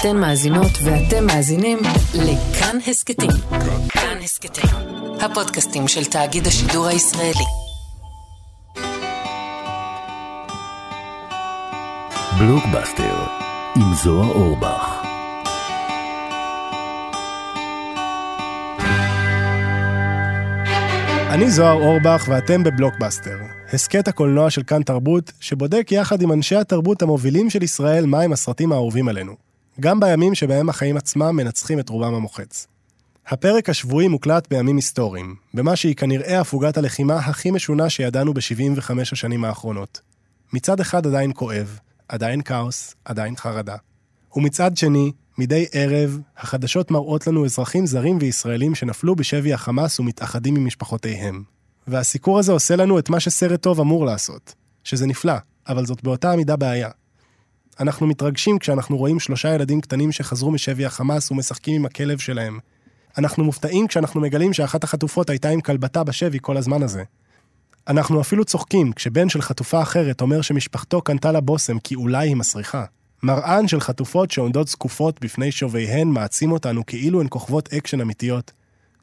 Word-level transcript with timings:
אתן 0.00 0.16
מאזינות 0.16 0.72
ואתם 0.84 1.26
מאזינים 1.26 1.78
לכאן 2.14 2.78
הסכתים. 2.86 3.30
כאן 3.88 4.18
הסכתים, 4.24 4.70
הפודקאסטים 5.20 5.88
של 5.88 6.04
תאגיד 6.04 6.46
השידור 6.46 6.86
הישראלי. 6.86 7.44
בלוקבאסטר 12.38 13.26
עם 13.76 13.94
זוהר 14.04 14.30
אורבך. 14.30 15.02
אני 21.30 21.50
זוהר 21.50 21.72
אורבך 21.72 22.24
ואתם 22.28 22.64
בבלוקבאסטר, 22.64 23.38
הסכת 23.72 24.08
הקולנוע 24.08 24.50
של 24.50 24.62
כאן 24.62 24.82
תרבות, 24.82 25.32
שבודק 25.40 25.88
יחד 25.92 26.22
עם 26.22 26.32
אנשי 26.32 26.56
התרבות 26.56 27.02
המובילים 27.02 27.50
של 27.50 27.62
ישראל 27.62 28.06
מהם 28.06 28.32
הסרטים 28.32 28.72
האהובים 28.72 29.08
עלינו. 29.08 29.45
גם 29.80 30.00
בימים 30.00 30.34
שבהם 30.34 30.68
החיים 30.68 30.96
עצמם 30.96 31.36
מנצחים 31.36 31.80
את 31.80 31.88
רובם 31.88 32.14
המוחץ. 32.14 32.66
הפרק 33.28 33.68
השבועי 33.68 34.08
מוקלט 34.08 34.48
בימים 34.50 34.76
היסטוריים, 34.76 35.36
במה 35.54 35.76
שהיא 35.76 35.96
כנראה 35.96 36.40
הפוגת 36.40 36.76
הלחימה 36.76 37.16
הכי 37.16 37.50
משונה 37.50 37.90
שידענו 37.90 38.34
ב-75 38.34 38.90
השנים 39.00 39.44
האחרונות. 39.44 40.00
מצד 40.52 40.80
אחד 40.80 41.06
עדיין 41.06 41.32
כואב, 41.34 41.78
עדיין 42.08 42.42
כאוס, 42.42 42.94
עדיין 43.04 43.36
חרדה. 43.36 43.76
ומצד 44.36 44.76
שני, 44.76 45.12
מדי 45.38 45.66
ערב, 45.72 46.18
החדשות 46.36 46.90
מראות 46.90 47.26
לנו 47.26 47.44
אזרחים 47.44 47.86
זרים 47.86 48.18
וישראלים 48.20 48.74
שנפלו 48.74 49.16
בשבי 49.16 49.52
החמאס 49.52 50.00
ומתאחדים 50.00 50.56
עם 50.56 50.66
משפחותיהם. 50.66 51.42
והסיקור 51.86 52.38
הזה 52.38 52.52
עושה 52.52 52.76
לנו 52.76 52.98
את 52.98 53.10
מה 53.10 53.20
שסרט 53.20 53.62
טוב 53.62 53.80
אמור 53.80 54.06
לעשות, 54.06 54.54
שזה 54.84 55.06
נפלא, 55.06 55.34
אבל 55.68 55.86
זאת 55.86 56.02
באותה 56.02 56.32
המידה 56.32 56.56
בעיה. 56.56 56.90
אנחנו 57.80 58.06
מתרגשים 58.06 58.58
כשאנחנו 58.58 58.96
רואים 58.96 59.20
שלושה 59.20 59.54
ילדים 59.54 59.80
קטנים 59.80 60.12
שחזרו 60.12 60.50
משבי 60.50 60.86
החמאס 60.86 61.30
ומשחקים 61.30 61.74
עם 61.74 61.86
הכלב 61.86 62.18
שלהם. 62.18 62.58
אנחנו 63.18 63.44
מופתעים 63.44 63.86
כשאנחנו 63.86 64.20
מגלים 64.20 64.52
שאחת 64.52 64.84
החטופות 64.84 65.30
הייתה 65.30 65.48
עם 65.48 65.60
כלבתה 65.60 66.04
בשבי 66.04 66.38
כל 66.42 66.56
הזמן 66.56 66.82
הזה. 66.82 67.02
אנחנו 67.88 68.20
אפילו 68.20 68.44
צוחקים 68.44 68.92
כשבן 68.92 69.28
של 69.28 69.42
חטופה 69.42 69.82
אחרת 69.82 70.20
אומר 70.20 70.40
שמשפחתו 70.40 71.02
קנתה 71.02 71.32
לה 71.32 71.40
בושם 71.40 71.78
כי 71.78 71.94
אולי 71.94 72.28
היא 72.28 72.36
מסריחה. 72.36 72.84
מראן 73.22 73.68
של 73.68 73.80
חטופות 73.80 74.30
שעומדות 74.30 74.68
זקופות 74.68 75.20
בפני 75.20 75.52
שוביהן 75.52 76.08
מעצים 76.08 76.52
אותנו 76.52 76.86
כאילו 76.86 77.20
הן 77.20 77.26
כוכבות 77.30 77.72
אקשן 77.72 78.00
אמיתיות. 78.00 78.52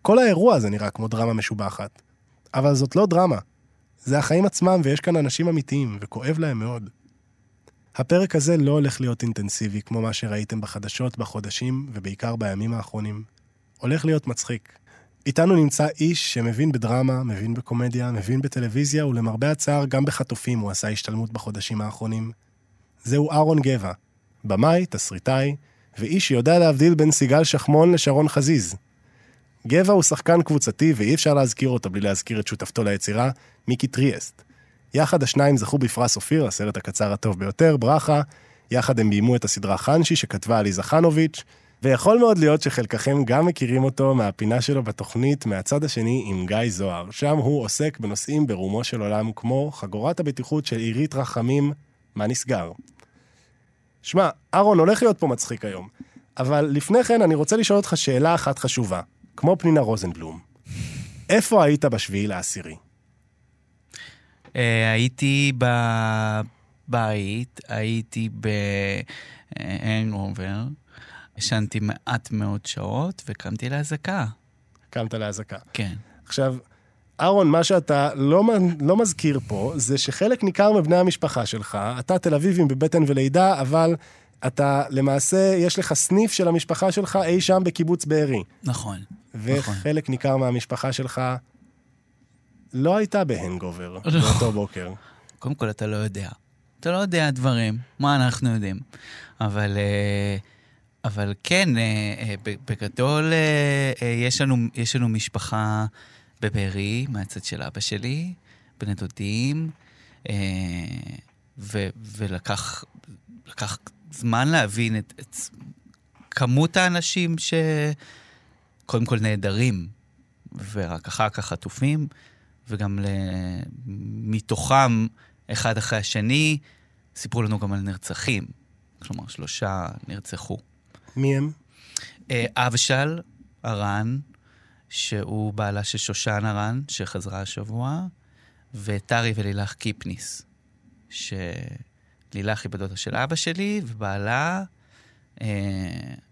כל 0.01 0.19
האירוע 0.19 0.55
הזה 0.55 0.69
נראה 0.69 0.89
כמו 0.89 1.07
דרמה 1.07 1.33
משובחת. 1.33 2.01
אבל 2.53 2.75
זאת 2.75 2.95
לא 2.95 3.05
דרמה. 3.05 3.37
זה 4.03 4.19
החיים 4.19 4.45
עצמם 4.45 4.81
ויש 4.83 4.99
כאן 4.99 5.15
אנשים 5.15 5.47
אמיתיים, 5.47 5.97
וכואב 6.01 6.39
להם 6.39 6.59
מאוד. 6.59 6.89
הפרק 7.95 8.35
הזה 8.35 8.57
לא 8.57 8.71
הולך 8.71 9.01
להיות 9.01 9.23
אינטנסיבי 9.23 9.81
כמו 9.81 10.01
מה 10.01 10.13
שראיתם 10.13 10.61
בחדשות 10.61 11.17
בחודשים, 11.17 11.89
ובעיקר 11.93 12.35
בימים 12.35 12.73
האחרונים. 12.73 13.23
הולך 13.77 14.05
להיות 14.05 14.27
מצחיק. 14.27 14.79
איתנו 15.25 15.55
נמצא 15.55 15.87
איש 15.99 16.33
שמבין 16.33 16.71
בדרמה, 16.71 17.23
מבין 17.23 17.53
בקומדיה, 17.53 18.11
מבין 18.11 18.41
בטלוויזיה, 18.41 19.07
ולמרבה 19.07 19.51
הצער 19.51 19.85
גם 19.85 20.05
בחטופים 20.05 20.59
הוא 20.59 20.71
עשה 20.71 20.89
השתלמות 20.89 21.33
בחודשים 21.33 21.81
האחרונים. 21.81 22.31
זהו 23.03 23.31
אהרון 23.31 23.61
גבע, 23.61 23.91
במאי, 24.43 24.85
תסריטאי, 24.85 25.55
ואיש 25.97 26.27
שיודע 26.27 26.59
להבדיל 26.59 26.95
בין 26.95 27.11
סיגל 27.11 27.43
שחמון 27.43 27.93
לשרון 27.93 28.27
חזיז. 28.27 28.75
גבע 29.67 29.93
הוא 29.93 30.03
שחקן 30.03 30.41
קבוצתי 30.41 30.93
ואי 30.95 31.13
אפשר 31.13 31.33
להזכיר 31.33 31.69
אותו 31.69 31.89
בלי 31.89 32.01
להזכיר 32.01 32.39
את 32.39 32.47
שותפתו 32.47 32.83
ליצירה, 32.83 33.31
מיקי 33.67 33.87
טריאסט. 33.87 34.43
יחד 34.93 35.23
השניים 35.23 35.57
זכו 35.57 35.77
בפרס 35.77 36.15
אופיר, 36.15 36.47
הסרט 36.47 36.77
הקצר 36.77 37.13
הטוב 37.13 37.39
ביותר, 37.39 37.77
ברכה. 37.77 38.21
יחד 38.71 38.99
הם 38.99 39.09
ביימו 39.09 39.35
את 39.35 39.45
הסדרה 39.45 39.77
חנשי 39.77 40.15
שכתבה 40.15 40.59
עליזה 40.59 40.83
חנוביץ', 40.83 41.43
ויכול 41.83 42.19
מאוד 42.19 42.37
להיות 42.37 42.61
שחלקכם 42.61 43.25
גם 43.25 43.45
מכירים 43.45 43.83
אותו 43.83 44.15
מהפינה 44.15 44.61
שלו 44.61 44.83
בתוכנית 44.83 45.45
מהצד 45.45 45.83
השני 45.83 46.23
עם 46.27 46.45
גיא 46.45 46.69
זוהר. 46.69 47.11
שם 47.11 47.37
הוא 47.37 47.63
עוסק 47.63 47.99
בנושאים 47.99 48.47
ברומו 48.47 48.83
של 48.83 49.01
עולם 49.01 49.31
כמו 49.35 49.71
חגורת 49.71 50.19
הבטיחות 50.19 50.65
של 50.65 50.77
עירית 50.77 51.15
רחמים, 51.15 51.73
מה 52.15 52.27
נסגר. 52.27 52.71
שמע, 54.01 54.29
אהרון 54.53 54.79
הולך 54.79 55.01
להיות 55.01 55.19
פה 55.19 55.27
מצחיק 55.27 55.65
היום, 55.65 55.87
אבל 56.37 56.69
לפני 56.71 57.03
כן 57.03 57.21
אני 57.21 57.35
רוצה 57.35 57.57
לשאול 57.57 57.77
אותך 57.77 57.97
שאלה 57.97 58.35
אחת 58.35 58.59
חשובה, 58.59 59.01
כמו 59.37 59.57
פנינה 59.59 59.81
רוזנבלום. 59.81 60.39
איפה 61.29 61.63
היית 61.63 61.85
בשביעי 61.85 62.27
לעשירי? 62.27 62.75
אה, 64.55 64.91
הייתי 64.91 65.53
בבית, 66.87 67.59
הייתי 67.67 68.29
בהנגובר, 69.59 70.63
ישנתי 71.37 71.79
מעט 71.79 72.31
מאוד 72.31 72.65
שעות 72.65 73.23
וקמתי 73.27 73.69
לאזעקה. 73.69 74.25
קמת 74.89 75.13
לאזעקה. 75.13 75.57
כן. 75.73 75.93
עכשיו, 76.25 76.55
אהרון, 77.21 77.47
מה 77.47 77.63
שאתה 77.63 78.09
לא, 78.15 78.43
לא 78.79 78.97
מזכיר 78.97 79.39
פה, 79.47 79.73
זה 79.75 79.97
שחלק 79.97 80.43
ניכר 80.43 80.71
מבני 80.71 80.95
המשפחה 80.95 81.45
שלך, 81.45 81.77
אתה 81.99 82.19
תל 82.19 82.33
אביבים 82.35 82.67
בבטן 82.67 83.03
ולידה, 83.07 83.61
אבל 83.61 83.95
אתה 84.47 84.83
למעשה, 84.89 85.55
יש 85.57 85.79
לך 85.79 85.93
סניף 85.93 86.31
של 86.31 86.47
המשפחה 86.47 86.91
שלך 86.91 87.19
אי 87.25 87.41
שם 87.41 87.61
בקיבוץ 87.65 88.05
בארי. 88.05 88.43
נכון. 88.63 88.99
וחלק 89.35 90.03
נכון. 90.03 90.13
ניכר 90.13 90.37
מהמשפחה 90.37 90.91
שלך 90.91 91.21
לא 92.73 92.97
הייתה 92.97 93.23
בהנגובר 93.23 93.89
לא. 93.93 93.99
באותו 93.99 94.51
בוקר. 94.51 94.93
קודם 95.39 95.55
כל, 95.55 95.69
אתה 95.69 95.87
לא 95.87 95.95
יודע. 95.95 96.29
אתה 96.79 96.91
לא 96.91 96.97
יודע 96.97 97.31
דברים, 97.31 97.77
מה 97.99 98.15
אנחנו 98.15 98.49
יודעים. 98.53 98.79
אבל, 99.41 99.77
אה, 99.77 100.37
אבל 101.05 101.33
כן, 101.43 101.77
אה, 101.77 101.81
אה, 102.19 102.35
בגדול 102.67 103.33
יש 104.25 104.41
לנו, 104.41 104.55
יש 104.75 104.95
לנו 104.95 105.09
משפחה 105.09 105.85
בבארי, 106.41 107.05
מהצד 107.09 107.43
של 107.43 107.61
אבא 107.61 107.79
שלי, 107.79 108.33
בני 108.79 108.93
דודים, 108.93 109.69
ו, 111.57 111.87
ולקח 112.17 112.83
לקח 113.47 113.77
זמן 114.11 114.47
להבין 114.47 114.97
את, 114.97 115.13
את 115.19 115.35
כמות 116.31 116.77
האנשים 116.77 117.35
שקודם 117.37 119.05
כל 119.05 119.19
נעדרים, 119.19 119.87
ורק 120.71 121.07
אחר 121.07 121.29
כך 121.29 121.45
חטופים. 121.45 122.07
וגם 122.67 122.99
מתוכם, 124.25 125.07
אחד 125.47 125.77
אחרי 125.77 125.99
השני, 125.99 126.57
סיפרו 127.15 127.41
לנו 127.41 127.59
גם 127.59 127.73
על 127.73 127.79
נרצחים. 127.79 128.45
כלומר, 128.99 129.27
שלושה 129.27 129.87
נרצחו. 130.07 130.57
מי 131.15 131.37
הם? 131.37 131.51
אה, 132.31 132.45
אבשל 132.55 133.19
ארן, 133.65 134.19
שהוא 134.89 135.53
בעלה 135.53 135.83
של 135.83 135.97
שושן 135.97 136.45
ארן, 136.45 136.81
שחזרה 136.87 137.41
השבוע, 137.41 138.05
וטרי 138.73 139.33
ולילך 139.35 139.73
קיפניס, 139.73 140.41
שלילך 141.09 142.63
היא 142.63 142.71
בדודה 142.71 142.95
של 142.95 143.15
אבא 143.15 143.35
שלי, 143.35 143.81
ובעלה, 143.85 144.63
אה, 145.41 145.47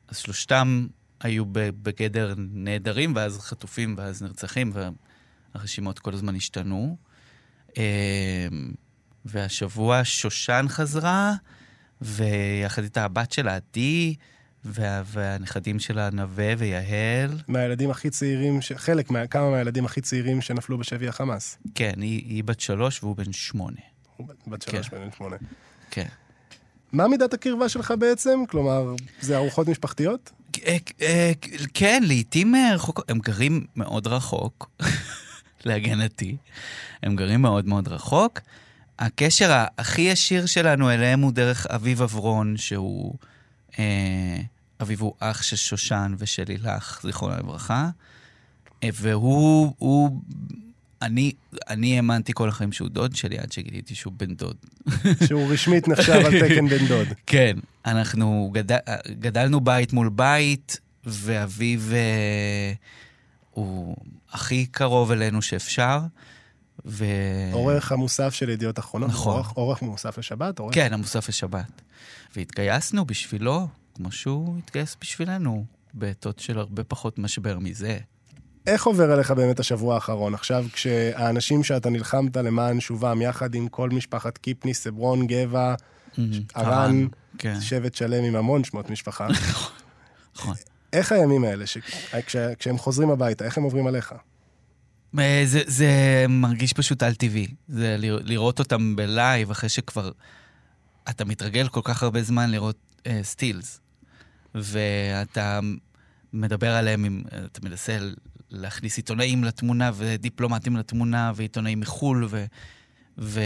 אז 0.08 0.18
שלושתם 0.18 0.88
היו 1.20 1.46
בגדר 1.52 2.34
נעדרים, 2.38 3.16
ואז 3.16 3.40
חטופים, 3.40 3.96
ואז 3.98 4.22
נרצחים, 4.22 4.72
הרשימות 5.54 6.00
כל 6.00 6.14
הזמן 6.14 6.36
השתנו. 6.36 6.98
אמ, 7.78 7.84
והשבוע 9.26 10.02
שושן 10.04 10.66
חזרה, 10.70 11.34
ויחד 12.02 12.84
איתה 12.84 13.06
הבת 13.06 13.32
שלה, 13.32 13.56
עדי, 13.56 14.16
וה, 14.66 15.02
והנכדים 15.06 15.80
שלה, 15.80 16.10
נווה 16.10 16.54
ויהל. 16.58 17.38
מהילדים 17.48 17.92
הכי 17.92 18.10
צעירים, 18.10 18.62
ש... 18.62 18.72
חלק, 18.72 19.12
מה... 19.12 19.28
כמה 19.28 19.50
מהילדים 19.50 19.86
הכי 19.86 20.02
צעירים 20.02 20.42
שנפלו 20.42 20.78
בשבי 20.78 21.08
החמאס. 21.08 21.58
כן, 21.76 21.94
היא, 21.98 22.26
היא 22.26 22.44
בת 22.44 22.60
שלוש 22.60 23.04
והוא 23.04 23.16
בן 23.16 23.34
שמונה. 23.34 23.82
הוא 24.18 24.28
בת 24.48 24.62
שלוש 24.62 24.90
כן. 24.90 24.98
ובן 24.98 25.10
שמונה. 25.18 25.36
כן. 25.92 26.08
מה 26.92 27.08
מידת 27.08 27.34
הקרבה 27.34 27.70
שלך 27.70 27.94
בעצם? 28.00 28.40
כלומר, 28.50 28.96
זה 29.22 29.38
ארוחות 29.38 29.68
משפחתיות? 29.68 30.32
אה, 30.66 30.78
אה, 31.02 31.32
כן, 31.74 32.04
לעיתים 32.06 32.56
רחוקות. 32.74 33.12
הם 33.12 33.20
גרים 33.20 33.66
מאוד 33.76 34.08
רחוק. 34.08 34.72
להגנתי. 35.66 36.38
הם 37.04 37.16
גרים 37.16 37.42
מאוד 37.42 37.66
מאוד 37.66 37.88
רחוק. 37.88 38.40
הקשר 39.00 39.66
הכי 39.78 40.02
ישיר 40.02 40.46
שלנו 40.46 40.92
אליהם 40.92 41.22
הוא 41.22 41.32
דרך 41.32 41.66
אביב 41.66 42.02
אברון, 42.02 42.58
שהוא... 42.58 43.16
אה, 43.80 44.42
אביב 44.82 45.02
הוא 45.02 45.14
אח 45.20 45.42
של 45.42 45.56
שושן 45.56 46.14
ושל 46.18 46.44
לילך, 46.48 47.00
זיכרונה 47.04 47.38
לברכה. 47.38 47.90
אה, 48.84 48.90
והוא... 48.94 49.74
הוא, 49.78 50.22
אני, 51.02 51.32
אני 51.70 51.96
האמנתי 51.96 52.32
כל 52.36 52.50
החיים 52.50 52.72
שהוא 52.72 52.90
דוד 52.90 53.16
שלי, 53.16 53.40
עד 53.40 53.52
שגיליתי 53.52 53.96
שהוא 53.96 54.14
בן 54.18 54.36
דוד. 54.36 54.56
שהוא 55.28 55.54
רשמית 55.54 55.88
נחשב 55.88 56.22
על 56.26 56.40
תקן 56.48 56.68
בן 56.68 56.88
דוד. 56.88 57.08
כן, 57.26 57.58
אנחנו 57.86 58.50
גדל, 58.54 58.78
גדלנו 59.20 59.62
בית 59.62 59.94
מול 59.94 60.10
בית, 60.10 60.80
ואביו... 61.06 61.80
אה, 61.92 62.74
הוא 63.52 63.96
הכי 64.32 64.66
קרוב 64.66 65.12
אלינו 65.12 65.42
שאפשר. 65.42 66.00
ו... 66.86 67.06
עורך 67.52 67.92
המוסף 67.92 68.34
של 68.34 68.50
ידיעות 68.50 68.80
אחרונות. 68.80 69.10
נכון. 69.10 69.34
עורך, 69.34 69.50
עורך 69.50 69.82
מוסף 69.82 70.18
לשבת? 70.18 70.60
עורך... 70.60 70.76
כן, 70.76 70.94
המוסף 70.94 71.30
לשבת. 71.30 71.82
והתגייסנו 72.36 73.06
בשבילו, 73.06 73.68
כמו 73.96 74.12
שהוא 74.12 74.58
התגייס 74.58 74.98
בשבילנו, 75.02 75.66
בעתות 75.94 76.40
של 76.40 76.60
הרבה 76.60 76.84
פחות 76.84 77.20
משבר 77.20 77.60
מזה. 77.60 77.98
איך 78.68 78.86
עובר 78.86 79.12
עליך 79.12 79.32
באמת 79.32 79.60
השבוע 79.60 79.96
האחרון? 79.96 80.34
עכשיו, 80.34 80.66
כשהאנשים 80.74 81.64
שאתה 81.64 81.90
נלחמת 81.90 82.38
למען 82.38 82.80
שובם, 82.80 83.22
יחד 83.22 83.56
עם 83.56 83.68
כל 83.68 83.90
משפחת 83.90 84.38
קיפני, 84.38 84.74
סברון, 84.74 85.28
גבע, 85.28 85.76
ארן, 86.56 87.08
כן. 87.38 87.62
שבט 87.62 87.96
שלם 87.96 88.24
עם 88.24 88.36
המון 88.36 88.64
שמות 88.64 88.90
משפחה, 88.90 89.28
נכון. 90.36 90.56
איך 90.94 91.12
הימים 91.12 91.44
האלה, 91.44 91.68
ש... 91.68 91.78
כש... 92.28 92.36
כשהם 92.60 92.78
חוזרים 92.78 93.10
הביתה, 93.10 93.46
איך 93.46 93.58
הם 93.58 93.64
עוברים 93.64 93.88
עליך? 93.88 94.14
אה, 95.20 95.42
זה, 95.46 95.62
זה 95.66 95.90
מרגיש 96.30 96.74
פשוט 96.74 97.04
על-טבעי. 97.04 97.48
זה 97.68 97.96
לרא- 98.00 98.22
לראות 98.24 98.60
אותם 98.60 98.96
בלייב 98.96 99.52
אחרי 99.52 99.70
שכבר... 99.70 100.12
אתה 101.10 101.26
מתרגל 101.26 101.68
כל 101.68 101.82
כך 101.84 102.04
הרבה 102.04 102.24
זמן 102.24 102.52
לראות 102.52 102.78
אה, 103.08 103.20
סטילס, 103.24 103.80
ואתה 104.56 105.60
מדבר 106.34 106.76
עליהם, 106.76 107.04
עם, 107.06 107.22
אתה 107.46 107.60
מנסה 107.64 107.98
להכניס 108.50 108.98
עיתונאים 108.98 109.44
לתמונה 109.44 109.92
ודיפלומטים 109.96 110.78
לתמונה 110.78 111.32
ועיתונאים 111.36 111.80
מחו"ל 111.80 112.28
ו... 112.30 112.46
ו... 113.18 113.42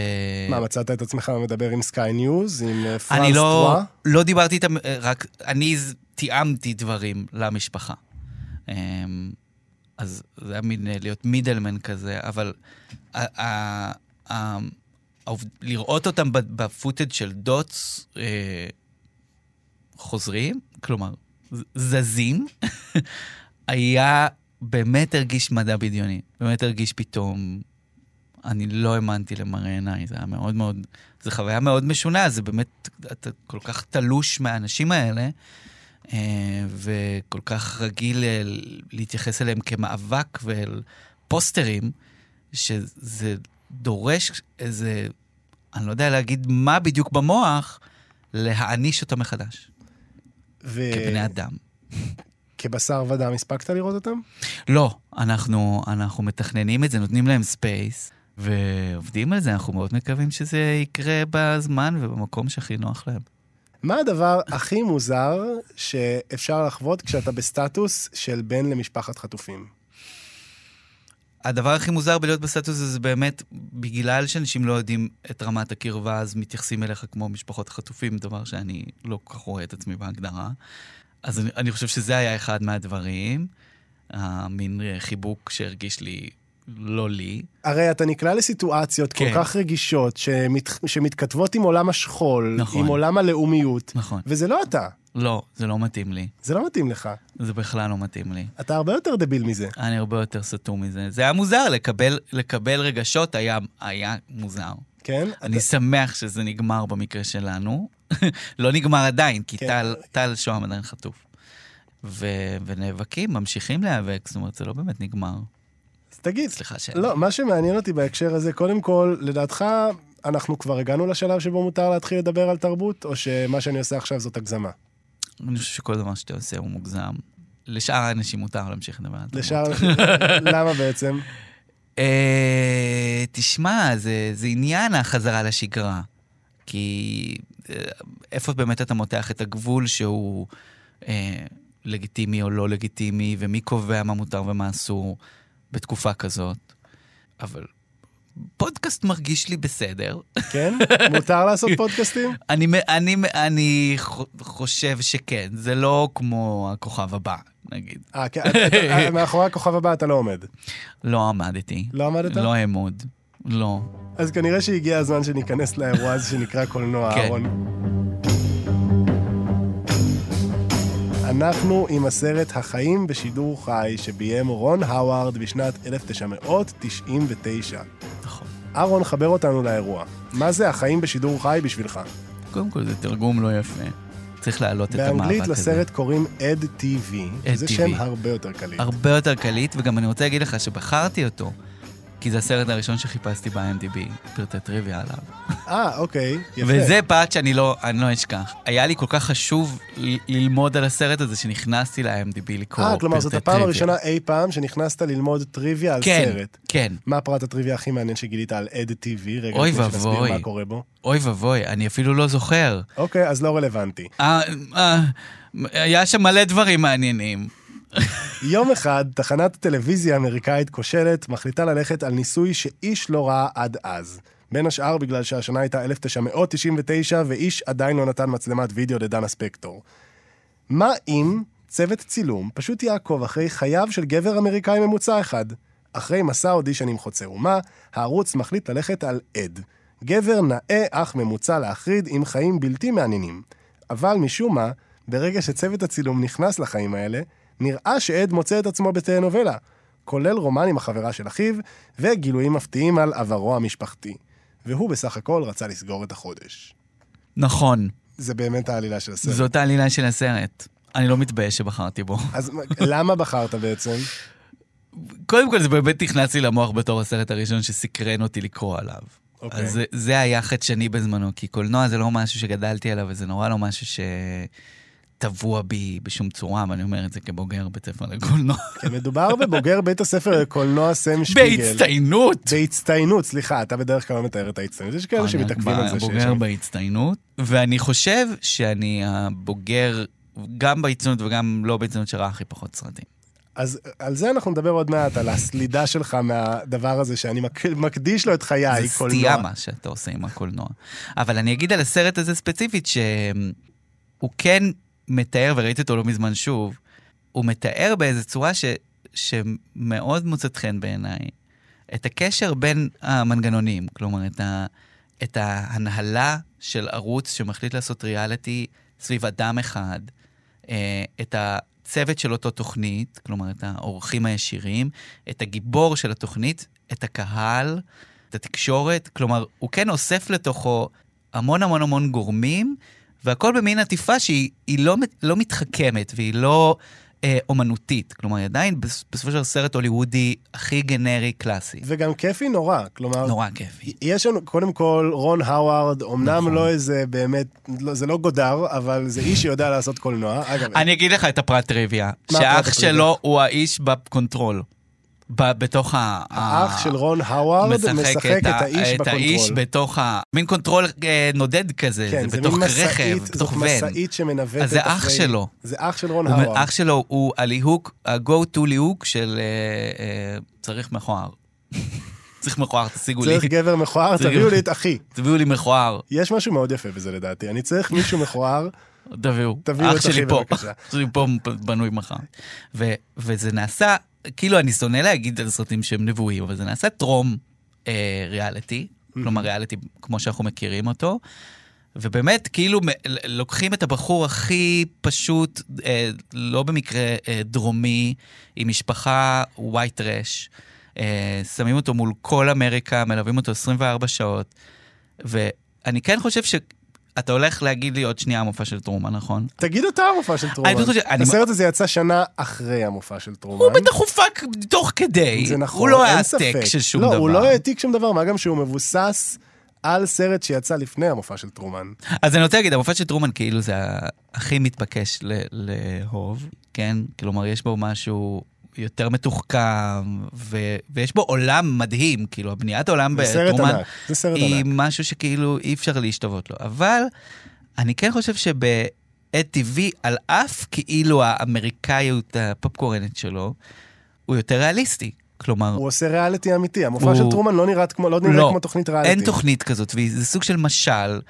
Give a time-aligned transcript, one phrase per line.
[0.50, 3.84] מה, מצאת את עצמך מדבר עם סקיי ניוז, עם אה, פרנס אני לא, טרואה?
[4.04, 5.76] לא דיברתי איתם, אה, רק אני
[6.14, 7.94] תיאמתי דברים למשפחה.
[8.68, 9.32] אמ,
[9.98, 12.52] אז זה היה מין אה, להיות מידלמן כזה, אבל
[15.62, 18.06] לראות אותם ב- בפוטאג' של דוטס
[19.96, 21.14] חוזרים, כלומר,
[21.74, 22.46] זזים,
[23.68, 24.28] היה,
[24.60, 26.20] באמת הרגיש מדע בדיוני.
[26.40, 27.60] באמת הרגיש פתאום,
[28.46, 30.86] אני לא האמנתי למראה עיניי, זה היה מאוד מאוד,
[31.22, 35.28] זו חוויה מאוד משונה, זה באמת, אתה כל כך תלוש מהאנשים האלה,
[36.12, 38.42] אה, וכל כך רגיל אה,
[38.92, 40.82] להתייחס אליהם כמאבק ואל
[41.28, 41.90] פוסטרים,
[42.52, 43.34] שזה
[43.70, 45.08] דורש איזה,
[45.74, 47.80] אני לא יודע להגיד מה בדיוק במוח,
[48.34, 49.70] להאניש אותם מחדש,
[50.64, 50.90] ו...
[50.94, 51.50] כבני אדם.
[52.58, 54.20] כבשר ודם, הספקת לראות אותם?
[54.68, 60.30] לא, אנחנו, אנחנו מתכננים את זה, נותנים להם space, ועובדים על זה, אנחנו מאוד מקווים
[60.30, 63.20] שזה יקרה בזמן ובמקום שהכי נוח להם.
[63.82, 65.38] מה הדבר הכי מוזר
[65.76, 69.66] שאפשר לחוות כשאתה בסטטוס של בן למשפחת חטופים?
[71.44, 76.18] הדבר הכי מוזר בלהיות בסטטוס הזה זה באמת, בגלל שאנשים לא יודעים את רמת הקרבה,
[76.18, 80.50] אז מתייחסים אליך כמו משפחות החטופים, דבר שאני לא כל כך רואה את עצמי בהגדרה.
[81.22, 83.46] אז אני, אני חושב שזה היה אחד מהדברים,
[84.10, 86.30] המין חיבוק שהרגיש לי
[86.68, 87.42] לא לי.
[87.64, 89.32] הרי אתה נקלע לסיטואציות כן.
[89.32, 90.70] כל כך רגישות, שמת...
[90.86, 92.80] שמתכתבות עם עולם השכול, נכון.
[92.80, 94.20] עם עולם הלאומיות, נכון.
[94.26, 96.28] וזה לא אתה, לא, זה לא מתאים לי.
[96.42, 97.08] זה לא מתאים לך.
[97.38, 98.46] זה בכלל לא מתאים לי.
[98.60, 99.68] אתה הרבה יותר דביל מזה.
[99.78, 101.10] אני הרבה יותר סתום מזה.
[101.10, 104.72] זה היה מוזר, לקבל, לקבל רגשות היה, היה מוזר.
[105.04, 105.28] כן?
[105.42, 105.64] אני אתה...
[105.64, 107.88] שמח שזה נגמר במקרה שלנו.
[108.58, 109.66] לא נגמר עדיין, כי כן.
[109.66, 111.26] טל, טל שוהם עדיין חטוף.
[112.04, 112.26] ו,
[112.66, 115.34] ונאבקים, ממשיכים להיאבק, זאת אומרת, זה לא באמת נגמר.
[116.16, 116.90] אז תגיד, סליחה ש...
[116.94, 119.64] לא, מה שמעניין אותי בהקשר הזה, קודם כל, לדעתך,
[120.24, 124.20] אנחנו כבר הגענו לשלב שבו מותר להתחיל לדבר על תרבות, או שמה שאני עושה עכשיו
[124.20, 124.70] זאת הגזמה?
[125.48, 127.14] אני חושב שכל דבר שאתה עושה הוא מוגזם.
[127.66, 129.38] לשאר האנשים מותר להמשיך לדבר על זה.
[129.38, 129.64] לשאר...
[130.52, 131.18] למה בעצם?
[131.98, 136.00] אה, תשמע, זה, זה עניין החזרה לשגרה.
[136.66, 137.36] כי
[137.70, 137.74] אה,
[138.32, 140.46] איפה באמת אתה מותח את הגבול שהוא
[141.08, 141.46] אה,
[141.84, 145.16] לגיטימי או לא לגיטימי, ומי קובע מה מותר ומה אסור
[145.76, 146.56] בתקופה כזאת.
[147.40, 147.64] אבל
[148.56, 150.18] פודקאסט מרגיש לי בסדר.
[150.50, 150.74] כן?
[151.12, 152.30] מותר לעשות פודקאסטים?
[152.50, 153.96] אני, אני, אני
[154.40, 157.36] חושב שכן, זה לא כמו הכוכב הבא,
[157.72, 157.98] נגיד.
[158.14, 160.44] אה, כן, אתה- מאחורי הכוכב הבא אתה לא עומד.
[161.04, 161.88] לא עמדתי.
[161.92, 162.36] לא עמדת?
[162.36, 163.02] לא אעמוד.
[163.44, 163.80] לא.
[164.16, 167.20] אז כנראה שהגיע הזמן שניכנס לאירוע הזה שנקרא קולנוע, כן.
[167.20, 167.66] אהרון.
[171.30, 177.80] אנחנו עם הסרט החיים בשידור חי שביים רון האווארד בשנת 1999.
[178.24, 178.46] נכון.
[178.76, 180.04] אהרון, חבר אותנו לאירוע.
[180.32, 182.00] מה זה החיים בשידור חי בשבילך?
[182.50, 183.84] קודם כל, זה תרגום לא יפה.
[184.40, 185.18] צריך להעלות את המאבק הזה.
[185.18, 187.14] באנגלית לסרט קוראים אד TV.
[187.44, 187.68] Ed זה TV.
[187.68, 188.80] שם הרבה יותר קליט.
[188.80, 191.52] הרבה יותר קליט, וגם אני רוצה להגיד לך שבחרתי אותו,
[192.20, 193.98] כי זה הסרט הראשון שחיפשתי ב-IMDb,
[194.36, 195.18] פרטי טריוויה עליו.
[195.68, 196.72] אה, אוקיי, יפה.
[196.74, 198.54] וזה פרט שאני לא, אני לא אשכח.
[198.64, 199.78] היה לי כל כך חשוב
[200.28, 203.64] ללמוד על הסרט הזה, שנכנסתי ל-IMDb לקרוא אה, כלומר, זאת פרטי הפעם טריוויה.
[203.66, 206.56] הראשונה אי פעם שנכנסת ללמוד טריוויה על כן, סרט.
[206.68, 206.92] כן.
[207.06, 209.28] מה הפרט הטריוויה הכי מעניין שגילית על אד TV?
[209.42, 210.30] רגע, אוי לפני שנסביר ואבוי.
[210.30, 210.82] מה קורה בו.
[211.04, 212.80] אוי ואבוי, אני אפילו לא זוכר.
[212.96, 214.08] אוקיי, אז לא רלוונטי.
[214.20, 214.40] אה,
[214.76, 215.00] אה,
[215.72, 217.48] היה שם מלא דברים מעניינים.
[218.48, 224.20] יום אחד, תחנת טלוויזיה אמריקאית כושלת מחליטה ללכת על ניסוי שאיש לא ראה עד אז.
[224.52, 229.82] בין השאר בגלל שהשנה הייתה 1999 ואיש עדיין לא נתן מצלמת וידאו לדנה ספקטור.
[230.68, 235.46] מה אם צוות צילום פשוט יעקוב אחרי חייו של גבר אמריקאי ממוצע אחד?
[235.92, 237.58] אחרי מסע אודישנים חוצה אומה,
[237.94, 239.60] הערוץ מחליט ללכת על עד.
[240.04, 243.42] גבר נאה אך ממוצע להחריד עם חיים בלתי מעניינים.
[243.90, 244.70] אבל משום מה,
[245.08, 247.20] ברגע שצוות הצילום נכנס לחיים האלה,
[247.60, 249.56] נראה שעד מוצא את עצמו בטלנובלה,
[250.04, 251.54] כולל רומן עם החברה של אחיו,
[251.98, 254.14] וגילויים מפתיעים על עברו המשפחתי.
[254.66, 256.74] והוא בסך הכל רצה לסגור את החודש.
[257.36, 257.88] נכון.
[258.18, 259.34] זה באמת העלילה של הסרט.
[259.34, 260.68] זאת העלילה של הסרט.
[260.94, 262.16] אני לא מתבייש שבחרתי בו.
[262.32, 263.96] אז מה- למה בחרת בעצם?
[265.26, 269.00] קודם כל זה באמת נכנס לי למוח בתור הסרט הראשון שסקרן אותי לקרוא עליו.
[269.42, 269.60] אוקיי.
[269.64, 273.48] אז זה, זה היה חדשני בזמנו, כי קולנוע זה לא משהו שגדלתי עליו, וזה נורא
[273.48, 273.86] לא משהו
[275.18, 278.56] שטבוע בי בשום צורה, ואני אומר את זה כבוגר בית ספר לקולנוע.
[278.80, 281.62] כי מדובר בבוגר בית הספר לקולנוע סם שפיגל.
[281.64, 282.52] בהצטיינות!
[282.52, 284.94] בהצטיינות, סליחה, אתה בדרך כלל לא מתאר את ההצטיינות.
[284.96, 286.34] יש כאלה שמתעכבים על זה בוגר.
[286.34, 290.04] בהצטיינות, ואני חושב שאני הבוגר,
[290.58, 293.04] גם בהצטיינות וגם לא בהצטיינות שראה הכי פחות סרטים.
[293.54, 298.26] אז על זה אנחנו נדבר עוד מעט, על הסלידה שלך מהדבר הזה, שאני מק- מקדיש
[298.26, 299.18] לו את חיי, זה קולנוע.
[299.18, 300.66] סטייה מה שאתה עושה עם הקולנוע.
[301.16, 304.62] אבל אני אגיד על הסרט הזה ספציפית, שהוא כן
[305.08, 306.78] מתאר, וראיתי אותו לא מזמן שוב,
[307.32, 308.64] הוא מתאר באיזו צורה ש,
[309.14, 311.18] שמאוד מוצאת חן בעיניי,
[311.94, 314.66] את הקשר בין המנגנונים, כלומר, את, ה,
[315.22, 318.66] את ההנהלה של ערוץ שמחליט לעשות ריאליטי
[319.00, 320.00] סביב אדם אחד,
[320.70, 324.90] אה, את הצוות של אותו תוכנית, כלומר, את האורחים הישירים,
[325.30, 327.80] את הגיבור של התוכנית, את הקהל,
[328.28, 330.88] את התקשורת, כלומר, הוא כן אוסף לתוכו
[331.32, 332.76] המון המון המון גורמים,
[333.26, 336.76] והכל במין עטיפה שהיא היא לא, לא מתחכמת והיא לא
[337.24, 338.12] אה, אומנותית.
[338.12, 341.80] כלומר, היא עדיין בס- בסופו של סרט הוליוודי הכי גנרי קלאסי.
[341.84, 343.92] וגם כיפי נורא, כלומר, נורא כיפי.
[344.02, 346.54] יש לנו, קודם כל, רון האווארד, אמנם נכון.
[346.54, 347.46] לא איזה באמת,
[347.80, 350.42] לא, זה לא גודאר, אבל זה איש שיודע לעשות קולנוע.
[350.46, 352.72] אגב, אני אגיד לך את הפרט טריוויה, שאח?
[352.72, 354.62] שלו הוא האיש ב control.
[355.30, 356.22] ב- בתוך ה...
[356.30, 359.60] האח של רון האווארד משחק את ה- האיש את האיש ב control.
[359.64, 360.20] בתוך ה...
[360.32, 363.64] מין control אה, נודד כזה, כן, זה זה בתוך מין רכב, בתוך זאת ואן.
[363.64, 365.46] משאית שמנווטת אז זה אח אחרי- שלו.
[365.62, 366.56] זה אח של רון האווארד.
[366.56, 369.42] אח שלו הוא הליהוק, ה-go to ליהוק של אה,
[370.04, 371.28] אה, צריך מכוער.
[372.40, 373.32] צריך מכוער, תשיגו לי.
[373.38, 374.98] צריך גבר מכוער, תביאו לי את אחי.
[375.14, 377.48] תביאו לי מכוער, יש משהו מאוד יפה בזה לדעתי.
[377.50, 378.68] אני צריך מישהו מכוער,
[379.22, 379.56] תביאו.
[379.64, 380.70] תביאו את אחי בבקשה.
[380.70, 382.14] אח שלי פה בנוי מחר.
[383.16, 383.96] וזה נעשה,
[384.36, 387.36] כאילו אני שונא להגיד על סרטים שהם נבואים, אבל זה נעשה טרום
[387.88, 391.18] אה, ריאליטי, כלומר ריאליטי כמו שאנחנו מכירים אותו.
[391.96, 392.80] ובאמת, כאילו,
[393.24, 398.14] לוקחים את הבחור הכי פשוט, אה, לא במקרה אה, דרומי,
[398.56, 400.48] עם משפחה white trash,
[400.98, 404.54] אה, שמים אותו מול כל אמריקה, מלווים אותו 24 שעות,
[405.24, 406.42] ואני כן חושב
[407.18, 409.46] שאתה הולך להגיד לי עוד שנייה המופע של טרומן, נכון?
[409.56, 410.74] תגיד אתה המופע של טרומן.
[411.20, 413.64] הסרט הזה יצא שנה אחרי המופע של טרומן.
[413.64, 415.46] הוא בטח הופק תוך כדי.
[415.46, 416.22] זה נכון, הוא לא היה.
[416.22, 417.16] טק של שום לא, דבר.
[417.16, 419.38] הוא לא העתיק שום דבר, מה גם שהוא מבוסס
[419.82, 421.86] על סרט שיצא לפני המופע של טרומן.
[422.22, 423.74] אז אני רוצה להגיד, המופע של טרומן כאילו זה
[424.34, 425.18] הכי מתבקש
[425.52, 426.96] לאהוב, כן?
[427.20, 428.42] כלומר, יש בו משהו
[428.78, 432.88] יותר מתוחכם, ו- ויש בו עולם מדהים, כאילו, הבניית
[433.24, 434.64] סרט בטרומן ענק, זה סרט היא ענק.
[434.66, 436.56] משהו שכאילו אי אפשר להשתוות לו.
[436.60, 437.02] אבל
[437.78, 438.90] אני כן חושב שבעת
[439.50, 443.54] טבעי, על אף כאילו האמריקאיות הפופקורנית שלו,
[444.26, 445.10] הוא יותר ריאליסטי.
[445.46, 448.46] כלומר, הוא עושה ריאליטי אמיתי, המופע הוא- של טרומן לא נראה כמו לא נראה לא,
[448.50, 449.10] כמו תוכנית ריאליטי.
[449.10, 451.20] אין תוכנית כזאת, וזה סוג של משל.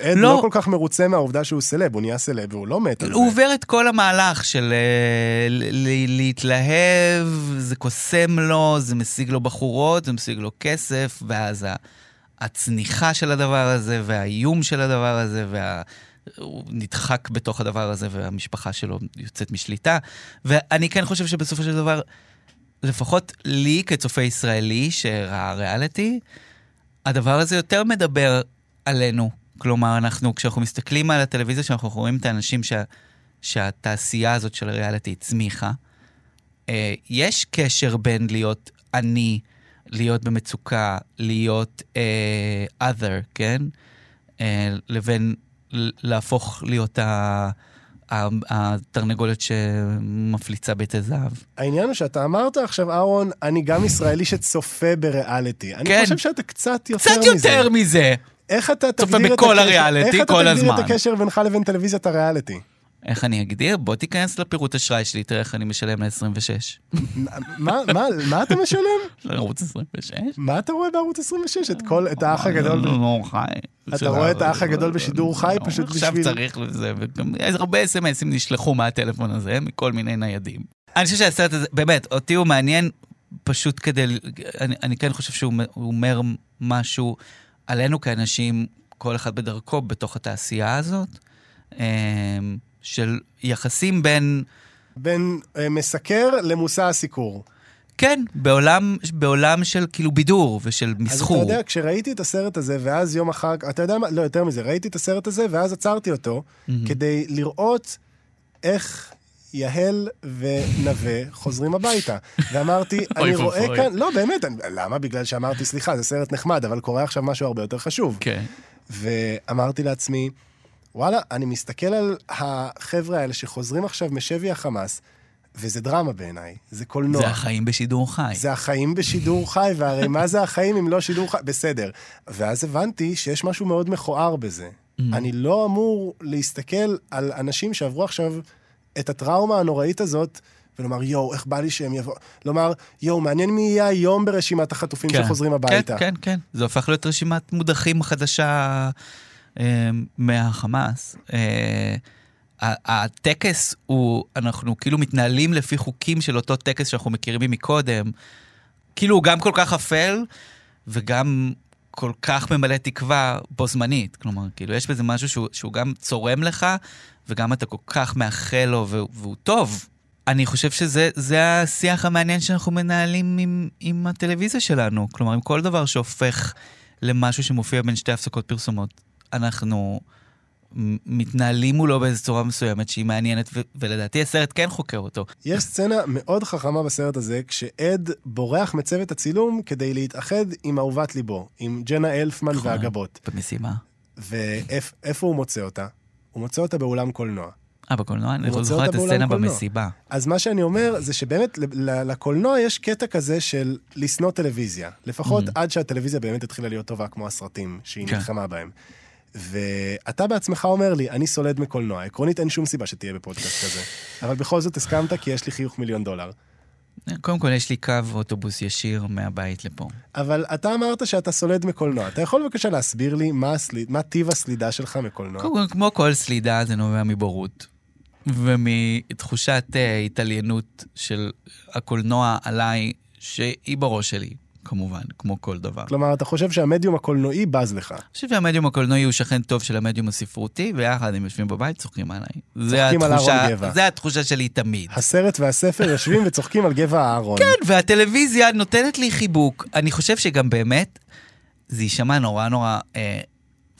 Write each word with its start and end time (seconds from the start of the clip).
אד 0.00 0.16
לא. 0.16 0.22
לא 0.34 0.38
כל 0.40 0.48
כך 0.50 0.68
מרוצה 0.68 1.08
מהעובדה 1.08 1.44
שהוא 1.44 1.60
סלב, 1.60 1.94
הוא 1.94 2.02
נהיה 2.02 2.18
סלב 2.18 2.54
והוא 2.54 2.68
לא 2.68 2.80
מת 2.80 3.02
על 3.02 3.08
זה. 3.08 3.14
הוא 3.14 3.28
עובר 3.28 3.50
את 3.54 3.64
כל 3.64 3.88
המהלך 3.88 4.44
של 4.44 4.72
אה, 4.72 5.48
ל- 5.50 5.68
ל- 5.72 6.16
להתלהב, 6.16 7.26
זה 7.58 7.76
קוסם 7.76 8.38
לו, 8.38 8.76
זה 8.80 8.94
משיג 8.94 9.30
לו 9.30 9.40
בחורות, 9.40 10.04
זה 10.04 10.12
משיג 10.12 10.38
לו 10.38 10.50
כסף, 10.60 11.22
ואז 11.26 11.66
הצניחה 12.40 13.14
של 13.14 13.30
הדבר 13.30 13.66
הזה, 13.68 14.02
והאיום 14.04 14.62
של 14.62 14.80
הדבר 14.80 15.18
הזה, 15.18 15.46
וה... 15.50 15.82
הוא 16.38 16.62
נדחק 16.70 17.28
בתוך 17.30 17.60
הדבר 17.60 17.90
הזה, 17.90 18.08
והמשפחה 18.10 18.72
שלו 18.72 18.98
יוצאת 19.16 19.50
משליטה. 19.52 19.98
ואני 20.44 20.88
כן 20.88 21.04
חושב 21.04 21.26
שבסופו 21.26 21.62
של 21.62 21.74
דבר, 21.76 22.00
לפחות 22.86 23.32
לי 23.44 23.82
כצופה 23.86 24.22
ישראלי 24.22 24.90
שראה 24.90 25.54
ריאליטי, 25.54 26.20
הדבר 27.06 27.38
הזה 27.38 27.56
יותר 27.56 27.84
מדבר 27.84 28.42
עלינו. 28.84 29.30
כלומר, 29.58 29.98
אנחנו, 29.98 30.34
כשאנחנו 30.34 30.60
מסתכלים 30.60 31.10
על 31.10 31.20
הטלוויזיה, 31.20 31.62
שאנחנו 31.64 31.88
רואים 31.88 32.16
את 32.16 32.26
האנשים 32.26 32.62
שה, 32.62 32.82
שהתעשייה 33.42 34.34
הזאת 34.34 34.54
של 34.54 34.68
הריאליטי 34.68 35.12
הצמיחה, 35.12 35.72
אה, 36.68 36.94
יש 37.10 37.46
קשר 37.50 37.96
בין 37.96 38.26
להיות 38.30 38.70
עני, 38.94 39.40
להיות 39.86 40.24
במצוקה, 40.24 40.98
להיות 41.18 41.82
אה, 41.96 42.90
other, 42.90 43.24
כן? 43.34 43.62
אה, 44.40 44.74
לבין 44.88 45.34
להפוך 46.02 46.62
להיות 46.66 46.98
ה... 46.98 47.50
התרנגולת 48.50 49.40
שמפליצה 49.40 50.74
ביתי 50.74 51.02
זהב. 51.02 51.32
העניין 51.58 51.84
הוא 51.84 51.94
שאתה 51.94 52.24
אמרת 52.24 52.56
עכשיו, 52.56 52.92
אהרון, 52.92 53.30
אני 53.42 53.62
גם 53.62 53.84
ישראלי 53.84 54.24
שצופה 54.24 54.96
בריאליטי. 54.96 55.74
אני 55.74 55.84
כן. 55.84 56.00
חושב 56.02 56.16
שאתה 56.18 56.42
קצת 56.42 56.90
יותר 56.90 57.04
קצת 57.10 57.18
מזה. 57.34 57.48
יותר 57.48 57.68
מזה. 57.68 58.14
איך 58.48 58.70
אתה 58.70 58.92
צופה 58.92 59.12
תגדיר 59.18 59.34
את 59.34 59.38
בכל 59.40 59.58
הקשר- 59.58 59.62
הריאליטי, 59.62 60.06
איך 60.16 60.24
אתה 60.24 60.32
כל 60.32 60.38
תגדיר 60.38 60.52
הזמן. 60.52 60.74
את 60.74 60.90
הקשר 60.90 61.14
בינך 61.14 61.40
לבין 61.44 61.64
טלוויזיית 61.64 62.06
הריאליטי? 62.06 62.60
איך 63.06 63.24
אני 63.24 63.42
אגדיר? 63.42 63.76
בוא 63.76 63.94
תיכנס 63.94 64.38
לפירוט 64.38 64.74
אשראי 64.74 65.04
שלי, 65.04 65.24
תראה 65.24 65.40
איך 65.40 65.54
אני 65.54 65.64
משלם 65.64 66.02
ל-26. 66.02 66.94
מה, 67.58 68.42
אתה 68.42 68.56
משלם? 68.62 68.80
לערוץ 69.24 69.62
26? 69.62 70.10
מה 70.36 70.58
אתה 70.58 70.72
רואה 70.72 70.90
בערוץ 70.90 71.18
26? 71.18 71.70
את 71.70 71.82
כל, 71.82 72.08
את 72.12 72.22
האח 72.22 72.46
הגדול? 72.46 72.78
לא, 72.78 73.20
חי. 73.24 73.44
אתה 73.94 74.08
רואה 74.08 74.30
את 74.30 74.42
האח 74.42 74.62
הגדול 74.62 74.90
בשידור 74.90 75.40
חי 75.40 75.56
פשוט 75.64 75.88
עכשיו 75.88 76.12
בשביל... 76.12 76.24
צריך 76.24 76.58
לזה, 76.58 76.92
וגם 76.98 77.32
הרבה 77.40 77.84
אס.אם.אסים 77.84 78.30
נשלחו 78.30 78.74
מהטלפון 78.74 79.30
הזה, 79.30 79.60
מכל 79.60 79.92
מיני 79.92 80.16
ניידים. 80.16 80.60
אני 80.96 81.04
חושב 81.04 81.16
שהסרט 81.16 81.52
הזה, 81.52 81.66
באמת, 81.72 82.06
אותי 82.12 82.34
הוא 82.34 82.46
מעניין 82.46 82.90
פשוט 83.44 83.80
כדי, 83.82 84.06
אני, 84.60 84.74
אני 84.82 84.96
כן 84.96 85.12
חושב 85.12 85.32
שהוא 85.32 85.52
הוא 85.74 85.86
אומר 85.86 86.20
משהו 86.60 87.16
עלינו 87.66 88.00
כאנשים, 88.00 88.66
כל 88.98 89.16
אחד 89.16 89.34
בדרכו, 89.34 89.82
בתוך 89.82 90.16
התעשייה 90.16 90.76
הזאת, 90.76 91.08
אמ, 91.78 92.56
של 92.86 93.18
יחסים 93.42 94.02
בין... 94.02 94.42
בין 94.96 95.40
אה, 95.56 95.68
מסקר 95.68 96.30
למושא 96.42 96.82
הסיקור. 96.82 97.44
כן, 97.98 98.24
בעולם, 98.34 98.96
בעולם 99.12 99.64
של 99.64 99.86
כאילו 99.92 100.10
בידור 100.10 100.60
ושל 100.64 100.88
אז 100.88 100.94
מסחור. 100.98 101.42
אתה 101.42 101.52
יודע, 101.52 101.62
כשראיתי 101.62 102.12
את 102.12 102.20
הסרט 102.20 102.56
הזה, 102.56 102.78
ואז 102.80 103.16
יום 103.16 103.28
אחר, 103.28 103.54
אתה 103.54 103.82
יודע 103.82 103.98
מה, 103.98 104.10
לא, 104.10 104.22
יותר 104.22 104.44
מזה, 104.44 104.62
ראיתי 104.62 104.88
את 104.88 104.94
הסרט 104.94 105.26
הזה, 105.26 105.46
ואז 105.50 105.72
עצרתי 105.72 106.10
אותו, 106.10 106.42
כדי 106.86 107.26
לראות 107.28 107.98
איך 108.62 109.12
יהל 109.54 110.08
ונווה 110.38 111.22
חוזרים 111.32 111.74
הביתה. 111.74 112.18
ואמרתי, 112.52 113.04
אני 113.16 113.36
רואה. 113.36 113.76
כאן, 113.76 113.94
לא, 113.94 114.10
באמת, 114.14 114.44
אני, 114.44 114.56
למה? 114.70 114.98
בגלל 114.98 115.24
שאמרתי, 115.24 115.64
סליחה, 115.64 115.96
זה 115.96 116.02
סרט 116.02 116.32
נחמד, 116.32 116.64
אבל 116.64 116.80
קורה 116.80 117.02
עכשיו 117.02 117.22
משהו 117.22 117.46
הרבה 117.46 117.62
יותר 117.62 117.78
חשוב. 117.78 118.16
כן. 118.20 118.44
ואמרתי 118.90 119.82
לעצמי, 119.82 120.30
וואלה, 120.96 121.18
אני 121.30 121.44
מסתכל 121.44 121.86
על 121.86 122.16
החבר'ה 122.28 123.20
האלה 123.20 123.32
שחוזרים 123.32 123.84
עכשיו 123.84 124.08
משבי 124.10 124.50
החמאס, 124.50 125.02
וזה 125.54 125.80
דרמה 125.80 126.12
בעיניי, 126.12 126.56
זה 126.70 126.84
קולנוע. 126.84 127.22
זה 127.22 127.28
החיים 127.28 127.64
בשידור 127.64 128.14
חי. 128.14 128.32
זה 128.36 128.52
החיים 128.52 128.94
בשידור 128.94 129.52
חי, 129.52 129.72
והרי 129.76 130.08
מה 130.08 130.26
זה 130.26 130.42
החיים 130.42 130.76
אם 130.76 130.88
לא 130.88 131.00
שידור 131.00 131.32
חי? 131.32 131.38
בסדר. 131.44 131.90
ואז 132.28 132.64
הבנתי 132.64 133.16
שיש 133.16 133.44
משהו 133.44 133.66
מאוד 133.66 133.90
מכוער 133.90 134.36
בזה. 134.36 134.68
Mm. 134.68 135.02
אני 135.12 135.32
לא 135.32 135.64
אמור 135.66 136.14
להסתכל 136.20 136.96
על 137.10 137.32
אנשים 137.32 137.74
שעברו 137.74 138.04
עכשיו 138.04 138.32
את 138.98 139.08
הטראומה 139.08 139.60
הנוראית 139.60 140.00
הזאת, 140.00 140.40
ולומר, 140.78 141.02
יואו, 141.02 141.34
איך 141.34 141.46
בא 141.46 141.60
לי 141.60 141.70
שהם 141.70 141.94
יבואו... 141.94 142.16
לומר, 142.44 142.72
יואו, 143.02 143.20
מעניין 143.20 143.50
מי 143.50 143.62
יהיה 143.62 143.86
היום 143.86 144.24
ברשימת 144.24 144.72
החטופים 144.72 145.10
כן. 145.10 145.24
שחוזרים 145.24 145.52
הביתה. 145.52 145.98
כן, 145.98 146.14
כן, 146.14 146.14
כן. 146.22 146.38
זה 146.52 146.62
הופך 146.62 146.88
להיות 146.88 147.06
רשימת 147.06 147.52
מודחים 147.52 148.02
חדשה 148.02 148.90
מהחמאס. 150.18 151.16
אה, 151.32 151.96
הטקס 152.62 153.74
הוא, 153.86 154.24
אנחנו 154.36 154.76
כאילו 154.76 154.98
מתנהלים 154.98 155.52
לפי 155.52 155.76
חוקים 155.76 156.20
של 156.20 156.36
אותו 156.36 156.56
טקס 156.56 156.88
שאנחנו 156.88 157.10
מכירים 157.10 157.50
מקודם. 157.50 158.10
כאילו 158.96 159.14
הוא 159.14 159.22
גם 159.22 159.40
כל 159.40 159.52
כך 159.54 159.72
אפל, 159.72 160.24
וגם 160.88 161.52
כל 161.90 162.12
כך 162.22 162.52
ממלא 162.52 162.76
תקווה 162.76 163.38
בו 163.50 163.66
זמנית. 163.66 164.16
כלומר, 164.16 164.42
כאילו 164.56 164.74
יש 164.74 164.90
בזה 164.90 165.02
משהו 165.02 165.28
שהוא, 165.28 165.48
שהוא 165.52 165.72
גם 165.72 165.92
צורם 165.98 166.42
לך, 166.42 166.66
וגם 167.28 167.52
אתה 167.52 167.66
כל 167.66 167.76
כך 167.86 168.16
מאחל 168.16 168.64
לו, 168.64 168.88
והוא, 168.88 169.36
טוב. 169.42 169.86
אני 170.28 170.46
חושב 170.46 170.70
שזה 170.70 171.10
זה 171.14 171.60
השיח 171.62 172.04
המעניין 172.04 172.40
שאנחנו 172.40 172.72
מנהלים 172.72 173.38
עם, 173.38 173.68
עם 173.80 174.06
הטלוויזיה 174.06 174.60
שלנו. 174.60 175.08
כלומר, 175.12 175.32
עם 175.32 175.40
כל 175.40 175.60
דבר 175.60 175.86
שהופך 175.86 176.54
למשהו 177.02 177.44
שמופיע 177.44 177.82
בין 177.82 177.96
שתי 177.96 178.12
הפסקות 178.12 178.48
פרסומות. 178.48 179.05
אנחנו 179.32 180.00
מתנהלים 181.06 181.74
מולו 181.74 182.00
באיזו 182.00 182.22
צורה 182.22 182.42
מסוימת 182.44 182.88
שהיא 182.88 183.04
מעניינת, 183.04 183.50
ו- 183.54 183.60
ולדעתי 183.76 184.22
הסרט 184.22 184.52
כן 184.54 184.68
חוקר 184.70 184.98
אותו. 184.98 185.26
יש 185.44 185.62
סצנה 185.64 185.96
מאוד 186.06 186.44
חכמה 186.44 186.82
בסרט 186.82 187.16
הזה, 187.16 187.40
כשעד 187.48 188.10
בורח 188.24 188.74
מצוות 188.74 189.10
הצילום 189.10 189.62
כדי 189.66 189.94
להתאחד 189.94 190.44
עם 190.64 190.78
אהובת 190.78 191.14
ליבו, 191.14 191.48
עם 191.58 191.82
ג'נה 191.86 192.14
אלפמן 192.14 192.52
נכון. 192.52 192.66
והגבות. 192.70 193.20
במשימה. 193.28 193.72
ואיפה 194.16 195.26
הוא 195.26 195.36
מוצא 195.36 195.60
אותה? 195.60 195.86
הוא 196.32 196.40
מוצא 196.40 196.62
אותה 196.62 196.78
באולם 196.78 197.12
קולנוע. 197.12 197.50
אה, 197.90 197.96
בקולנוע? 197.96 198.34
אני 198.34 198.48
רוצה 198.50 198.62
זוכר 198.62 198.84
את 198.84 198.94
הסצנה. 198.94 199.26
במסיבה. 199.26 199.88
אז 200.10 200.26
מה 200.26 200.38
שאני 200.38 200.62
אומר 200.62 200.94
זה 201.00 201.12
שבאמת 201.12 201.58
לקולנוע 201.82 202.60
יש 202.60 202.78
קטע 202.78 203.06
כזה 203.06 203.40
של 203.40 203.78
לשנוא 203.96 204.30
טלוויזיה. 204.30 204.90
לפחות 205.06 205.48
Mhm. 205.48 205.52
עד 205.54 205.70
שהטלוויזיה 205.70 206.20
באמת 206.20 206.44
התחילה 206.44 206.68
להיות 206.68 206.86
טובה 206.86 207.08
כמו 207.08 207.26
הסרטים 207.26 207.80
שהיא 207.84 208.06
כן. 208.06 208.14
נלחמה 208.16 208.46
בהם. 208.46 208.70
ואתה 209.34 210.26
בעצמך 210.26 210.64
אומר 210.64 210.94
לי, 210.94 211.10
אני 211.10 211.26
סולד 211.26 211.60
מקולנוע. 211.60 212.04
עקרונית 212.04 212.40
אין 212.40 212.48
שום 212.48 212.66
סיבה 212.66 212.86
שתהיה 212.86 213.14
בפודקאסט 213.14 213.64
כזה. 213.64 213.80
אבל 214.22 214.34
בכל 214.34 214.60
זאת 214.60 214.76
הסכמת 214.76 215.12
כי 215.20 215.30
יש 215.30 215.46
לי 215.46 215.52
חיוך 215.52 215.78
מיליון 215.78 216.04
דולר. 216.04 216.30
קודם 217.20 217.38
כל, 217.38 217.52
יש 217.52 217.70
לי 217.70 217.76
קו 217.76 217.92
אוטובוס 218.14 218.62
ישיר 218.62 219.06
מהבית 219.06 219.64
לפה. 219.64 219.88
אבל 220.14 220.44
אתה 220.54 220.74
אמרת 220.74 221.06
שאתה 221.06 221.32
סולד 221.32 221.66
מקולנוע. 221.66 222.08
אתה 222.08 222.20
יכול 222.20 222.42
בבקשה 222.42 222.70
להסביר 222.70 223.14
לי 223.14 223.32
מה, 223.32 223.52
הסליד, 223.52 223.90
מה 223.90 224.02
טיב 224.02 224.28
הסלידה 224.28 224.72
שלך 224.72 224.96
מקולנוע? 224.96 225.42
קודם 225.42 225.54
כל, 225.54 225.72
כמו 225.72 225.94
כל 225.94 226.14
סלידה, 226.14 226.64
זה 226.64 226.76
נובע 226.76 227.02
מבורות. 227.02 227.66
ומתחושת 228.26 229.64
אה, 229.74 229.98
התעליינות 229.98 230.84
של 230.94 231.30
הקולנוע 231.74 232.38
עליי, 232.42 232.92
שהיא 233.18 233.76
בראש 233.78 234.10
שלי, 234.10 234.30
כמובן, 234.66 235.00
כמו 235.18 235.40
כל 235.40 235.58
דבר. 235.58 235.80
אני 235.80 235.88
כלומר, 235.88 236.14
אתה 236.14 236.24
חושב 236.24 236.50
שהמדיום 236.50 236.94
הקולנועי 236.94 237.46
בז 237.46 237.74
לך. 237.74 237.94
חושב 238.14 238.28
שהמדיום 238.28 238.66
הקולנועי 238.66 239.02
הוא 239.02 239.12
שכן 239.12 239.42
טוב 239.42 239.62
של 239.62 239.76
המדיום 239.76 240.08
הספרותי, 240.08 240.72
ויחד 240.76 241.14
הם 241.14 241.24
יושבים 241.24 241.48
בבית, 241.48 241.78
צוחקים 241.78 242.10
עליי. 242.10 242.26
צוחקים 242.70 243.02
על 243.02 243.12
אהרון 243.12 243.50
גבע. 243.50 243.70
זה 243.70 243.86
התחושה 243.86 244.24
שלי 244.24 244.48
תמיד. 244.48 244.90
הסרט 244.94 245.40
והספר 245.40 245.90
יושבים 245.90 246.22
וצוחקים 246.26 246.66
על 246.66 246.72
גבע 246.72 247.00
אהרון. 247.00 247.38
כן, 247.38 247.66
והטלוויזיה 247.66 248.52
נותנת 248.52 248.98
לי 248.98 249.10
חיבוק. 249.10 249.66
אני 249.74 249.90
חושב 249.90 250.16
שגם 250.16 250.50
באמת, 250.50 250.98
זה 251.68 251.82
יישמע 251.82 252.18
נורא 252.18 252.48
נורא 252.48 252.78
אה, 252.96 253.20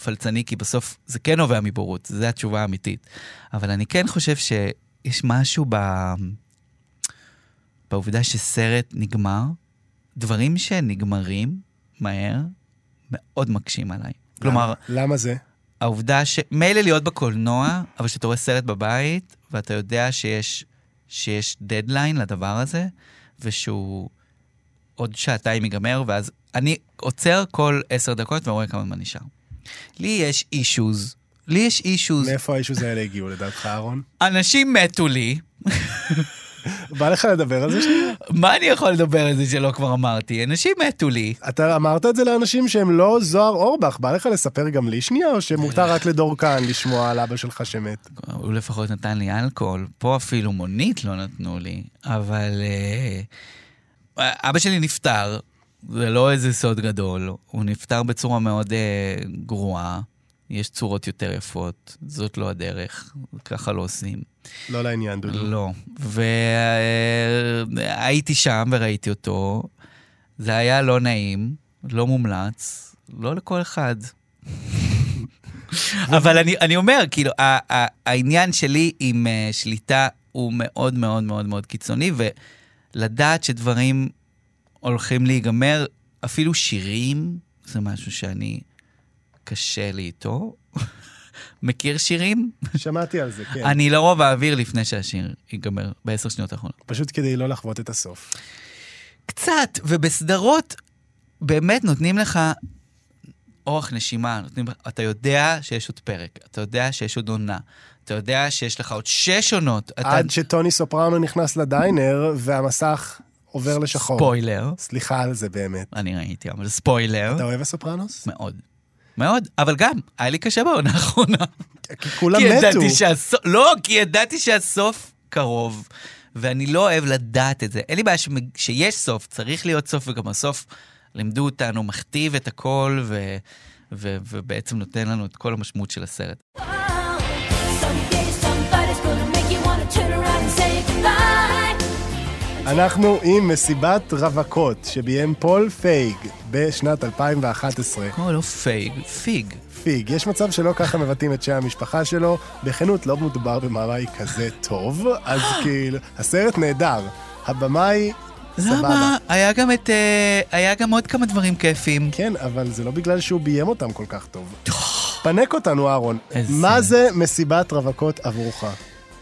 פלצני, 0.05 0.45
כי 0.45 0.57
בסוף 0.57 0.97
זה 1.07 1.19
כן 1.19 1.37
נובע 1.37 1.61
מבורות, 1.63 2.09
זו 2.13 2.25
התשובה 2.25 2.61
האמיתית. 2.61 3.07
אבל 3.55 3.71
אני 3.71 3.87
כן 3.87 4.07
חושב 4.07 4.37
שיש 4.37 5.25
משהו 5.25 5.67
ב... 5.69 5.77
בעובדה 7.91 8.23
שסרט 8.23 8.87
נגמר, 8.95 9.43
דברים 10.17 10.59
שנגמרים 10.59 11.61
מהר, 12.01 12.37
מאוד 13.11 13.51
מקשים 13.51 13.91
עליי. 13.91 14.13
כלומר, 14.43 14.73
למה 14.89 15.17
זה? 15.17 15.37
העובדה 15.81 16.25
ש... 16.25 16.41
מילא 16.51 16.81
להיות 16.81 17.05
בקולנוע, 17.05 17.83
אבל 17.99 18.09
כשאתה 18.09 18.27
רואה 18.27 18.37
סרט 18.37 18.65
בבית, 18.65 19.37
ואתה 19.51 19.75
יודע 19.75 20.13
שיש, 20.13 20.65
שיש 21.09 21.57
דדליין 21.63 22.17
לדבר 22.17 22.57
הזה, 22.57 22.87
ושהוא 23.41 24.09
עוד 24.95 25.17
שעתיים 25.17 25.65
ייגמר, 25.65 26.05
ואז 26.07 26.31
אני 26.55 26.77
עוצר 26.97 27.45
כל 27.51 27.81
עשר 27.91 28.15
דקות 28.15 28.49
ורואה 28.49 28.67
כמה 28.67 28.83
זמן 28.83 28.99
נשאר. 28.99 29.21
לי 29.99 30.09
יש 30.09 30.45
אישוז, 30.53 31.15
לי 31.49 31.59
יש 31.59 31.81
אישוז. 31.85 32.29
מאיפה 32.29 32.55
האישוז 32.55 32.83
האלה 32.83 33.01
הגיעו 33.01 33.29
לדעתך, 33.29 33.67
אהרון? 33.67 34.03
אנשים 34.21 34.73
מתו 34.73 35.09
לי, 35.09 35.39
בא 36.91 37.09
לך 37.09 37.29
לדבר 37.33 37.63
על 37.63 37.71
זה 37.71 37.83
שנייה? 37.83 38.15
מה 38.31 38.57
אני 38.57 38.67
יכול 38.67 38.91
לדבר 38.91 39.27
על 39.27 39.37
זה 39.37 39.47
שלא 39.47 39.71
כבר 39.71 39.95
אמרתי? 39.95 40.45
אנשים 40.45 40.73
מתו 40.89 41.09
לי. 41.09 41.35
אתה 41.49 41.77
אמרת 41.77 42.07
את 42.07 42.17
זה 42.17 42.25
לאנשים 42.25 42.69
שהם 42.69 42.99
לא 42.99 43.19
זוהר 43.21 43.53
אורבך, 43.53 43.97
בא 44.01 44.13
לך 44.13 44.27
לספר 44.27 44.69
גם 44.69 44.89
לי 44.89 45.01
שנייה, 45.01 45.31
או 45.31 45.41
שמותר 45.41 45.91
רק 45.91 46.07
לדור 46.07 46.37
כאן 46.37 46.65
לשמוע 46.69 47.11
על 47.11 47.19
אבא 47.19 47.37
שלך 47.37 47.67
שמת? 47.67 48.09
הוא 48.33 48.53
לפחות 48.53 48.91
נתן 48.91 49.19
לי 49.19 49.33
אלכוהול, 49.33 49.87
פה 49.99 50.17
אפילו 50.17 50.53
מונית 50.53 51.05
לא 51.05 51.17
נתנו 51.17 51.59
לי, 51.59 51.83
אבל 52.05 52.63
אה, 54.19 54.33
אבא 54.43 54.59
שלי 54.59 54.81
נפטר, 54.81 55.39
זה 55.93 56.11
לא 56.11 56.33
איזה 56.33 56.53
סוד 56.53 56.81
גדול, 56.81 57.31
הוא 57.47 57.65
נפטר 57.65 58.03
בצורה 58.03 58.39
מאוד 58.39 58.73
אה, 58.73 59.15
גרועה, 59.47 60.01
יש 60.51 60.71
צורות 60.71 61.07
יותר 61.07 61.33
יפות, 61.33 61.97
זאת 62.07 62.39
לא 62.39 62.49
הדרך, 62.49 63.15
ככה 63.45 63.73
לא 63.73 63.83
עושים. 63.83 64.23
לא 64.69 64.83
לעניין, 64.83 65.21
דודו. 65.21 65.45
לא. 65.45 65.71
והייתי 67.69 68.35
שם 68.35 68.65
וראיתי 68.71 69.11
אותו, 69.11 69.63
זה 70.39 70.57
היה 70.57 70.83
לא 70.83 71.01
נעים, 71.01 71.55
לא 71.85 72.07
מומלץ, 72.07 72.95
לא 73.19 73.35
לכל 73.35 73.61
אחד. 73.61 73.97
אבל 76.17 76.39
אני, 76.39 76.55
אני 76.61 76.77
אומר, 76.77 77.05
כאילו, 77.11 77.31
העניין 78.07 78.53
שלי 78.53 78.93
עם 79.01 79.27
uh, 79.27 79.53
שליטה 79.53 80.09
הוא 80.33 80.53
מאוד 80.57 80.95
מאוד 80.95 81.25
מאוד 81.25 81.47
מאוד 81.47 81.67
קיצוני, 81.67 82.11
ולדעת 82.95 83.45
שדברים 83.45 84.09
הולכים 84.81 85.27
להיגמר, 85.27 85.87
אפילו 86.25 86.55
שירים, 86.55 87.39
זה 87.65 87.81
משהו 87.81 88.13
שאני, 88.13 88.61
קשה 89.47 89.93
לי 89.93 90.03
איתו. 90.03 90.57
מכיר 91.63 91.99
שירים? 91.99 92.51
שמעתי 92.77 93.21
על 93.21 93.31
זה, 93.31 93.45
כן. 93.45 93.67
אני 93.67 93.91
לרוב 93.91 94.21
אעביר 94.21 94.55
לפני 94.55 94.85
שהשיר 94.85 95.35
ייגמר, 95.53 95.93
בעשר 96.05 96.29
שניות 96.29 96.53
האחרונות. 96.53 96.77
פשוט 96.87 97.11
כדי 97.15 97.37
לא 97.37 97.49
לחוות 97.49 97.81
את 97.81 97.89
הסוף. 97.89 98.35
קצת, 99.27 99.79
ובסדרות 99.85 100.75
באמת 101.41 101.85
נותנים 101.85 102.19
לך 102.19 102.39
אורך 103.67 103.93
נשימה, 103.93 104.41
נותנים, 104.41 104.67
אתה 104.89 105.03
יודע 105.03 105.59
שיש 105.63 105.89
עוד 105.89 106.01
פרק, 106.01 106.39
אתה 106.51 106.61
יודע 106.61 106.93
שיש 106.93 107.17
עוד 107.17 107.29
עונה, 107.29 107.59
אתה 108.05 108.15
יודע 108.15 108.51
שיש 108.51 108.81
לך 108.81 108.93
עוד 108.93 109.07
שש 109.07 109.53
עונות. 109.53 109.93
אתה... 110.01 110.17
עד 110.17 110.31
שטוני 110.31 110.71
סופרנו 110.71 111.19
נכנס 111.19 111.57
לדיינר, 111.57 112.35
והמסך 112.37 113.21
עובר 113.45 113.79
לשחור. 113.79 114.19
ספוילר, 114.19 114.73
סליחה 114.79 115.23
על 115.23 115.35
זה 115.35 115.49
באמת. 115.49 115.87
אני 115.97 116.17
ראיתי, 116.17 116.51
אבל 116.51 116.69
ספוילר, 116.69 117.33
אתה 117.37 117.45
אוהב 117.45 117.61
הסופרנוס? 117.61 118.27
מאוד. 118.27 118.61
מאוד, 119.19 119.49
אבל 119.59 119.77
גם, 119.77 119.93
היה 120.19 120.31
לי 120.31 120.39
קשה 120.39 120.65
בעונה 120.65 120.91
האחרונה. 120.91 121.39
כי 122.01 122.09
כולם 122.09 122.41
כי 122.41 122.49
מתו. 122.69 122.91
שהסוף, 122.95 123.41
לא, 123.45 123.73
כי 123.83 123.93
ידעתי 123.93 124.39
שהסוף 124.39 125.13
קרוב, 125.29 125.89
ואני 126.37 126.67
לא 126.67 126.81
אוהב 126.81 127.05
לדעת 127.05 127.65
את 127.65 127.73
זה. 127.73 127.81
אין 127.89 127.97
לי 127.97 128.03
בעיה 128.03 128.19
שמג- 128.19 128.57
שיש 128.57 128.95
סוף, 128.95 129.27
צריך 129.27 129.67
להיות 129.67 129.89
סוף, 129.89 130.09
וגם 130.09 130.29
הסוף 130.29 130.67
לימדו 131.15 131.45
אותנו, 131.45 131.83
מכתיב 131.83 132.35
את 132.35 132.49
הכל, 132.49 133.01
ו... 133.05 133.37
ו- 133.93 134.17
ובעצם 134.31 134.79
נותן 134.79 135.09
לנו 135.09 135.27
את 135.27 135.37
כל 135.37 135.53
המשמעות 135.53 135.91
של 135.91 136.03
הסרט. 136.03 136.37
Someday 136.59 136.63
אנחנו 142.67 143.19
עם 143.23 143.49
מסיבת 143.49 144.13
רווקות 144.13 144.85
שביים 144.85 145.35
פול 145.39 145.71
פייג 145.71 146.17
בשנת 146.51 147.05
2011. 147.05 148.11
כמו 148.11 148.33
לא 148.33 148.41
פייג, 148.41 148.93
פיג. 149.03 149.55
פיג, 149.83 150.11
יש 150.11 150.27
מצב 150.27 150.51
שלא 150.51 150.73
ככה 150.77 150.99
מבטאים 150.99 151.33
את 151.33 151.43
שם 151.43 151.53
המשפחה 151.53 152.05
שלו, 152.05 152.39
בכנות 152.65 153.07
לא 153.07 153.17
מדובר 153.17 153.59
בבמאי 153.59 154.07
כזה 154.19 154.49
טוב, 154.61 155.07
אז 155.25 155.41
כאילו, 155.63 155.99
הסרט 156.19 156.59
נהדר. 156.59 157.01
הבמאי, 157.47 158.13
סבבה. 158.61 158.77
למה? 158.77 159.17
היה 159.29 159.53
גם 159.53 159.73
את... 159.73 159.91
אה, 159.91 160.41
היה 160.53 160.75
גם 160.75 160.91
עוד 160.91 161.07
כמה 161.07 161.27
דברים 161.27 161.57
כיפים. 161.57 162.11
כן, 162.13 162.33
אבל 162.37 162.71
זה 162.71 162.85
לא 162.85 162.91
בגלל 162.91 163.21
שהוא 163.21 163.41
ביים 163.41 163.69
אותם 163.69 163.93
כל 163.93 164.07
כך 164.09 164.27
טוב. 164.27 164.55
פנק 165.23 165.55
אותנו, 165.55 165.89
אהרון. 165.89 166.19
מה 166.49 166.81
זה 166.81 167.09
מסיבת 167.15 167.73
רווקות 167.73 168.21
עבורך? 168.21 168.65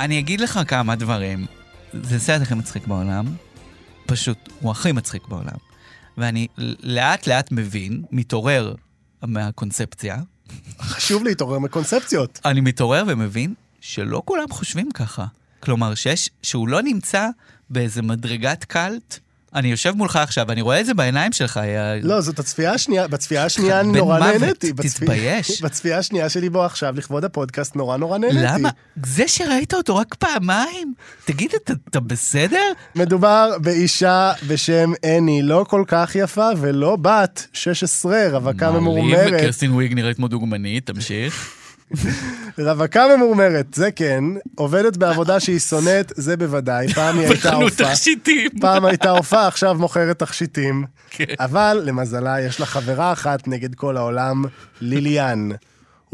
אני 0.00 0.18
אגיד 0.18 0.40
לך 0.40 0.60
כמה 0.66 0.96
דברים. 0.96 1.63
זה 2.02 2.16
הסרט 2.16 2.42
הכי 2.42 2.54
מצחיק 2.54 2.86
בעולם. 2.86 3.26
פשוט, 4.06 4.38
הוא 4.60 4.70
הכי 4.70 4.92
מצחיק 4.92 5.28
בעולם. 5.28 5.56
ואני 6.18 6.46
לאט 6.82 7.26
לאט 7.26 7.52
מבין, 7.52 8.02
מתעורר 8.10 8.74
מהקונספציה, 9.22 10.16
חשוב 10.80 11.24
להתעורר 11.24 11.58
מקונספציות. 11.58 12.40
אני 12.44 12.60
מתעורר 12.60 13.04
ומבין 13.06 13.54
שלא 13.80 14.22
כולם 14.24 14.46
חושבים 14.50 14.90
ככה. 14.94 15.26
כלומר, 15.60 15.94
שיש, 15.94 16.30
שהוא 16.42 16.68
לא 16.68 16.82
נמצא 16.82 17.28
באיזה 17.70 18.02
מדרגת 18.02 18.64
קאלט. 18.64 19.18
אני 19.54 19.68
יושב 19.68 19.92
מולך 19.96 20.16
עכשיו, 20.16 20.44
ואני 20.48 20.60
רואה 20.60 20.80
את 20.80 20.86
זה 20.86 20.94
בעיניים 20.94 21.32
שלך. 21.32 21.60
לא, 22.02 22.20
זאת 22.20 22.38
הצפייה 22.38 22.72
השנייה, 22.72 23.08
בצפייה 23.08 23.44
השנייה 23.44 23.80
אני 23.80 23.98
נורא 23.98 24.18
נהניתי. 24.18 24.72
תתבייש. 24.72 25.60
בצפייה 25.64 25.98
השנייה 25.98 26.28
שלי 26.28 26.48
בו 26.48 26.64
עכשיו, 26.64 26.94
לכבוד 26.96 27.24
הפודקאסט, 27.24 27.76
נורא 27.76 27.96
נורא 27.96 28.18
נהניתי. 28.18 28.40
למה? 28.42 28.70
זה 29.06 29.28
שראית 29.28 29.74
אותו 29.74 29.96
רק 29.96 30.14
פעמיים? 30.14 30.94
תגיד, 31.24 31.52
אתה, 31.54 32.00
בסדר? 32.00 32.72
מדובר 32.94 33.50
באישה 33.62 34.32
בשם 34.48 34.92
אני, 35.04 35.42
לא 35.42 35.64
כל 35.68 35.84
כך 35.86 36.14
יפה 36.14 36.48
ולא 36.56 36.96
בת 36.96 37.46
16, 37.52 38.28
רווקה 38.30 38.66
מעליב, 38.66 38.80
ממורמרת. 38.80 39.40
קרסטין 39.40 39.72
וויג 39.72 39.94
נראית 39.94 40.16
כמו 40.16 40.28
דוגמנית, 40.28 40.86
תמשיך. 40.86 41.63
רווקה 42.58 43.16
ממורמרת, 43.16 43.74
זה 43.74 43.90
כן. 43.90 44.24
עובדת 44.54 44.96
בעבודה 44.96 45.40
שהיא 45.40 45.58
שונאת, 45.58 46.12
זה 46.16 46.36
בוודאי. 46.36 46.88
פעם 46.88 47.18
היא 47.18 47.28
הייתה 47.28 47.48
בחנות 47.48 47.62
עופה. 47.62 47.84
תכשיטים. 47.84 48.50
פעם 48.60 48.84
הייתה 48.84 49.10
עופה, 49.10 49.46
עכשיו 49.46 49.74
מוכרת 49.74 50.18
תכשיטים. 50.18 50.84
כן. 51.10 51.24
אבל 51.40 51.82
למזלה, 51.84 52.40
יש 52.40 52.60
לה 52.60 52.66
חברה 52.66 53.12
אחת 53.12 53.48
נגד 53.48 53.74
כל 53.74 53.96
העולם, 53.96 54.44
ליליאן. 54.80 55.48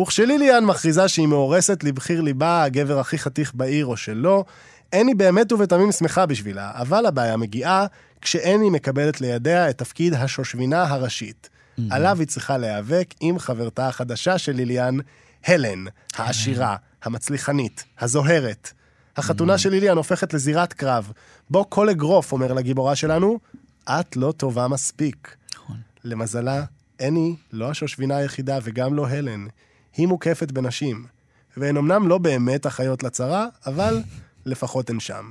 וכשליליאן 0.00 0.64
מכריזה 0.64 1.08
שהיא 1.08 1.26
מאורסת 1.26 1.84
לבחיר 1.84 2.20
ליבה, 2.20 2.62
הגבר 2.62 2.98
הכי 2.98 3.18
חתיך 3.18 3.52
בעיר 3.54 3.86
או 3.86 3.96
שלא, 3.96 4.44
אני 4.92 5.14
באמת 5.14 5.52
ובתמים 5.52 5.92
שמחה 5.92 6.26
בשבילה, 6.26 6.70
אבל 6.74 7.06
הבעיה 7.06 7.36
מגיעה 7.36 7.86
כשאני 8.20 8.70
מקבלת 8.70 9.20
לידיה 9.20 9.70
את 9.70 9.78
תפקיד 9.78 10.14
השושבינה 10.14 10.82
הראשית. 10.82 11.48
עליו 11.90 12.16
היא 12.18 12.26
צריכה 12.26 12.58
להיאבק 12.58 13.14
עם 13.20 13.38
חברתה 13.38 13.88
החדשה 13.88 14.38
של 14.38 14.52
ליליאן, 14.52 14.96
הלן, 15.44 15.84
העשירה, 16.16 16.76
המצליחנית, 17.02 17.84
הזוהרת. 17.98 18.72
החתונה 19.16 19.58
של 19.58 19.70
ליליאן 19.70 19.96
הופכת 19.96 20.34
לזירת 20.34 20.72
קרב, 20.72 21.12
בו 21.50 21.70
כל 21.70 21.88
אגרוף 21.88 22.32
אומר 22.32 22.52
לגיבורה 22.52 22.96
שלנו, 22.96 23.38
את 23.84 24.16
לא 24.16 24.32
טובה 24.36 24.68
מספיק. 24.68 25.36
נכון. 25.54 25.76
למזלה, 26.04 26.64
אני 27.00 27.36
לא 27.52 27.70
השושבינה 27.70 28.16
היחידה 28.16 28.58
וגם 28.62 28.94
לא 28.94 29.08
הלן. 29.08 29.46
היא 29.96 30.08
מוקפת 30.08 30.52
בנשים. 30.52 31.06
והן 31.56 31.76
אמנם 31.76 32.08
לא 32.08 32.18
באמת 32.18 32.66
אחיות 32.66 33.02
לצרה, 33.02 33.46
אבל 33.66 34.02
לפחות 34.46 34.90
הן 34.90 35.00
שם. 35.00 35.30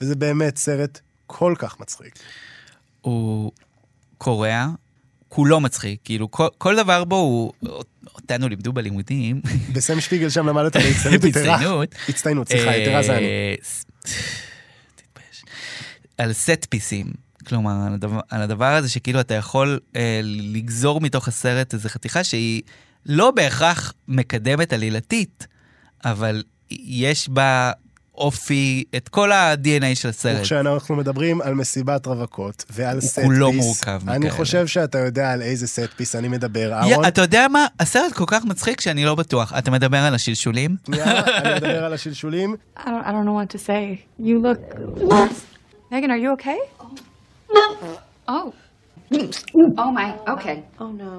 וזה 0.00 0.16
באמת 0.16 0.56
סרט 0.56 1.00
כל 1.26 1.54
כך 1.58 1.80
מצחיק. 1.80 2.14
הוא 3.00 3.52
קורע, 4.18 4.66
כולו 5.28 5.60
מצחיק, 5.60 6.00
כאילו 6.04 6.30
כל, 6.30 6.48
כל 6.58 6.76
דבר 6.76 7.04
בו 7.04 7.16
הוא, 7.16 7.52
אותנו 8.14 8.48
לימדו 8.48 8.72
בלימודים. 8.72 9.40
בסם 9.72 10.00
שפיגל 10.00 10.28
שם 10.28 10.46
למדת 10.46 10.76
יתרה. 10.90 11.18
בהצטיינות. 11.18 11.94
הצטיינות, 12.08 12.48
סליחה, 12.48 12.76
יתרה 12.76 13.02
זה 13.02 13.16
אני. 13.16 13.26
אה, 13.26 13.54
תתבייש. 14.96 15.44
על 16.18 16.32
סט 16.32 16.66
פיסים. 16.68 17.06
כלומר, 17.46 17.86
על 17.86 17.94
הדבר, 17.94 18.20
על 18.30 18.42
הדבר 18.42 18.74
הזה 18.74 18.88
שכאילו 18.88 19.20
אתה 19.20 19.34
יכול 19.34 19.80
אה, 19.96 20.20
לגזור 20.24 21.00
מתוך 21.00 21.28
הסרט 21.28 21.74
איזו 21.74 21.88
חתיכה 21.88 22.24
שהיא 22.24 22.62
לא 23.06 23.30
בהכרח 23.30 23.94
מקדמת 24.08 24.72
עלילתית, 24.72 25.46
אבל 26.04 26.42
יש 26.70 27.28
בה 27.28 27.72
אופי, 28.18 28.84
את 28.96 29.08
כל 29.08 29.32
ה-DNA 29.32 29.94
של 29.94 30.08
הסרט. 30.08 30.40
וכשאנחנו 30.40 30.96
מדברים 30.96 31.40
על 31.40 31.54
מסיבת 31.54 32.06
רווקות 32.06 32.64
ועל 32.70 33.00
סט 33.00 33.14
פיס, 33.14 33.24
כולו 33.24 33.52
מורכב 33.52 34.08
אני 34.08 34.18
מכאלה. 34.18 34.32
חושב 34.32 34.66
שאתה 34.66 34.98
יודע 34.98 35.32
על 35.32 35.42
איזה 35.42 35.66
סט 35.66 35.90
פיס 35.96 36.16
אני 36.16 36.28
מדבר, 36.28 36.72
אהרון. 36.72 37.04
אתה 37.04 37.20
יודע 37.20 37.48
מה? 37.48 37.66
הסרט 37.80 38.12
כל 38.12 38.24
כך 38.26 38.44
מצחיק 38.44 38.80
שאני 38.80 39.04
לא 39.04 39.14
בטוח. 39.14 39.52
אתה 39.58 39.70
מדבר 39.70 39.98
על 39.98 40.14
השלשולים? 40.14 40.76
שנייה, 40.86 41.04
אני 41.04 41.54
מדבר 41.54 41.84
על 41.84 41.92
השלשולים. 41.92 42.54
I 42.76 42.80
don't, 42.80 43.06
I 43.06 43.10
don't 43.10 43.26
know 43.26 43.34
what 43.34 43.50
to 43.56 43.58
say. 43.58 43.98
You 44.20 44.38
look. 44.42 44.60
Megan, 45.92 46.10
are 46.10 46.22
you 46.24 46.32
okay? 46.36 46.58
Oh. 48.28 48.52
Oh 49.82 49.90
my. 49.98 50.08
Okay. 50.34 50.56
Oh 50.80 50.90
no. 51.02 51.12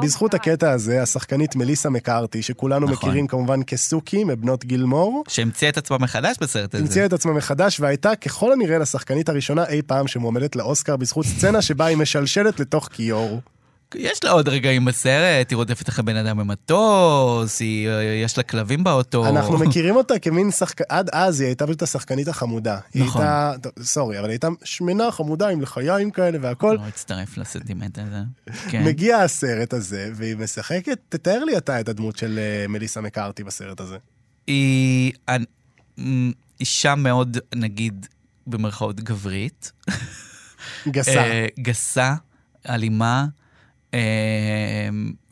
בזכות 0.00 0.34
הקטע 0.34 0.70
הזה, 0.70 1.02
השחקנית 1.02 1.56
מליסה 1.56 1.90
מקארתי, 1.90 2.42
שכולנו 2.42 2.86
נכון. 2.86 3.08
מכירים 3.08 3.26
כמובן 3.26 3.60
כסוכי 3.66 4.24
מבנות 4.24 4.64
גילמור, 4.64 5.24
שהמציאה 5.28 5.70
את 5.70 5.76
עצמה 5.76 5.98
מחדש 5.98 6.36
בסרט 6.40 6.74
הזה. 6.74 6.84
המציאה 6.84 7.06
את 7.06 7.12
עצמה 7.12 7.32
מחדש 7.32 7.80
והייתה 7.80 8.16
ככל 8.16 8.52
הנראה 8.52 8.78
לשחקנית 8.78 9.28
הראשונה 9.28 9.66
אי 9.66 9.82
פעם 9.82 10.06
שמועמדת 10.06 10.56
לאוסקר 10.56 10.96
בזכות 10.96 11.26
סצנה 11.26 11.62
שבה 11.62 11.86
היא 11.86 11.96
משלשלת 11.96 12.60
לתוך 12.60 12.88
כיור. 12.92 13.40
יש 13.94 14.24
לה 14.24 14.30
עוד 14.30 14.48
רגעים 14.48 14.84
בסרט, 14.84 15.50
היא 15.50 15.56
רודפת 15.56 15.88
אחרי 15.88 16.02
בן 16.02 16.16
אדם 16.16 16.38
במטוס, 16.38 17.60
היא, 17.60 17.88
יש 18.24 18.36
לה 18.36 18.42
כלבים 18.42 18.84
באוטו. 18.84 19.28
אנחנו 19.28 19.58
מכירים 19.66 19.96
אותה 19.96 20.18
כמין 20.18 20.50
שחקנית, 20.50 20.90
עד 20.90 21.10
אז 21.12 21.40
היא 21.40 21.46
הייתה 21.46 21.66
פשוט 21.66 21.82
השחקנית 21.82 22.28
החמודה. 22.28 22.78
היא 22.94 23.04
נכון. 23.04 23.22
הייתה, 23.22 23.52
טוב, 23.62 23.72
סורי, 23.82 24.18
אבל 24.18 24.26
היא 24.26 24.32
הייתה 24.32 24.48
שמנה, 24.64 25.10
חמודה, 25.10 25.48
עם 25.48 25.60
לחיים 25.60 26.10
כאלה 26.10 26.38
והכל. 26.40 26.76
לא 26.80 26.88
אצטרף 26.88 27.38
לסנטימנט 27.38 27.98
הזה. 27.98 28.22
כן. 28.70 28.84
מגיע 28.84 29.18
הסרט 29.18 29.72
הזה, 29.72 30.10
והיא 30.14 30.36
משחקת, 30.36 30.98
תתאר 31.08 31.44
לי 31.44 31.56
אתה 31.56 31.80
את 31.80 31.88
הדמות 31.88 32.16
של 32.16 32.38
אה, 32.38 32.68
מליסה 32.68 33.00
מקארתי 33.00 33.44
בסרט 33.44 33.80
הזה. 33.80 33.96
היא 34.46 35.12
אישה 36.60 36.94
מאוד, 36.94 37.38
נגיד, 37.54 38.06
במרכאות 38.46 39.00
גברית. 39.00 39.72
גסה. 40.88 41.10
אה, 41.10 41.46
גסה, 41.60 42.14
אלימה. 42.68 43.26
אה, 43.94 43.98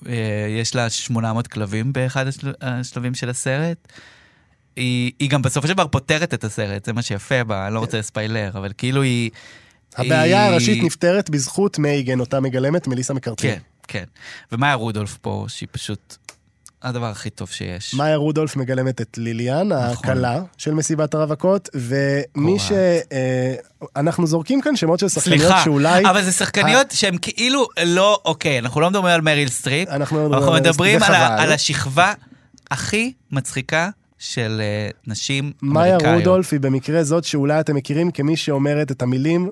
אה, 0.08 0.14
יש 0.60 0.74
לה 0.74 0.90
800 0.90 1.46
כלבים 1.46 1.92
באחד 1.92 2.26
השל- 2.26 2.52
השלבים 2.60 3.14
של 3.14 3.30
הסרט. 3.30 3.92
היא, 4.76 5.12
היא 5.18 5.30
גם 5.30 5.42
בסופו 5.42 5.66
של 5.68 5.72
דבר 5.74 5.86
פותרת 5.86 6.34
את 6.34 6.44
הסרט, 6.44 6.84
זה 6.84 6.92
מה 6.92 7.02
שיפה 7.02 7.44
בה, 7.44 7.66
אני 7.66 7.74
לא 7.74 7.78
רוצה 7.80 7.98
לספיילר, 7.98 8.50
אבל 8.54 8.72
כאילו 8.78 9.02
היא... 9.02 9.30
הבעיה 9.96 10.22
היא- 10.44 10.50
הראשית 10.52 10.84
נפתרת 10.84 11.30
בזכות 11.30 11.78
מייגן, 11.78 12.20
אותה 12.20 12.40
מגלמת 12.40 12.86
מליסה 12.86 13.14
מקארתי. 13.14 13.42
כן, 13.42 13.58
כן. 13.88 14.04
ומאיה 14.52 14.74
רודולף 14.74 15.16
פה, 15.20 15.44
שהיא 15.48 15.68
פשוט 15.72 16.16
הדבר 16.82 17.06
הכי 17.06 17.30
טוב 17.30 17.48
שיש. 17.48 17.94
מאיה 17.94 18.16
רודולף 18.16 18.56
מגלמת 18.56 19.00
את 19.00 19.18
ליליאן, 19.18 19.68
נכון. 19.68 19.96
הכלה 20.10 20.42
של 20.58 20.74
מסיבת 20.74 21.14
הרווקות, 21.14 21.68
ומי 21.74 22.58
ש... 22.58 22.72
אה, 22.72 23.54
אנחנו 23.96 24.26
זורקים 24.26 24.60
כאן 24.60 24.76
שמות 24.76 24.98
של 24.98 25.08
שחקניות 25.08 25.40
סליחה, 25.42 25.64
שאולי... 25.64 26.02
אבל 26.10 26.22
זה 26.22 26.32
שחקניות 26.32 26.90
שהן 26.90 27.16
כאילו 27.22 27.66
לא, 27.84 28.20
אוקיי, 28.24 28.58
אנחנו 28.58 28.80
לא 28.80 28.90
מדברים 28.90 29.14
על 29.14 29.20
מריל 29.20 29.48
סטריפ, 29.48 29.88
אנחנו 29.88 30.28
לא 30.28 30.36
אנחנו 30.36 30.52
מדברים 30.52 30.62
על- 30.62 30.62
מדברים 30.62 31.02
על, 31.02 31.14
ה-. 31.14 31.42
על 31.42 31.52
השכבה 31.52 32.12
הכי 32.70 33.12
מצחיקה 33.32 33.90
של 34.18 34.60
אה, 34.64 34.90
נשים 35.06 35.52
מאיה 35.62 35.94
אמריקאיות. 35.96 36.18
רודולף 36.26 36.52
היא 36.52 36.60
במקרה 36.60 37.04
זאת 37.04 37.24
שאולי 37.24 37.60
אתם 37.60 37.74
מכירים 37.76 38.10
כמי 38.10 38.36
שאומרת 38.36 38.90
את 38.90 39.02
המילים. 39.02 39.50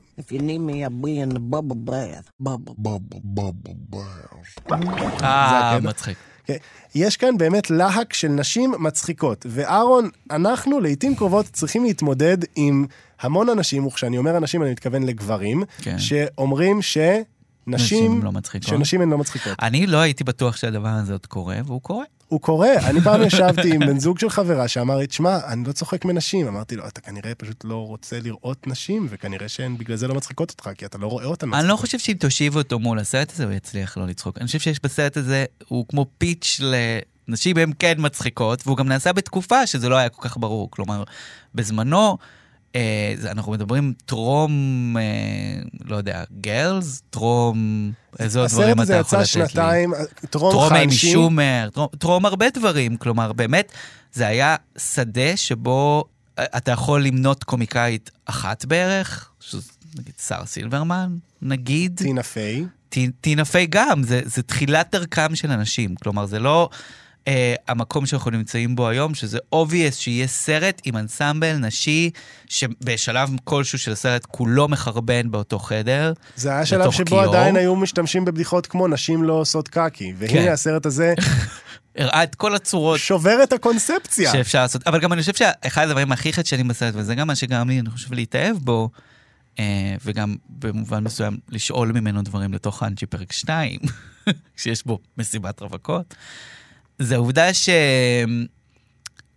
אה. 5.23 5.79
מצחיק. 5.83 6.17
כן, 6.49 6.57
יש 6.95 7.17
כאן 7.17 7.39
באמת 7.39 7.71
להק 7.71 8.13
של 8.13 8.29
נשים 8.29 8.75
מצחיקות. 8.79 9.47
ואהרון, 9.49 10.09
אנחנו 10.31 10.81
לעיתים 10.81 11.17
קרובות 11.17 11.47
צריכים 11.53 11.85
להתמודד 11.85 12.39
עם 12.57 12.87
המון 13.21 13.49
אנשים, 13.49 13.87
וכשאני 13.87 14.19
אומר 14.19 14.37
אנשים 14.37 14.63
אני 14.63 14.71
מתכוון 14.71 15.03
לגברים, 15.03 15.63
כן. 15.83 15.99
שאומרים 15.99 16.79
נשים 16.79 17.25
שנשים... 17.69 18.23
לא 18.23 18.33
מצחיקות. 18.33 18.69
שנשים 18.69 19.01
הן 19.01 19.11
לא 19.11 19.19
מצחיקות. 19.19 19.53
אני 19.63 19.87
לא 19.87 19.97
הייתי 19.97 20.25
בטוח 20.25 20.57
שהדבר 20.57 20.89
הזה 20.89 21.13
עוד 21.13 21.27
קורה, 21.27 21.57
והוא 21.65 21.81
קורה. 21.81 22.05
הוא 22.29 22.41
קורה. 22.41 22.73
אני 22.91 23.01
פעם 23.01 23.23
ישבתי 23.23 23.75
עם 23.75 23.81
בן 23.81 23.99
זוג 23.99 24.19
של 24.19 24.31
חברה 24.31 24.69
שאמר 24.69 24.97
לי, 24.97 25.07
תשמע, 25.07 25.39
אני 25.47 25.65
לא 25.65 25.73
צוחק 25.73 26.05
מנשים. 26.05 26.47
אמרתי 26.47 26.77
לו, 26.77 26.87
אתה 26.89 27.01
כנראה 27.01 27.35
פשוט 27.35 27.65
לא 27.65 27.87
רוצה 27.87 28.21
לראות 28.21 28.67
נשים, 28.67 29.07
וכנראה 29.11 29.49
שהן 29.49 29.79
בגלל 29.79 29.97
זה 29.97 30.09
לא 30.09 30.15
מצחיקות 30.15 30.51
אותך, 30.51 30.71
כי 30.79 30.87
אתה 30.87 30.99
לא 30.99 31.07
רואה 31.07 31.25
אותן 31.25 31.47
אני 31.47 31.69
לא 31.69 31.75
מצחיקות. 31.75 31.81
חושב 31.81 31.99
שאם 31.99 32.15
תושיבו 32.15 32.59
אותו 32.59 32.79
מול 32.79 32.99
הסרט 32.99 33.33
הזה, 33.33 33.45
הוא 33.45 33.53
יצליח 33.53 33.97
לא 33.99 34.07
לצחוק. 34.07 34.39
אני 34.39 34.47
חושב 34.47 34.59
שיש 34.59 34.81
בסרט 34.83 35.17
הזה, 35.17 35.45
הוא 35.69 35.85
כמו 35.89 36.07
פיץ' 36.19 36.61
לנשים 37.29 37.57
הן 37.57 37.73
כן 37.79 37.95
מצחיקות, 37.99 38.67
והוא 38.67 38.77
גם 38.77 38.89
נעשה 38.89 39.13
בתקופה 39.13 39.67
שזה 39.67 39.89
לא 39.89 39.97
היה 39.97 40.09
כל 40.09 40.29
כך 40.29 40.37
ברור. 40.37 40.71
כלומר, 40.71 41.05
בזמנו, 41.55 42.19
אנחנו 43.31 43.53
מדברים 43.53 43.93
טרום, 44.07 44.53
אה, 45.01 45.63
לא 45.85 45.97
יודע, 45.97 46.25
גרלס, 46.41 47.03
טרום, 47.11 47.93
איזה 48.19 48.39
עוד 48.39 48.47
הסרט 48.47 48.61
דברים 48.61 48.81
הזה 48.81 49.01
אתה 49.01 49.07
יכול 49.07 49.21
יצא 49.23 49.39
לתת 49.41 49.47
לי? 49.47 49.53
שנתיים, 49.53 49.93
טרום 50.31 50.53
טרום 50.53 50.75
אימי. 50.75 50.93
שומר, 50.93 51.69
טרום, 51.99 52.27
הרבה 52.27 52.47
דברים, 52.51 52.97
כלומר 52.97 53.33
באמת, 53.33 53.73
זה 54.13 54.27
היה 54.27 54.57
שדה 54.79 55.37
שבו 55.37 56.05
אה, 56.39 56.45
אתה 56.57 56.73
יכול 56.73 57.03
למנות 57.05 57.45
קומיקאית 57.45 58.11
אחת 58.25 58.65
בערך, 58.65 59.31
נגיד 59.99 60.15
שר 60.27 60.47
סילברמן, 60.47 61.17
נגיד. 61.43 62.01
טינה 62.03 62.23
פיי. 62.23 62.65
טינה 63.21 63.45
פיי 63.45 63.67
גם, 63.67 64.03
זה, 64.03 64.21
זה 64.25 64.43
תחילת 64.43 64.89
דרכם 64.93 65.35
של 65.35 65.51
אנשים. 65.51 65.95
כלומר, 65.95 66.27
זה 66.27 66.39
לא 66.39 66.69
אה, 67.29 67.55
המקום 67.69 68.07
שאנחנו 68.07 68.31
נמצאים 68.31 68.77
בו 68.77 68.89
היום, 68.89 69.15
שזה 69.15 69.39
obvious 69.55 69.95
שיהיה 69.95 70.27
סרט 70.27 70.83
עם 70.85 70.97
אנסמבל 70.97 71.53
נשי, 71.53 72.11
שבשלב 72.47 73.31
כלשהו 73.45 73.79
של 73.79 73.93
הסרט 73.93 74.27
כולו 74.27 74.69
מחרבן 74.69 75.31
באותו 75.31 75.59
חדר. 75.59 76.13
זה 76.37 76.51
היה 76.51 76.67
שלב 76.67 76.91
שבו 76.91 77.07
כיור. 77.07 77.23
עדיין 77.23 77.57
היו 77.57 77.77
משתמשים 77.77 78.25
בבדיחות 78.25 78.67
כמו 78.67 78.89
נשים 78.89 79.23
לא 79.23 79.33
עושות 79.33 79.69
קקי. 79.69 80.13
והנה 80.19 80.33
כן. 80.33 80.53
הסרט 80.53 80.87
הזה 80.87 81.15
הראה 81.99 82.23
את 82.23 82.35
כל 82.35 82.55
הצורות 82.55 83.01
שובר 83.01 83.43
את 83.43 83.53
הקונספציה. 83.53 84.33
שאפשר 84.33 84.63
לעשות. 84.63 84.87
אבל 84.87 85.01
גם 85.01 85.13
אני 85.13 85.21
חושב 85.21 85.35
שאחד 85.35 85.83
הדברים 85.83 86.13
הכי 86.13 86.33
חדשנים 86.33 86.69
בסרט, 86.69 86.95
וזה 86.97 87.15
גם 87.15 87.27
מה 87.27 87.35
שגרם 87.35 87.69
לי, 87.69 87.81
אני 87.81 87.91
חושב, 87.91 88.13
להתאהב 88.13 88.57
בו, 88.57 88.91
אה, 89.59 89.95
וגם 90.05 90.37
במובן 90.49 91.05
מסוים 91.05 91.37
לשאול 91.49 91.93
ממנו 91.93 92.23
דברים 92.23 92.55
לתוך 92.55 92.83
האנג'י 92.83 93.07
פרק 93.07 93.33
2, 93.33 93.81
שיש 94.57 94.87
בו 94.87 94.99
מסיבת 95.19 95.61
רווקות, 95.61 96.15
זה 96.99 97.15
העובדה 97.15 97.55
ש... 97.55 97.69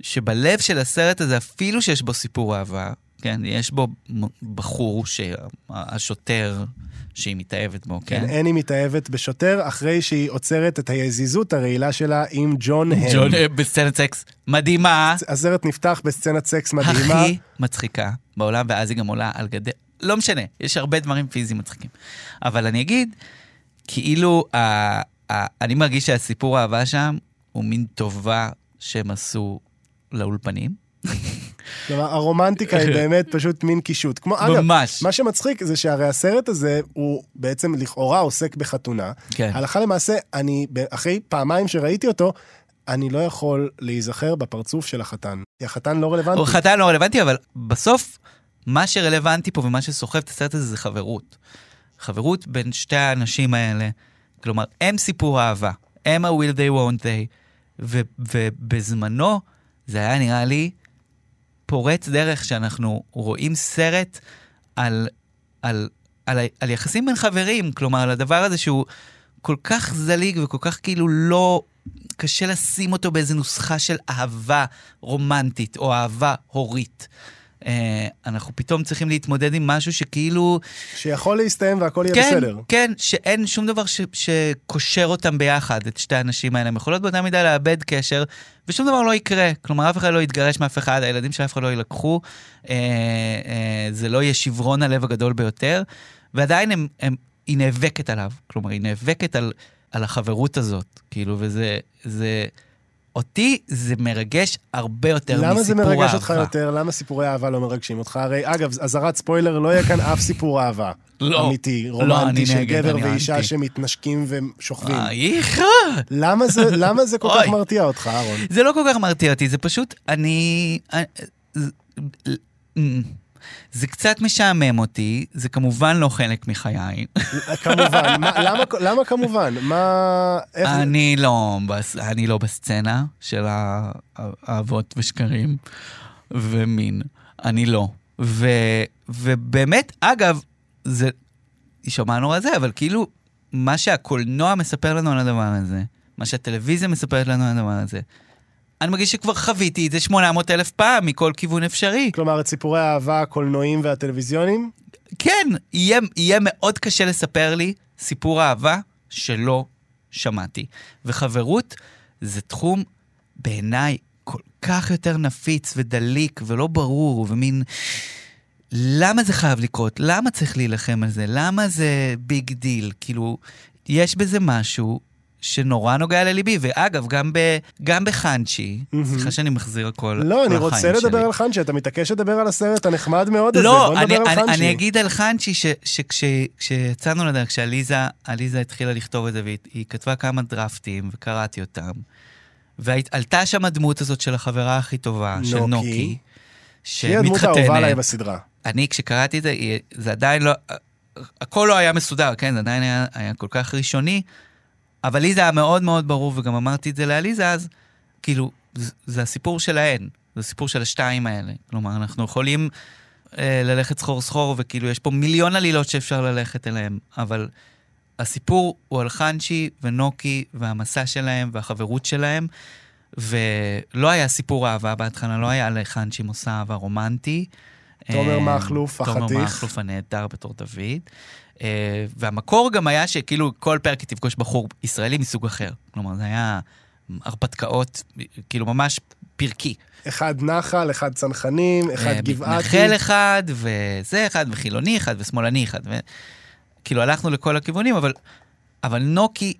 שבלב 0.01 0.59
של 0.59 0.77
הסרט 0.77 1.21
הזה, 1.21 1.37
אפילו 1.37 1.81
שיש 1.81 2.01
בו 2.01 2.13
סיפור 2.13 2.57
אהבה, 2.57 2.93
כן, 3.21 3.41
יש 3.45 3.71
בו 3.71 3.87
בחור, 4.55 5.05
שהשוטר 5.05 6.65
שהיא 7.13 7.35
מתאהבת 7.35 7.87
בו, 7.87 7.99
כן, 8.05 8.27
כן? 8.27 8.39
אני 8.39 8.51
מתאהבת 8.51 9.09
בשוטר 9.09 9.67
אחרי 9.67 10.01
שהיא 10.01 10.31
עוצרת 10.31 10.79
את 10.79 10.89
היזיזות 10.89 11.53
הרעילה 11.53 11.91
שלה 11.91 12.25
עם 12.31 12.55
ג'ון 12.59 12.91
הם. 12.91 13.09
ג'ון 13.13 13.33
אה, 13.33 13.47
בסצנת 13.47 13.97
סקס 13.97 14.25
מדהימה. 14.47 15.15
הסרט 15.27 15.65
נפתח 15.65 16.01
בסצנת 16.05 16.45
סקס 16.45 16.73
מדהימה. 16.73 17.21
הכי 17.21 17.37
מצחיקה 17.59 18.11
בעולם, 18.37 18.65
ואז 18.69 18.89
היא 18.89 18.97
גם 18.97 19.07
עולה 19.07 19.31
על 19.33 19.47
גדר. 19.47 19.71
לא 20.01 20.17
משנה, 20.17 20.41
יש 20.59 20.77
הרבה 20.77 20.99
דברים 20.99 21.27
פיזיים 21.27 21.59
מצחיקים. 21.59 21.89
אבל 22.43 22.67
אני 22.67 22.81
אגיד, 22.81 23.15
כאילו, 23.87 24.45
ה, 24.53 24.57
ה, 25.31 25.45
אני 25.61 25.75
מרגיש 25.75 26.05
שהסיפור 26.05 26.57
האהבה 26.57 26.85
שם 26.85 27.17
הוא 27.51 27.65
מין 27.65 27.85
טובה 27.95 28.49
שהם 28.79 29.11
עשו 29.11 29.59
לאולפנים. 30.11 30.71
כלומר, 31.87 32.03
הרומנטיקה 32.03 32.77
היא 32.77 32.93
באמת 32.93 33.25
פשוט 33.31 33.63
מין 33.63 33.81
קישוט. 33.81 34.19
כמו, 34.19 34.39
אגב, 34.39 34.59
ממש. 34.59 35.03
מה 35.03 35.11
שמצחיק 35.11 35.63
זה 35.63 35.75
שהרי 35.75 36.07
הסרט 36.07 36.49
הזה 36.49 36.81
הוא 36.93 37.23
בעצם 37.35 37.75
לכאורה 37.75 38.19
עוסק 38.19 38.55
בחתונה. 38.55 39.11
כן. 39.31 39.51
הלכה 39.53 39.79
למעשה, 39.79 40.17
אני, 40.33 40.67
אחרי 40.89 41.19
פעמיים 41.29 41.67
שראיתי 41.67 42.07
אותו, 42.07 42.33
אני 42.87 43.09
לא 43.09 43.19
יכול 43.19 43.69
להיזכר 43.79 44.35
בפרצוף 44.35 44.85
של 44.85 45.01
החתן. 45.01 45.43
כי 45.59 45.65
החתן 45.65 45.99
לא 45.99 46.13
רלוונטי. 46.13 46.39
הוא 46.39 46.47
חתן 46.47 46.79
לא 46.79 46.85
רלוונטי, 46.85 47.21
אבל 47.21 47.37
בסוף, 47.55 48.19
מה 48.65 48.87
שרלוונטי 48.87 49.51
פה 49.51 49.61
ומה 49.61 49.81
שסוחב 49.81 50.19
את 50.19 50.29
הסרט 50.29 50.53
הזה 50.53 50.65
זה 50.65 50.77
חברות. 50.77 51.37
חברות 51.99 52.47
בין 52.47 52.71
שתי 52.71 52.95
האנשים 52.95 53.53
האלה. 53.53 53.89
כלומר, 54.43 54.63
הם 54.81 54.97
סיפור 54.97 55.41
אהבה, 55.41 55.71
הם 56.05 56.25
ה-will 56.25 56.55
they 56.55 56.71
won't 56.71 57.01
they, 57.01 57.40
ו- 57.79 58.01
ובזמנו 58.19 59.39
זה 59.87 59.97
היה 59.97 60.19
נראה 60.19 60.45
לי 60.45 60.71
פורץ 61.65 62.09
דרך 62.09 62.45
שאנחנו 62.45 63.03
רואים 63.11 63.55
סרט 63.55 64.19
על, 64.75 65.07
על, 65.61 65.89
על, 66.25 66.39
ה- 66.39 66.45
על 66.59 66.69
יחסים 66.69 67.05
בין 67.05 67.15
חברים, 67.15 67.71
כלומר, 67.71 67.99
על 67.99 68.09
הדבר 68.09 68.43
הזה 68.43 68.57
שהוא 68.57 68.85
כל 69.41 69.55
כך 69.63 69.93
זליג 69.93 70.39
וכל 70.43 70.57
כך 70.61 70.79
כאילו 70.83 71.07
לא... 71.07 71.63
קשה 72.17 72.47
לשים 72.47 72.93
אותו 72.93 73.11
באיזה 73.11 73.35
נוסחה 73.35 73.79
של 73.79 73.95
אהבה 74.09 74.65
רומנטית 75.01 75.77
או 75.77 75.93
אהבה 75.93 76.35
הורית. 76.47 77.07
אה, 77.65 78.07
אנחנו 78.25 78.55
פתאום 78.55 78.83
צריכים 78.83 79.09
להתמודד 79.09 79.53
עם 79.53 79.67
משהו 79.67 79.93
שכאילו... 79.93 80.59
שיכול 80.95 81.37
להסתיים 81.37 81.81
והכל 81.81 82.05
יהיה 82.05 82.15
כן, 82.15 82.31
בסדר. 82.35 82.57
כן, 82.67 82.91
שאין 82.97 83.47
שום 83.47 83.65
דבר 83.65 83.85
ש, 83.85 84.01
שקושר 84.13 85.05
אותם 85.05 85.37
ביחד, 85.37 85.87
את 85.87 85.97
שתי 85.97 86.15
האנשים 86.15 86.55
האלה. 86.55 86.67
הם 86.67 86.75
יכולות 86.75 87.01
באותה 87.01 87.21
מידה 87.21 87.43
לאבד 87.43 87.83
קשר, 87.83 88.23
ושום 88.67 88.87
דבר 88.87 89.01
לא 89.01 89.13
יקרה. 89.13 89.51
כלומר, 89.61 89.89
אף 89.89 89.97
אחד 89.97 90.13
לא 90.13 90.21
יתגרש 90.21 90.59
מאף 90.59 90.77
אחד, 90.77 91.03
הילדים 91.03 91.31
של 91.31 91.43
אף 91.43 91.53
אחד 91.53 91.63
לא 91.63 91.67
יילקחו, 91.67 92.21
אה, 92.69 92.75
אה, 93.45 93.87
זה 93.91 94.09
לא 94.09 94.23
יהיה 94.23 94.33
שברון 94.33 94.83
הלב 94.83 95.03
הגדול 95.03 95.33
ביותר, 95.33 95.83
ועדיין 96.33 96.71
הם, 96.71 96.87
הם, 96.99 97.15
היא 97.47 97.57
נאבקת 97.57 98.09
עליו. 98.09 98.31
כלומר, 98.47 98.69
היא 98.69 98.81
נאבקת 98.81 99.35
על, 99.35 99.51
על 99.91 100.03
החברות 100.03 100.57
הזאת, 100.57 100.99
כאילו, 101.11 101.35
וזה... 101.39 101.77
זה, 102.03 102.45
אותי 103.15 103.57
זה 103.67 103.95
מרגש 103.99 104.57
הרבה 104.73 105.09
יותר 105.09 105.33
מסיפור 105.33 105.45
אהבה. 105.45 105.53
למה 105.53 105.63
זה 105.63 105.75
מרגש 105.75 106.13
אותך 106.13 106.33
יותר? 106.37 106.71
למה 106.71 106.91
סיפורי 106.91 107.27
אהבה 107.27 107.49
לא 107.49 107.61
מרגשים 107.61 107.99
אותך? 107.99 108.17
הרי, 108.17 108.41
אגב, 108.43 108.71
אזהרת 108.81 109.15
ספוילר, 109.15 109.59
לא 109.59 109.69
יהיה 109.69 109.83
כאן 109.83 109.99
אף 109.99 110.19
סיפור 110.19 110.61
אהבה. 110.61 110.91
לא. 111.21 111.47
אמיתי, 111.47 111.87
לא, 111.89 111.95
רומנטי, 111.95 112.29
אני 112.29 112.45
של 112.45 112.55
נגד, 112.55 112.85
גבר 112.85 112.95
ואישה 113.03 113.35
אנטי. 113.35 113.47
שמתנשקים 113.47 114.25
ושוכבים. 114.27 114.95
אייכה. 114.95 115.63
למה 116.11 116.47
זה, 116.47 116.75
למה 116.85 117.05
זה 117.05 117.17
כל 117.17 117.29
כך. 117.41 117.47
מרתיע 117.47 117.83
אותך, 117.83 118.07
אהרון? 118.07 118.37
זה 118.49 118.63
לא 118.63 118.71
כל 118.73 118.81
כך 118.87 118.97
מרתיע 118.97 119.31
אותי, 119.33 119.49
זה 119.49 119.57
פשוט, 119.57 119.95
אני... 120.09 120.79
זה 123.71 123.87
קצת 123.87 124.21
משעמם 124.21 124.79
אותי, 124.79 125.25
זה 125.33 125.49
כמובן 125.49 125.97
לא 125.97 126.09
חלק 126.09 126.47
מחיי. 126.47 127.05
כמובן, 127.63 128.15
מה- 128.21 128.31
למה- 128.43 128.63
למה 128.79 129.05
כמובן? 129.05 129.53
מה... 129.61 130.37
איך? 130.55 130.69
אני 130.69 131.15
לא, 131.19 131.59
אני 131.99 132.27
לא 132.27 132.37
בסצנה 132.37 133.05
של 133.19 133.45
האהבות 134.15 134.93
ושקרים 134.97 135.57
ומין. 136.31 137.01
אני 137.45 137.65
לא. 137.65 137.87
ו, 138.21 138.47
ובאמת, 139.09 139.91
אגב, 139.99 140.41
זה 140.85 141.09
יישמע 141.83 142.19
נורא 142.19 142.39
זה, 142.39 142.57
אבל 142.57 142.71
כאילו, 142.75 143.07
מה 143.51 143.77
שהקולנוע 143.77 144.55
מספר 144.55 144.93
לנו 144.93 145.11
על 145.11 145.19
הדבר 145.19 145.41
הזה, 145.41 145.83
מה 146.17 146.25
שהטלוויזיה 146.25 146.87
מספרת 146.87 147.27
לנו 147.27 147.43
על 147.43 147.57
הדבר 147.57 147.69
הזה, 147.69 147.99
אני 148.81 148.91
מרגיש 148.91 149.11
שכבר 149.11 149.33
חוויתי 149.33 149.87
את 149.87 149.91
זה 149.91 149.99
800 149.99 150.51
אלף 150.51 150.71
פעם 150.71 151.05
מכל 151.05 151.31
כיוון 151.37 151.63
אפשרי. 151.63 152.11
כלומר, 152.13 152.39
את 152.39 152.47
סיפורי 152.47 152.79
האהבה 152.79 153.21
הקולנועיים 153.21 153.81
והטלוויזיוניים? 153.83 154.71
כן, 155.19 155.47
יהיה, 155.73 155.99
יהיה 156.17 156.39
מאוד 156.41 156.79
קשה 156.79 157.05
לספר 157.05 157.55
לי 157.55 157.73
סיפור 157.99 158.43
אהבה 158.43 158.79
שלא 159.09 159.65
שמעתי. 160.11 160.65
וחברות 161.05 161.75
זה 162.21 162.41
תחום 162.41 162.83
בעיניי 163.35 163.97
כל 164.23 164.41
כך 164.61 164.91
יותר 164.91 165.17
נפיץ 165.17 165.73
ודליק 165.77 166.41
ולא 166.45 166.67
ברור 166.67 167.27
ומין... 167.29 167.63
למה 168.73 169.23
זה 169.23 169.33
חייב 169.33 169.59
לקרות? 169.59 169.99
למה 169.99 170.31
צריך 170.31 170.57
להילחם 170.57 171.03
על 171.03 171.09
זה? 171.09 171.25
למה 171.27 171.67
זה 171.67 172.15
ביג 172.19 172.53
דיל? 172.53 172.91
כאילו, 173.01 173.37
יש 173.89 174.15
בזה 174.15 174.39
משהו 174.39 174.99
שנורא 175.41 175.97
נוגע 175.97 176.23
לליבי, 176.23 176.57
ואגב, 176.61 177.07
גם, 177.07 177.33
ב, 177.33 177.39
גם 177.83 178.03
בחנצ'י, 178.05 178.79
סליחה 179.05 179.31
שאני 179.31 179.49
מחזיר 179.49 179.87
הכל 179.87 180.21
לא, 180.25 180.45
אני 180.45 180.55
לחיים 180.55 180.61
רוצה 180.63 180.91
לדבר 180.91 181.09
שלי. 181.17 181.23
על 181.25 181.31
חנצ'י, 181.33 181.61
אתה 181.61 181.73
מתעקש 181.73 182.11
לדבר 182.11 182.31
על 182.31 182.47
הסרט 182.47 182.85
הנחמד 182.85 183.29
מאוד 183.29 183.57
הזה, 183.57 183.65
לא, 183.67 183.87
בוא 183.87 183.97
אני, 183.97 184.05
נדבר 184.05 184.15
על 184.15 184.27
אני, 184.27 184.35
חנצ'י. 184.35 184.53
אני 184.53 184.71
אגיד 184.71 184.97
על 184.97 185.09
חנצ'י 185.09 185.53
שכשיצאנו 185.83 187.25
לדרך, 187.25 187.47
כשעליזה 187.47 187.95
עליזה 188.23 188.61
התחילה 188.61 188.93
לכתוב 188.93 189.25
את 189.27 189.33
זה, 189.33 189.41
והיא 189.43 189.57
היא 189.73 189.85
כתבה 189.89 190.15
כמה 190.15 190.41
דרפטים, 190.41 191.09
וקראתי 191.13 191.61
אותם, 191.61 191.91
ועלתה 192.79 193.45
שם 193.45 193.65
הדמות 193.65 194.01
הזאת 194.01 194.21
של 194.21 194.33
החברה 194.33 194.77
הכי 194.77 194.97
טובה, 194.97 195.39
של 195.43 195.57
נוקי. 195.57 195.67
נוקי, 195.67 196.17
שהיא 196.83 197.17
הדמות 197.17 197.43
האהובה 197.43 197.61
עליי 197.61 197.89
שמתחתנת. 197.91 197.97
בסדרה. 197.97 198.37
אני, 198.65 198.87
כשקראתי 198.87 199.37
את 199.37 199.43
זה, 199.43 199.49
היא- 199.49 199.79
זה 199.93 200.11
עדיין 200.11 200.41
לא... 200.41 200.51
הכל 201.41 201.65
לא 201.69 201.77
היה 201.77 201.93
מסודר, 201.93 202.35
כן? 202.35 202.53
זה 202.53 202.59
עדיין 202.59 202.83
היה, 202.83 203.05
היה 203.13 203.33
כל 203.33 203.47
כך 203.49 203.73
ראשוני, 203.73 204.21
אבל 205.03 205.19
לי 205.19 205.33
זה 205.33 205.41
היה 205.41 205.51
מאוד 205.51 205.83
מאוד 205.83 206.07
ברור, 206.07 206.33
וגם 206.35 206.55
אמרתי 206.55 206.89
את 206.89 206.95
זה 206.95 207.05
לעליזה 207.05 207.51
אז, 207.51 207.67
כאילו, 208.23 208.51
זה, 208.75 208.91
זה 209.05 209.21
הסיפור 209.21 209.59
שלהן, 209.59 210.09
זה 210.35 210.39
הסיפור 210.39 210.67
של 210.67 210.81
השתיים 210.81 211.27
האלה. 211.27 211.53
כלומר, 211.69 211.95
אנחנו 211.95 212.23
יכולים 212.23 212.69
אה, 213.37 213.61
ללכת 213.65 213.99
סחור 213.99 214.21
סחור, 214.21 214.55
וכאילו, 214.57 214.89
יש 214.89 214.99
פה 214.99 215.09
מיליון 215.09 215.55
עלילות 215.55 215.89
שאפשר 215.89 216.21
ללכת 216.21 216.67
אליהן, 216.67 216.99
אבל 217.17 217.49
הסיפור 218.19 218.77
הוא 218.87 219.01
על 219.01 219.09
חנצ'י 219.09 219.69
ונוקי, 219.83 220.43
והמסע 220.53 221.05
שלהם, 221.05 221.49
והחברות 221.53 222.05
שלהם, 222.05 222.47
ולא 223.17 224.09
היה 224.09 224.27
סיפור 224.27 224.67
אהבה 224.67 224.95
בהתחלה, 224.95 225.37
לא 225.37 225.47
היה 225.47 225.69
לחנצ'י 225.69 226.23
מוסע 226.23 226.51
אהבה 226.51 226.75
רומנטי. 226.75 227.45
תומר 228.11 228.33
אה, 228.33 228.39
מכלוף, 228.39 229.01
תומר 229.01 229.23
החתיך. 229.23 229.55
מכלוף 229.55 229.77
הנהדר 229.77 230.27
בתור 230.27 230.53
דוד. 230.57 231.01
אה, 231.61 232.05
והמקור 232.17 232.71
גם 232.71 232.87
היה 232.87 233.07
שכאילו 233.07 233.51
כל 233.59 233.79
פרק 233.83 233.99
היא 233.99 234.07
תפגוש 234.07 234.35
בחור 234.35 234.67
ישראלי 234.83 235.17
מסוג 235.17 235.45
אחר. 235.45 235.69
כלומר, 235.91 236.15
זה 236.15 236.23
היה 236.23 236.59
הרפתקאות, 237.25 238.03
כאילו 238.49 238.65
ממש 238.65 238.99
פרקי. 239.35 239.73
אחד 240.07 240.43
נחל, 240.43 240.91
אחד 240.91 241.13
צנחנים, 241.13 241.91
אחד 241.91 242.07
אה, 242.07 242.21
גבעתי. 242.21 242.57
מתנחל 242.57 242.95
אחד, 242.95 243.43
וזה 243.47 244.27
אחד, 244.27 244.45
וחילוני 244.51 244.97
אחד, 244.97 245.15
ושמאלני 245.17 245.63
אחד. 245.63 245.79
ו... 245.85 245.99
כאילו, 246.83 247.01
הלכנו 247.01 247.29
לכל 247.29 247.57
הכיוונים, 247.57 247.95
אבל, 247.95 248.13
אבל 248.83 248.99
נוקי 248.99 249.53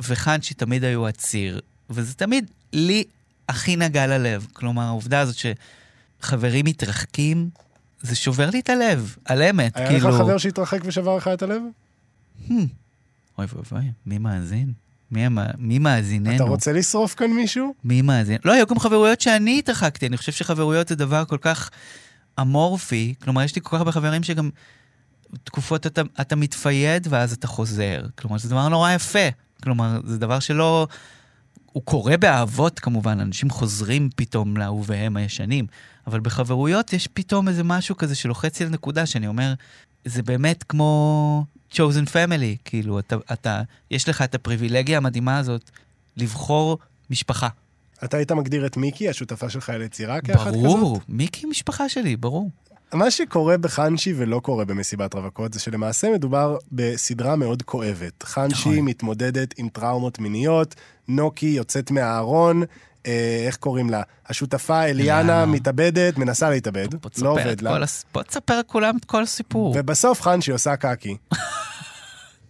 וחנצ'י 0.00 0.54
תמיד 0.54 0.84
היו 0.84 1.08
הציר, 1.08 1.60
וזה 1.90 2.14
תמיד 2.14 2.50
לי 2.72 3.04
הכי 3.48 3.76
נגע 3.76 4.06
ללב. 4.06 4.46
כלומר, 4.52 4.82
העובדה 4.82 5.20
הזאת 5.20 5.36
שחברים 6.20 6.64
מתרחקים, 6.64 7.50
זה 8.00 8.16
שובר 8.16 8.50
לי 8.50 8.60
את 8.60 8.70
הלב, 8.70 9.16
על 9.24 9.42
אמת. 9.42 9.76
היה 9.76 9.88
כאילו... 9.88 10.08
לך 10.08 10.14
חבר 10.14 10.38
שהתרחק 10.38 10.80
ושבר 10.84 11.16
לך 11.16 11.28
את 11.28 11.42
הלב? 11.42 11.62
אוי 12.50 12.66
ואבוי, 13.38 13.90
מי 14.06 14.18
מאזין? 14.18 14.72
מי, 15.10 15.26
המ... 15.26 15.38
מי 15.58 15.78
מאזיננו? 15.78 16.36
אתה 16.36 16.44
רוצה 16.44 16.72
לשרוף 16.72 17.14
כאן 17.14 17.30
מישהו? 17.30 17.74
מי 17.84 18.02
מאזין? 18.02 18.38
לא, 18.44 18.52
היו 18.52 18.66
גם 18.66 18.78
חברויות 18.78 19.20
שאני 19.20 19.58
התרחקתי. 19.58 20.06
אני 20.06 20.16
חושב 20.16 20.32
שחברויות 20.32 20.88
זה 20.88 20.94
דבר 20.94 21.24
כל 21.24 21.38
כך 21.40 21.70
אמורפי. 22.40 23.14
כלומר, 23.22 23.42
יש 23.42 23.56
לי 23.56 23.62
כל 23.64 23.70
כך 23.70 23.78
הרבה 23.78 23.92
חברים 23.92 24.22
שגם 24.22 24.50
תקופות 25.44 25.86
אתה, 25.86 26.02
אתה 26.20 26.36
מתפייד 26.36 27.06
ואז 27.10 27.32
אתה 27.32 27.46
חוזר. 27.46 28.02
כלומר, 28.18 28.38
זה 28.38 28.48
דבר 28.48 28.68
נורא 28.68 28.92
יפה. 28.92 29.28
כלומר, 29.62 30.00
זה 30.04 30.18
דבר 30.18 30.40
שלא... 30.40 30.86
הוא 31.72 31.82
קורה 31.82 32.16
באהבות 32.16 32.80
כמובן, 32.80 33.20
אנשים 33.20 33.50
חוזרים 33.50 34.08
פתאום 34.16 34.56
לאהוביהם 34.56 35.16
הישנים, 35.16 35.66
אבל 36.06 36.20
בחברויות 36.20 36.92
יש 36.92 37.06
פתאום 37.06 37.48
איזה 37.48 37.64
משהו 37.64 37.96
כזה 37.96 38.14
שלוחץ 38.14 38.60
לי 38.60 38.66
על 38.66 38.72
נקודה 38.72 39.06
שאני 39.06 39.26
אומר, 39.26 39.54
זה 40.04 40.22
באמת 40.22 40.62
כמו 40.62 41.44
chosen 41.72 42.06
family, 42.12 42.56
כאילו, 42.64 42.98
אתה, 42.98 43.16
אתה, 43.32 43.62
יש 43.90 44.08
לך 44.08 44.22
את 44.22 44.34
הפריבילגיה 44.34 44.96
המדהימה 44.96 45.38
הזאת 45.38 45.70
לבחור 46.16 46.78
משפחה. 47.10 47.48
אתה 48.04 48.16
היית 48.16 48.32
מגדיר 48.32 48.66
את 48.66 48.76
מיקי, 48.76 49.08
השותפה 49.08 49.50
שלך 49.50 49.68
ליצירה, 49.68 50.20
כאחת 50.20 50.48
כזאת? 50.48 50.62
ברור, 50.62 51.00
מיקי 51.08 51.46
משפחה 51.46 51.88
שלי, 51.88 52.16
ברור. 52.16 52.50
מה 52.94 53.10
שקורה 53.10 53.58
בחנשי 53.58 54.14
ולא 54.16 54.40
קורה 54.40 54.64
במסיבת 54.64 55.14
רווקות, 55.14 55.52
זה 55.54 55.60
שלמעשה 55.60 56.10
מדובר 56.10 56.56
בסדרה 56.72 57.36
מאוד 57.36 57.62
כואבת. 57.62 58.22
חנשי 58.22 58.68
נכון. 58.68 58.84
מתמודדת 58.84 59.54
עם 59.56 59.68
טראומות 59.68 60.18
מיניות, 60.18 60.74
נוקי 61.08 61.46
יוצאת 61.46 61.90
מהארון, 61.90 62.62
אה, 63.06 63.42
איך 63.46 63.56
קוראים 63.56 63.90
לה? 63.90 64.02
השותפה 64.28 64.82
אליאנה. 64.82 65.46
מתאבדת, 65.46 66.18
מנסה 66.18 66.50
להתאבד, 66.50 66.88
לא 67.18 67.28
עובד 67.28 67.60
לה. 67.60 67.84
בוא 68.14 68.22
תספר 68.22 68.58
לכולם 68.58 68.96
את 68.96 69.04
כל 69.04 69.22
הסיפור. 69.22 69.74
ובסוף 69.78 70.22
חנשי 70.22 70.52
עושה 70.52 70.76
קקי. 70.76 71.16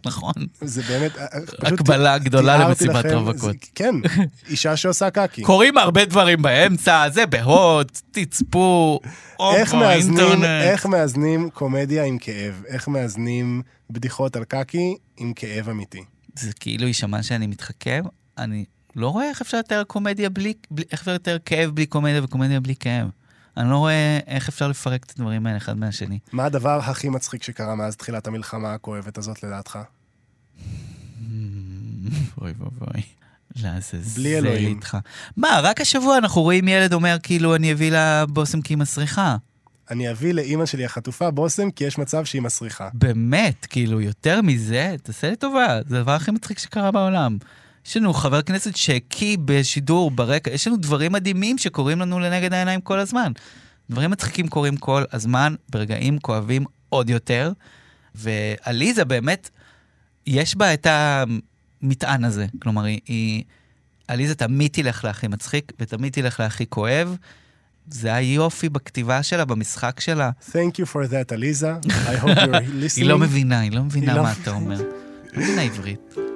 נכון. 0.07 0.33
זה 0.61 0.83
באמת... 0.83 1.19
אה, 1.19 1.27
פשוט 1.61 1.81
הקבלה 1.81 2.19
גדולה 2.19 2.59
למסיבת 2.59 2.95
לכם, 3.05 3.17
רווקות. 3.19 3.41
זה- 3.43 3.71
כן, 3.75 3.95
אישה 4.49 4.77
שעושה 4.77 5.11
קקי. 5.11 5.43
קורים 5.43 5.79
הרבה 5.79 6.05
דברים 6.05 6.43
באמצע, 6.43 7.09
זה 7.13 7.27
בהוט, 7.27 8.01
תצפו, 8.11 9.01
איך 9.55 9.75
מאזנים, 9.75 10.17
באינטרנט. 10.17 10.45
איך 10.63 10.87
מאזנים 10.87 11.51
קומדיה 11.51 12.05
עם 12.05 12.19
כאב? 12.19 12.63
איך 12.69 12.89
מאזנים 12.89 13.63
בדיחות 13.91 14.37
על 14.37 14.45
קקי 14.45 14.95
עם 15.17 15.33
כאב 15.33 15.69
אמיתי? 15.69 16.03
זה 16.39 16.51
כאילו 16.61 16.87
יישמע 16.87 17.23
שאני 17.23 17.47
מתחכם, 17.47 18.03
אני 18.39 18.65
לא 18.97 19.09
רואה 19.09 19.29
איך 19.29 19.41
אפשר 19.41 19.59
לתאר 19.59 19.85
קומדיה 19.85 20.31
בלי, 20.31 20.53
בלי 20.71 20.85
איך 20.93 21.01
אפשר 21.01 21.15
לתאר 21.15 21.37
כאב 21.45 21.71
בלי 21.71 21.87
קומדיה 21.87 22.25
וקומדיה 22.25 22.61
בלי 22.61 22.75
כאב. 22.81 23.07
אני 23.57 23.71
לא 23.71 23.77
רואה 23.77 24.19
איך 24.27 24.49
אפשר 24.49 24.69
לפרק 24.69 25.05
את 25.05 25.11
הדברים 25.11 25.47
האלה 25.47 25.57
אחד 25.57 25.79
מהשני. 25.79 26.19
מה 26.33 26.45
הדבר 26.45 26.79
הכי 26.79 27.09
מצחיק 27.09 27.43
שקרה 27.43 27.75
מאז 27.75 27.97
תחילת 27.97 28.27
המלחמה 28.27 28.75
הכואבת 28.75 29.19
הזאת 29.19 29.43
לדעתך? 29.43 29.79
אוי 32.41 32.53
ואבוי. 32.59 33.03
לעזאזל 33.57 34.21
בלי 34.21 34.39
אלוהים. 34.39 34.77
איתך. 34.77 34.97
מה, 35.37 35.61
רק 35.63 35.81
השבוע 35.81 36.19
אנחנו 36.19 36.43
רואים 36.43 36.69
ילד 36.69 36.93
אומר 36.93 37.17
כאילו 37.23 37.57
אני 37.57 37.73
אביא 37.73 37.91
לה 37.91 38.27
בושם 38.27 38.61
כי 38.61 38.73
היא 38.73 38.79
מסריחה. 38.79 39.37
אני 39.91 40.11
אביא 40.11 40.33
לאימא 40.33 40.67
שלי 40.67 40.85
החטופה 40.85 41.31
בושם 41.31 41.71
כי 41.71 41.85
יש 41.85 41.99
מצב 41.99 42.25
שהיא 42.25 42.43
מסריחה. 42.43 42.89
באמת, 42.95 43.67
כאילו, 43.71 44.01
יותר 44.01 44.43
מזה, 44.43 44.95
תעשה 45.03 45.31
לי 45.31 45.37
טובה, 45.37 45.81
זה 45.89 45.99
הדבר 45.99 46.13
הכי 46.13 46.31
מצחיק 46.31 46.59
שקרה 46.59 46.91
בעולם. 46.91 47.39
יש 47.90 47.96
לנו 47.96 48.14
חבר 48.14 48.42
כנסת 48.42 48.76
שהקיא 48.76 49.37
בשידור 49.44 50.11
ברקע, 50.11 50.50
יש 50.50 50.66
לנו 50.66 50.76
דברים 50.76 51.12
מדהימים 51.12 51.59
שקורים 51.59 52.00
לנו 52.00 52.18
לנגד 52.18 52.53
העיניים 52.53 52.81
כל 52.81 52.98
הזמן. 52.98 53.33
דברים 53.90 54.11
מצחיקים 54.11 54.48
קורים 54.48 54.76
כל 54.76 55.05
הזמן, 55.12 55.55
ברגעים 55.68 56.18
כואבים 56.18 56.64
עוד 56.88 57.11
יותר, 57.11 57.53
ועליזה 58.14 59.05
באמת, 59.05 59.50
יש 60.26 60.57
בה 60.57 60.74
את 60.74 60.87
המטען 60.90 62.24
הזה. 62.24 62.46
כלומר, 62.62 62.85
היא, 62.85 63.00
היא 63.07 63.44
עליזה 64.09 64.35
תמיד 64.35 64.70
תלך 64.72 65.05
להכי 65.05 65.29
מצחיק, 65.29 65.72
ותמיד 65.81 66.12
תלך 66.12 66.40
להכי 66.40 66.66
כואב. 66.66 67.16
זה 67.88 68.14
היופי 68.14 68.68
בכתיבה 68.68 69.22
שלה, 69.22 69.44
במשחק 69.44 70.00
שלה. 70.00 70.31
Thank 70.48 70.74
you 70.81 70.87
for 70.92 71.11
that, 71.12 71.35
עליזה. 71.35 71.72
I 71.87 72.22
hope 72.22 72.26
you're 72.26 72.55
listening. 72.83 72.96
היא 72.96 73.07
לא 73.07 73.18
מבינה, 73.18 73.61
היא 73.61 73.72
לא 73.72 73.83
מבינה 73.83 74.14
לא 74.14 74.22
מה 74.22 74.33
אתה 74.42 74.50
אומר. 74.50 74.83
לא 75.33 75.42
מבינה 75.42 75.62
עברית. 75.62 76.30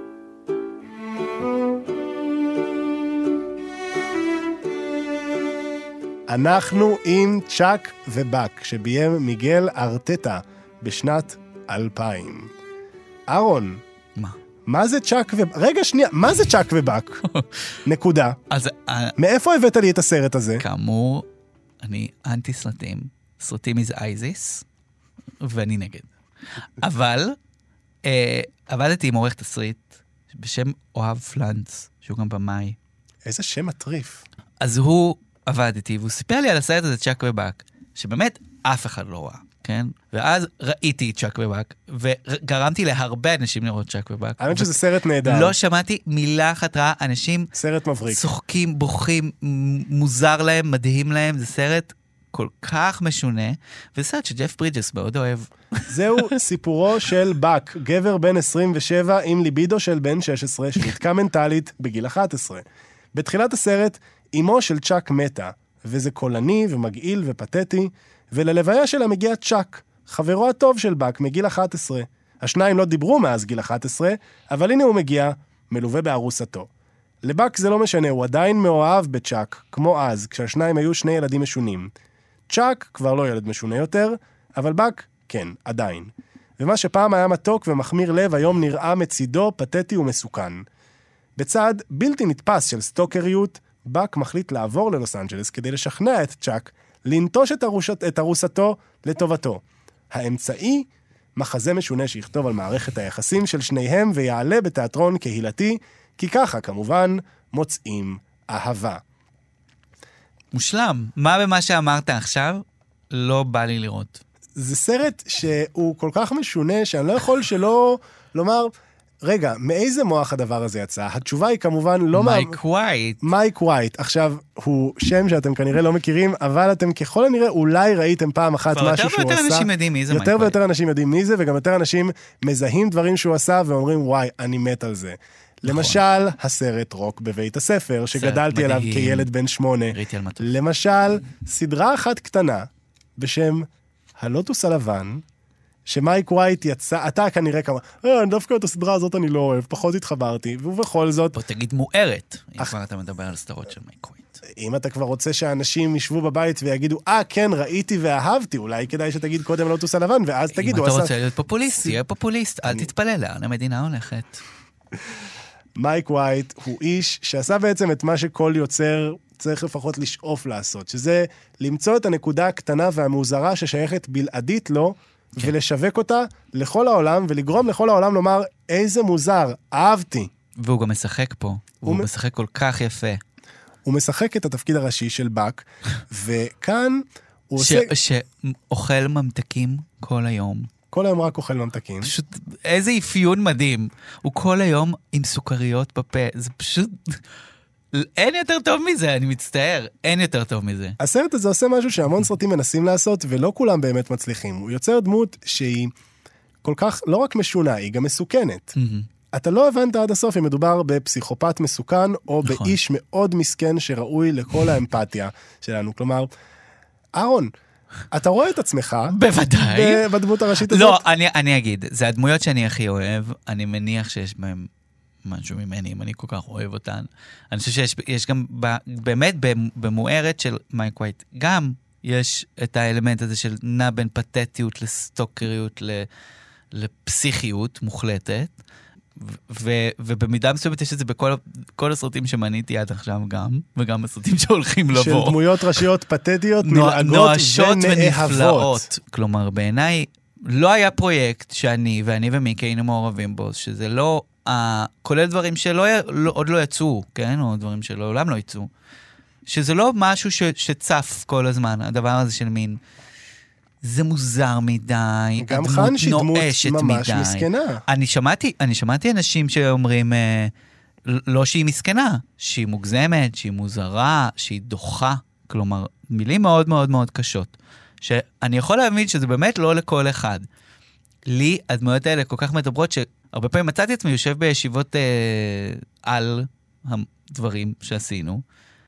אנחנו 6.34 6.96
עם 7.04 7.40
צ'אק 7.48 7.92
ובאק, 8.08 8.64
שביים 8.64 9.26
מיגל 9.26 9.68
ארטטה 9.76 10.40
בשנת 10.82 11.36
2000. 11.70 12.48
אהרון, 13.28 13.78
מה? 14.16 14.30
מה 14.66 14.88
זה 14.88 15.00
צ'אק 15.00 15.34
ו... 15.34 15.42
רגע, 15.54 15.84
שנייה, 15.84 16.08
מה 16.12 16.34
זה 16.34 16.44
צ'אק 16.44 16.66
ובאק? 16.72 17.10
נקודה. 17.86 18.32
אז 18.50 18.68
אה, 18.88 19.08
מאיפה 19.18 19.54
הבאת 19.54 19.76
לי 19.76 19.90
את 19.90 19.98
הסרט 19.98 20.34
הזה? 20.34 20.58
כאמור, 20.60 21.22
אני 21.82 22.08
אנטי 22.26 22.52
סרטים. 22.52 22.98
סרטים 23.40 23.78
איז 23.78 23.92
אייזיס, 23.92 24.64
ואני 25.40 25.76
נגד. 25.76 26.00
אבל 26.82 27.28
אה, 28.04 28.40
עבדתי 28.66 29.08
עם 29.08 29.14
עורך 29.14 29.34
תסריט 29.34 29.94
בשם 30.34 30.72
אוהב 30.94 31.18
פלנץ, 31.18 31.90
שהוא 32.00 32.18
גם 32.18 32.28
במאי. 32.28 32.72
איזה 33.26 33.42
שם 33.42 33.66
מטריף. 33.66 34.24
אז 34.60 34.78
הוא 34.78 35.16
עבד 35.46 35.72
איתי, 35.76 35.98
והוא 35.98 36.10
סיפר 36.10 36.40
לי 36.40 36.50
על 36.50 36.56
הסרט 36.56 36.84
הזה, 36.84 36.96
צ'אק 36.96 37.22
ובאק, 37.26 37.62
שבאמת 37.94 38.38
אף 38.62 38.86
אחד 38.86 39.08
לא 39.08 39.26
ראה, 39.26 39.38
כן? 39.64 39.86
ואז 40.12 40.46
ראיתי 40.60 41.10
את 41.10 41.16
צ'אק 41.16 41.38
ובאק, 41.38 41.74
וגרמתי 41.88 42.84
להרבה 42.84 43.34
אנשים 43.34 43.64
לראות 43.64 43.90
צ'אק 43.90 44.10
ובאק. 44.10 44.36
האמת 44.38 44.58
שזה 44.58 44.74
סרט 44.74 45.06
נהדר. 45.06 45.40
לא 45.40 45.52
שמעתי 45.52 45.98
מילה 46.06 46.52
אחת 46.52 46.76
רעה, 46.76 46.92
אנשים 47.00 47.46
סרט 47.54 47.88
מבריק. 47.88 48.18
צוחקים, 48.18 48.78
בוכים, 48.78 49.30
מוזר 49.88 50.42
להם, 50.42 50.70
מדהים 50.70 51.12
להם, 51.12 51.38
זה 51.38 51.46
סרט 51.46 51.92
כל 52.30 52.48
כך 52.62 53.02
משונה, 53.02 53.52
וזה 53.96 54.08
סרט 54.08 54.24
שג'ף 54.24 54.56
ברידג'ס 54.58 54.94
מאוד 54.94 55.16
אוהב. 55.16 55.38
זהו 55.88 56.16
סיפורו 56.38 57.00
של 57.00 57.32
באק, 57.32 57.76
גבר 57.82 58.18
בן 58.18 58.36
27 58.36 59.20
עם 59.24 59.42
ליבידו 59.42 59.80
של 59.80 59.98
בן 59.98 60.20
16 60.20 60.72
שנתקע 60.72 61.12
מנטלית 61.12 61.72
בגיל 61.80 62.06
11. 62.06 62.60
בתחילת 63.14 63.52
הסרט, 63.52 63.98
אמו 64.40 64.62
של 64.62 64.78
צ'אק 64.78 65.10
מתה, 65.10 65.50
וזה 65.84 66.10
קולני 66.10 66.66
ומגעיל 66.70 67.22
ופתטי, 67.26 67.88
וללוויה 68.32 68.86
שלה 68.86 69.06
מגיע 69.06 69.36
צ'אק, 69.36 69.82
חברו 70.06 70.48
הטוב 70.48 70.78
של 70.78 70.94
באק 70.94 71.20
מגיל 71.20 71.46
11. 71.46 72.02
השניים 72.42 72.78
לא 72.78 72.84
דיברו 72.84 73.18
מאז 73.18 73.44
גיל 73.44 73.60
11, 73.60 74.14
אבל 74.50 74.70
הנה 74.70 74.84
הוא 74.84 74.94
מגיע, 74.94 75.30
מלווה 75.70 76.02
בארוסתו. 76.02 76.66
לבאק 77.22 77.56
זה 77.56 77.70
לא 77.70 77.78
משנה, 77.78 78.08
הוא 78.08 78.24
עדיין 78.24 78.56
מאוהב 78.56 79.06
בצ'אק, 79.06 79.62
כמו 79.72 80.00
אז, 80.00 80.26
כשהשניים 80.26 80.76
היו 80.76 80.94
שני 80.94 81.12
ילדים 81.12 81.40
משונים. 81.40 81.88
צ'אק 82.48 82.90
כבר 82.94 83.14
לא 83.14 83.28
ילד 83.28 83.48
משונה 83.48 83.76
יותר, 83.76 84.14
אבל 84.56 84.72
באק, 84.72 85.04
כן, 85.28 85.48
עדיין. 85.64 86.04
ומה 86.60 86.76
שפעם 86.76 87.14
היה 87.14 87.28
מתוק 87.28 87.68
ומחמיר 87.68 88.12
לב, 88.12 88.34
היום 88.34 88.60
נראה 88.60 88.94
מצידו 88.94 89.52
פתטי 89.56 89.96
ומסוכן. 89.96 90.52
בצעד 91.36 91.82
בלתי 91.90 92.26
נתפס 92.26 92.66
של 92.66 92.80
סטוקריות, 92.80 93.60
באק 93.86 94.16
מחליט 94.16 94.52
לעבור 94.52 94.92
ללוס 94.92 95.16
אנג'לס 95.16 95.50
כדי 95.50 95.70
לשכנע 95.70 96.22
את 96.22 96.30
צ'אק 96.40 96.70
לנטוש 97.04 97.52
את, 97.52 97.64
ארושת, 97.64 98.04
את 98.04 98.18
ארוסתו 98.18 98.76
לטובתו. 99.06 99.60
האמצעי, 100.12 100.84
מחזה 101.36 101.74
משונה 101.74 102.08
שיכתוב 102.08 102.46
על 102.46 102.52
מערכת 102.52 102.98
היחסים 102.98 103.46
של 103.46 103.60
שניהם 103.60 104.10
ויעלה 104.14 104.60
בתיאטרון 104.60 105.18
קהילתי, 105.18 105.78
כי 106.18 106.28
ככה, 106.28 106.60
כמובן, 106.60 107.16
מוצאים 107.52 108.18
אהבה. 108.50 108.96
מושלם. 110.52 111.06
מה 111.16 111.38
במה 111.38 111.62
שאמרת 111.62 112.10
עכשיו 112.10 112.56
לא 113.10 113.42
בא 113.42 113.64
לי 113.64 113.78
לראות. 113.78 114.24
זה 114.54 114.76
סרט 114.76 115.22
שהוא 115.28 115.96
כל 115.96 116.10
כך 116.12 116.32
משונה, 116.32 116.84
שאני 116.84 117.06
לא 117.06 117.12
יכול 117.12 117.42
שלא 117.42 117.98
לומר, 118.34 118.66
רגע, 119.24 119.54
מאיזה 119.58 120.04
מוח 120.04 120.32
הדבר 120.32 120.62
הזה 120.62 120.80
יצא? 120.80 121.08
התשובה 121.12 121.48
היא 121.48 121.58
כמובן 121.58 122.00
לא. 122.00 122.22
מייק 122.22 122.64
ווייט. 122.64 123.22
מייק 123.22 123.62
ווייט. 123.62 124.00
עכשיו, 124.00 124.34
הוא 124.54 124.92
שם 124.98 125.28
שאתם 125.28 125.54
כנראה 125.54 125.82
לא 125.82 125.92
מכירים, 125.92 126.34
אבל 126.40 126.72
אתם 126.72 126.92
ככל 126.92 127.26
הנראה 127.26 127.48
אולי 127.48 127.94
ראיתם 127.94 128.32
פעם 128.32 128.54
אחת 128.54 128.76
משהו 128.76 128.86
יותר 128.88 128.96
שהוא 128.96 129.08
עשה. 129.08 129.28
ויותר 129.28 129.46
אנשים 129.46 129.70
יודעים 129.70 129.92
מי 129.92 130.06
זה 130.06 130.12
מייק 130.12 130.20
יותר 130.20 130.36
ווייט. 130.36 130.42
ויותר 130.42 130.64
אנשים 130.64 130.88
יודעים 130.88 131.10
מי 131.10 131.24
זה, 131.24 131.34
וגם 131.38 131.54
יותר 131.54 131.76
אנשים 131.76 132.10
מזהים 132.44 132.90
דברים 132.90 133.16
שהוא 133.16 133.34
עשה 133.34 133.62
ואומרים, 133.66 134.06
וואי, 134.06 134.28
אני 134.38 134.58
מת 134.58 134.84
על 134.84 134.94
זה. 134.94 135.14
למשל, 135.62 136.28
הסרט 136.42 136.92
רוק 136.92 137.20
בבית 137.20 137.56
הספר, 137.56 138.06
שגדלתי 138.06 138.64
עליו. 138.64 138.80
כילד 138.92 139.30
בן 139.30 139.46
שמונה. 139.46 139.86
למשל, 140.40 141.18
סדרה 141.46 141.94
אחת 141.94 142.18
קטנה 142.18 142.64
בשם 143.18 143.60
הלוטוס 144.20 144.64
הלבן, 144.64 145.18
שמייק 145.84 146.32
ווייט 146.32 146.64
יצא, 146.64 147.08
אתה 147.08 147.30
כנראה 147.30 147.62
כמה, 147.62 147.78
אה, 148.04 148.10
דווקא 148.30 148.54
את 148.56 148.64
הסדרה 148.64 148.94
הזאת 148.94 149.14
אני 149.14 149.28
לא 149.28 149.40
אוהב, 149.40 149.64
פחות 149.68 149.94
התחברתי, 149.94 150.56
ובכל 150.62 151.10
זאת, 151.10 151.32
בוא 151.34 151.42
תגיד 151.42 151.74
מוארת, 151.74 152.36
אם 152.54 152.60
אך- 152.60 152.68
כבר 152.68 152.82
אתה 152.84 152.96
מדבר 152.96 153.24
על 153.24 153.36
סדרות 153.36 153.70
של 153.70 153.80
מייק 153.86 154.06
ווייט. 154.10 154.24
אם 154.58 154.76
אתה 154.76 154.90
כבר 154.90 155.04
רוצה 155.04 155.32
שאנשים 155.32 155.96
ישבו 155.96 156.20
בבית 156.20 156.60
ויגידו, 156.62 156.98
אה, 157.08 157.20
כן, 157.28 157.50
ראיתי 157.52 157.98
ואהבתי, 158.00 158.56
אולי 158.56 158.86
כדאי 158.86 159.12
שתגיד 159.12 159.42
קודם 159.42 159.66
הלוטוס 159.66 159.94
הלבן, 159.94 160.22
ואז 160.26 160.50
תגיד, 160.50 160.78
אם 160.78 160.84
אתה. 160.84 160.92
רוצה 160.92 161.16
להיות 161.18 161.34
פופוליסט, 161.34 161.82
תהיה 161.82 162.04
פופוליסט, 162.04 162.60
אל 162.64 162.78
תתפלא 162.78 163.16
לאן 163.16 163.44
המדינה 163.44 163.80
הולכת. 163.86 164.24
מייק 165.76 166.10
ווייט 166.10 166.52
הוא 166.64 166.78
איש 166.80 167.20
שעשה 167.22 167.58
בעצם 167.58 167.90
את 167.90 168.04
מה 168.04 168.16
שכל 168.16 168.52
יוצר 168.56 169.14
צריך 169.38 169.64
לפחות 169.64 169.98
לשאוף 169.98 170.46
לעשות, 170.46 170.88
שזה 170.88 171.24
למצוא 171.60 171.96
את 171.96 172.06
הנקודה 172.06 172.46
הקטנה 172.46 172.88
והמוזרה 172.92 173.56
ששייכת 173.56 174.08
בלעדית 174.08 174.70
לו, 174.70 174.94
כן. 175.38 175.48
ולשווק 175.48 175.96
אותה 175.98 176.20
לכל 176.54 176.88
העולם, 176.88 177.26
ולגרום 177.28 177.68
לכל 177.68 177.88
העולם 177.88 178.14
לומר, 178.14 178.42
איזה 178.68 179.02
מוזר, 179.02 179.52
אהבתי. 179.72 180.28
והוא 180.56 180.80
גם 180.80 180.90
משחק 180.90 181.34
פה, 181.38 181.54
הוא 181.80 181.96
מ- 181.96 182.02
משחק 182.02 182.34
כל 182.34 182.46
כך 182.54 182.80
יפה. 182.80 183.06
הוא 183.82 183.94
משחק 183.94 184.36
את 184.36 184.44
התפקיד 184.44 184.76
הראשי 184.76 185.10
של 185.10 185.28
באק, 185.28 185.64
וכאן 186.24 187.00
הוא 187.48 187.64
ש- 187.64 187.72
עושה... 187.72 187.80
שאוכל 187.94 189.06
ממתקים 189.08 189.76
כל 190.00 190.26
היום. 190.26 190.62
כל 190.90 191.06
היום 191.06 191.20
רק 191.20 191.36
אוכל 191.36 191.54
ממתקים. 191.54 192.02
פשוט, 192.02 192.24
איזה 192.64 192.90
אפיון 192.98 193.42
מדהים. 193.42 193.88
הוא 194.22 194.32
כל 194.34 194.60
היום 194.60 194.92
עם 195.12 195.24
סוכריות 195.24 195.92
בפה, 195.98 196.18
זה 196.34 196.50
פשוט... 196.56 196.90
אין 198.16 198.34
יותר 198.34 198.58
טוב 198.64 198.82
מזה, 198.92 199.16
אני 199.16 199.26
מצטער, 199.26 199.86
אין 200.04 200.20
יותר 200.20 200.44
טוב 200.44 200.64
מזה. 200.64 200.90
הסרט 201.00 201.34
הזה 201.34 201.48
עושה 201.48 201.68
משהו 201.68 201.90
שהמון 201.90 202.24
סרטים 202.24 202.50
מנסים 202.50 202.84
לעשות, 202.84 203.24
ולא 203.28 203.52
כולם 203.54 203.80
באמת 203.80 204.10
מצליחים. 204.10 204.56
הוא 204.56 204.70
יוצר 204.70 205.00
דמות 205.00 205.36
שהיא 205.44 205.88
כל 206.62 206.74
כך, 206.76 207.00
לא 207.06 207.16
רק 207.16 207.36
משונה, 207.36 207.74
היא 207.74 207.92
גם 207.92 208.02
מסוכנת. 208.02 208.74
אתה 209.36 209.50
לא 209.50 209.68
הבנת 209.68 209.96
עד 209.96 210.10
הסוף 210.10 210.36
אם 210.36 210.44
מדובר 210.44 210.82
בפסיכופת 210.82 211.60
מסוכן, 211.60 212.14
או 212.28 212.42
נכון. 212.44 212.66
באיש 212.66 212.88
מאוד 212.90 213.34
מסכן 213.34 213.80
שראוי 213.80 214.32
לכל 214.32 214.68
האמפתיה 214.68 215.28
שלנו. 215.60 215.96
כלומר, 215.96 216.24
אהרון, 217.14 217.48
אתה 218.16 218.28
רואה 218.28 218.50
את 218.50 218.58
עצמך 218.58 218.96
בוודאי. 219.18 220.08
בדמות 220.08 220.42
הראשית 220.42 220.72
הזאת? 220.72 220.80
לא, 220.80 220.98
אני, 221.06 221.26
אני 221.34 221.58
אגיד, 221.58 221.84
זה 221.90 222.08
הדמויות 222.08 222.42
שאני 222.42 222.66
הכי 222.66 222.88
אוהב, 222.88 223.24
אני 223.48 223.64
מניח 223.64 224.08
שיש 224.08 224.34
בהן 224.38 224.66
משהו 225.24 225.56
ממני, 225.56 225.92
אם 225.92 226.02
אני 226.02 226.12
כל 226.16 226.26
כך 226.30 226.48
אוהב 226.48 226.72
אותן. 226.72 227.04
אני 227.52 227.58
חושב 227.60 227.70
שיש 227.72 227.96
יש 228.08 228.26
גם, 228.26 228.46
ב, 228.60 228.66
באמת, 228.86 229.34
במ- 229.40 229.68
במוארת 229.76 230.40
של 230.40 230.56
מייק 230.72 231.00
ווייט, 231.00 231.22
גם 231.38 231.72
יש 232.04 232.46
את 232.62 232.76
האלמנט 232.76 233.22
הזה 233.22 233.36
של 233.36 233.54
נע 233.62 233.90
בין 233.90 234.08
פתטיות 234.12 234.82
לסטוקריות, 234.82 235.82
ל, 235.82 236.02
לפסיכיות 236.72 237.82
מוחלטת. 237.82 238.46
ו- 239.60 239.88
ובמידה 239.98 240.52
מסוימת 240.52 240.80
יש 240.80 240.92
את 240.92 240.98
זה 240.98 241.04
בכל 241.04 241.34
כל 241.76 241.92
הסרטים 241.92 242.26
שמניתי 242.26 242.78
עד 242.78 242.92
עכשיו 242.92 243.20
גם, 243.28 243.50
וגם 243.76 244.02
בסרטים 244.02 244.38
שהולכים 244.38 244.90
לבוא. 244.90 245.02
של 245.02 245.30
דמויות 245.30 245.64
ראשיות 245.64 246.04
פתטיות, 246.04 246.64
נואשות 247.04 247.76
ונאהבות. 247.82 248.98
כלומר, 249.10 249.50
בעיניי, 249.50 250.04
לא 250.44 250.72
היה 250.72 250.90
פרויקט 250.90 251.50
שאני 251.50 252.02
ואני 252.04 252.28
ומיקי 252.32 252.66
היינו 252.66 252.84
מעורבים 252.84 253.36
בו, 253.36 253.52
שזה 253.52 253.88
לא, 253.88 254.22
כולל 255.02 255.26
דברים 255.26 255.56
שלא, 255.56 255.88
י- 255.88 256.02
לא, 256.08 256.32
עוד 256.34 256.48
לא 256.48 256.62
יצאו, 256.62 257.02
כן? 257.14 257.40
או 257.40 257.56
דברים 257.56 257.82
שלעולם 257.82 258.30
לא 258.30 258.36
יצאו. 258.36 258.68
שזה 259.46 259.74
לא 259.74 259.92
משהו 259.94 260.30
ש, 260.30 260.42
שצף 260.56 261.24
כל 261.26 261.46
הזמן, 261.46 261.80
הדבר 261.80 262.10
הזה 262.10 262.32
של 262.34 262.48
מין, 262.48 262.76
זה 263.82 264.04
מוזר 264.04 264.60
מדי, 264.60 265.42
גם 265.46 265.64
הדמות 265.64 265.70
חנשי 265.88 266.10
דמות 266.10 266.22
ממש 266.22 266.66
מדי. 267.10 267.20
מסכנה. 267.20 267.58
אני 267.88 268.06
שמעתי, 268.06 268.52
אני 268.60 268.74
שמעתי 268.74 269.10
אנשים 269.10 269.48
שאומרים, 269.48 270.12
אה, 270.12 270.46
לא 271.06 271.44
שהיא 271.44 271.64
מסכנה, 271.64 272.16
שהיא 272.38 272.66
מוגזמת, 272.66 273.34
שהיא 273.34 273.52
מוזרה, 273.52 274.28
שהיא 274.36 274.60
דוחה. 274.62 275.14
כלומר, 275.46 275.86
מילים 276.10 276.42
מאוד 276.42 276.68
מאוד 276.68 276.90
מאוד 276.90 277.10
קשות. 277.10 277.56
שאני 278.00 278.56
יכול 278.56 278.76
להבין 278.76 279.08
שזה 279.08 279.26
באמת 279.26 279.58
לא 279.58 279.74
לכל 279.74 280.08
אחד. 280.08 280.40
לי 281.26 281.58
הדמויות 281.68 282.06
האלה 282.06 282.24
כל 282.24 282.36
כך 282.38 282.52
מדברות, 282.52 282.94
שהרבה 283.34 283.48
פעמים 283.48 283.66
מצאתי 283.66 283.92
עצמי 283.92 284.10
יושב 284.10 284.38
בישיבות 284.38 284.96
אה, 284.96 285.00
על 286.02 286.44
הדברים 286.84 287.72
שעשינו, 287.80 288.40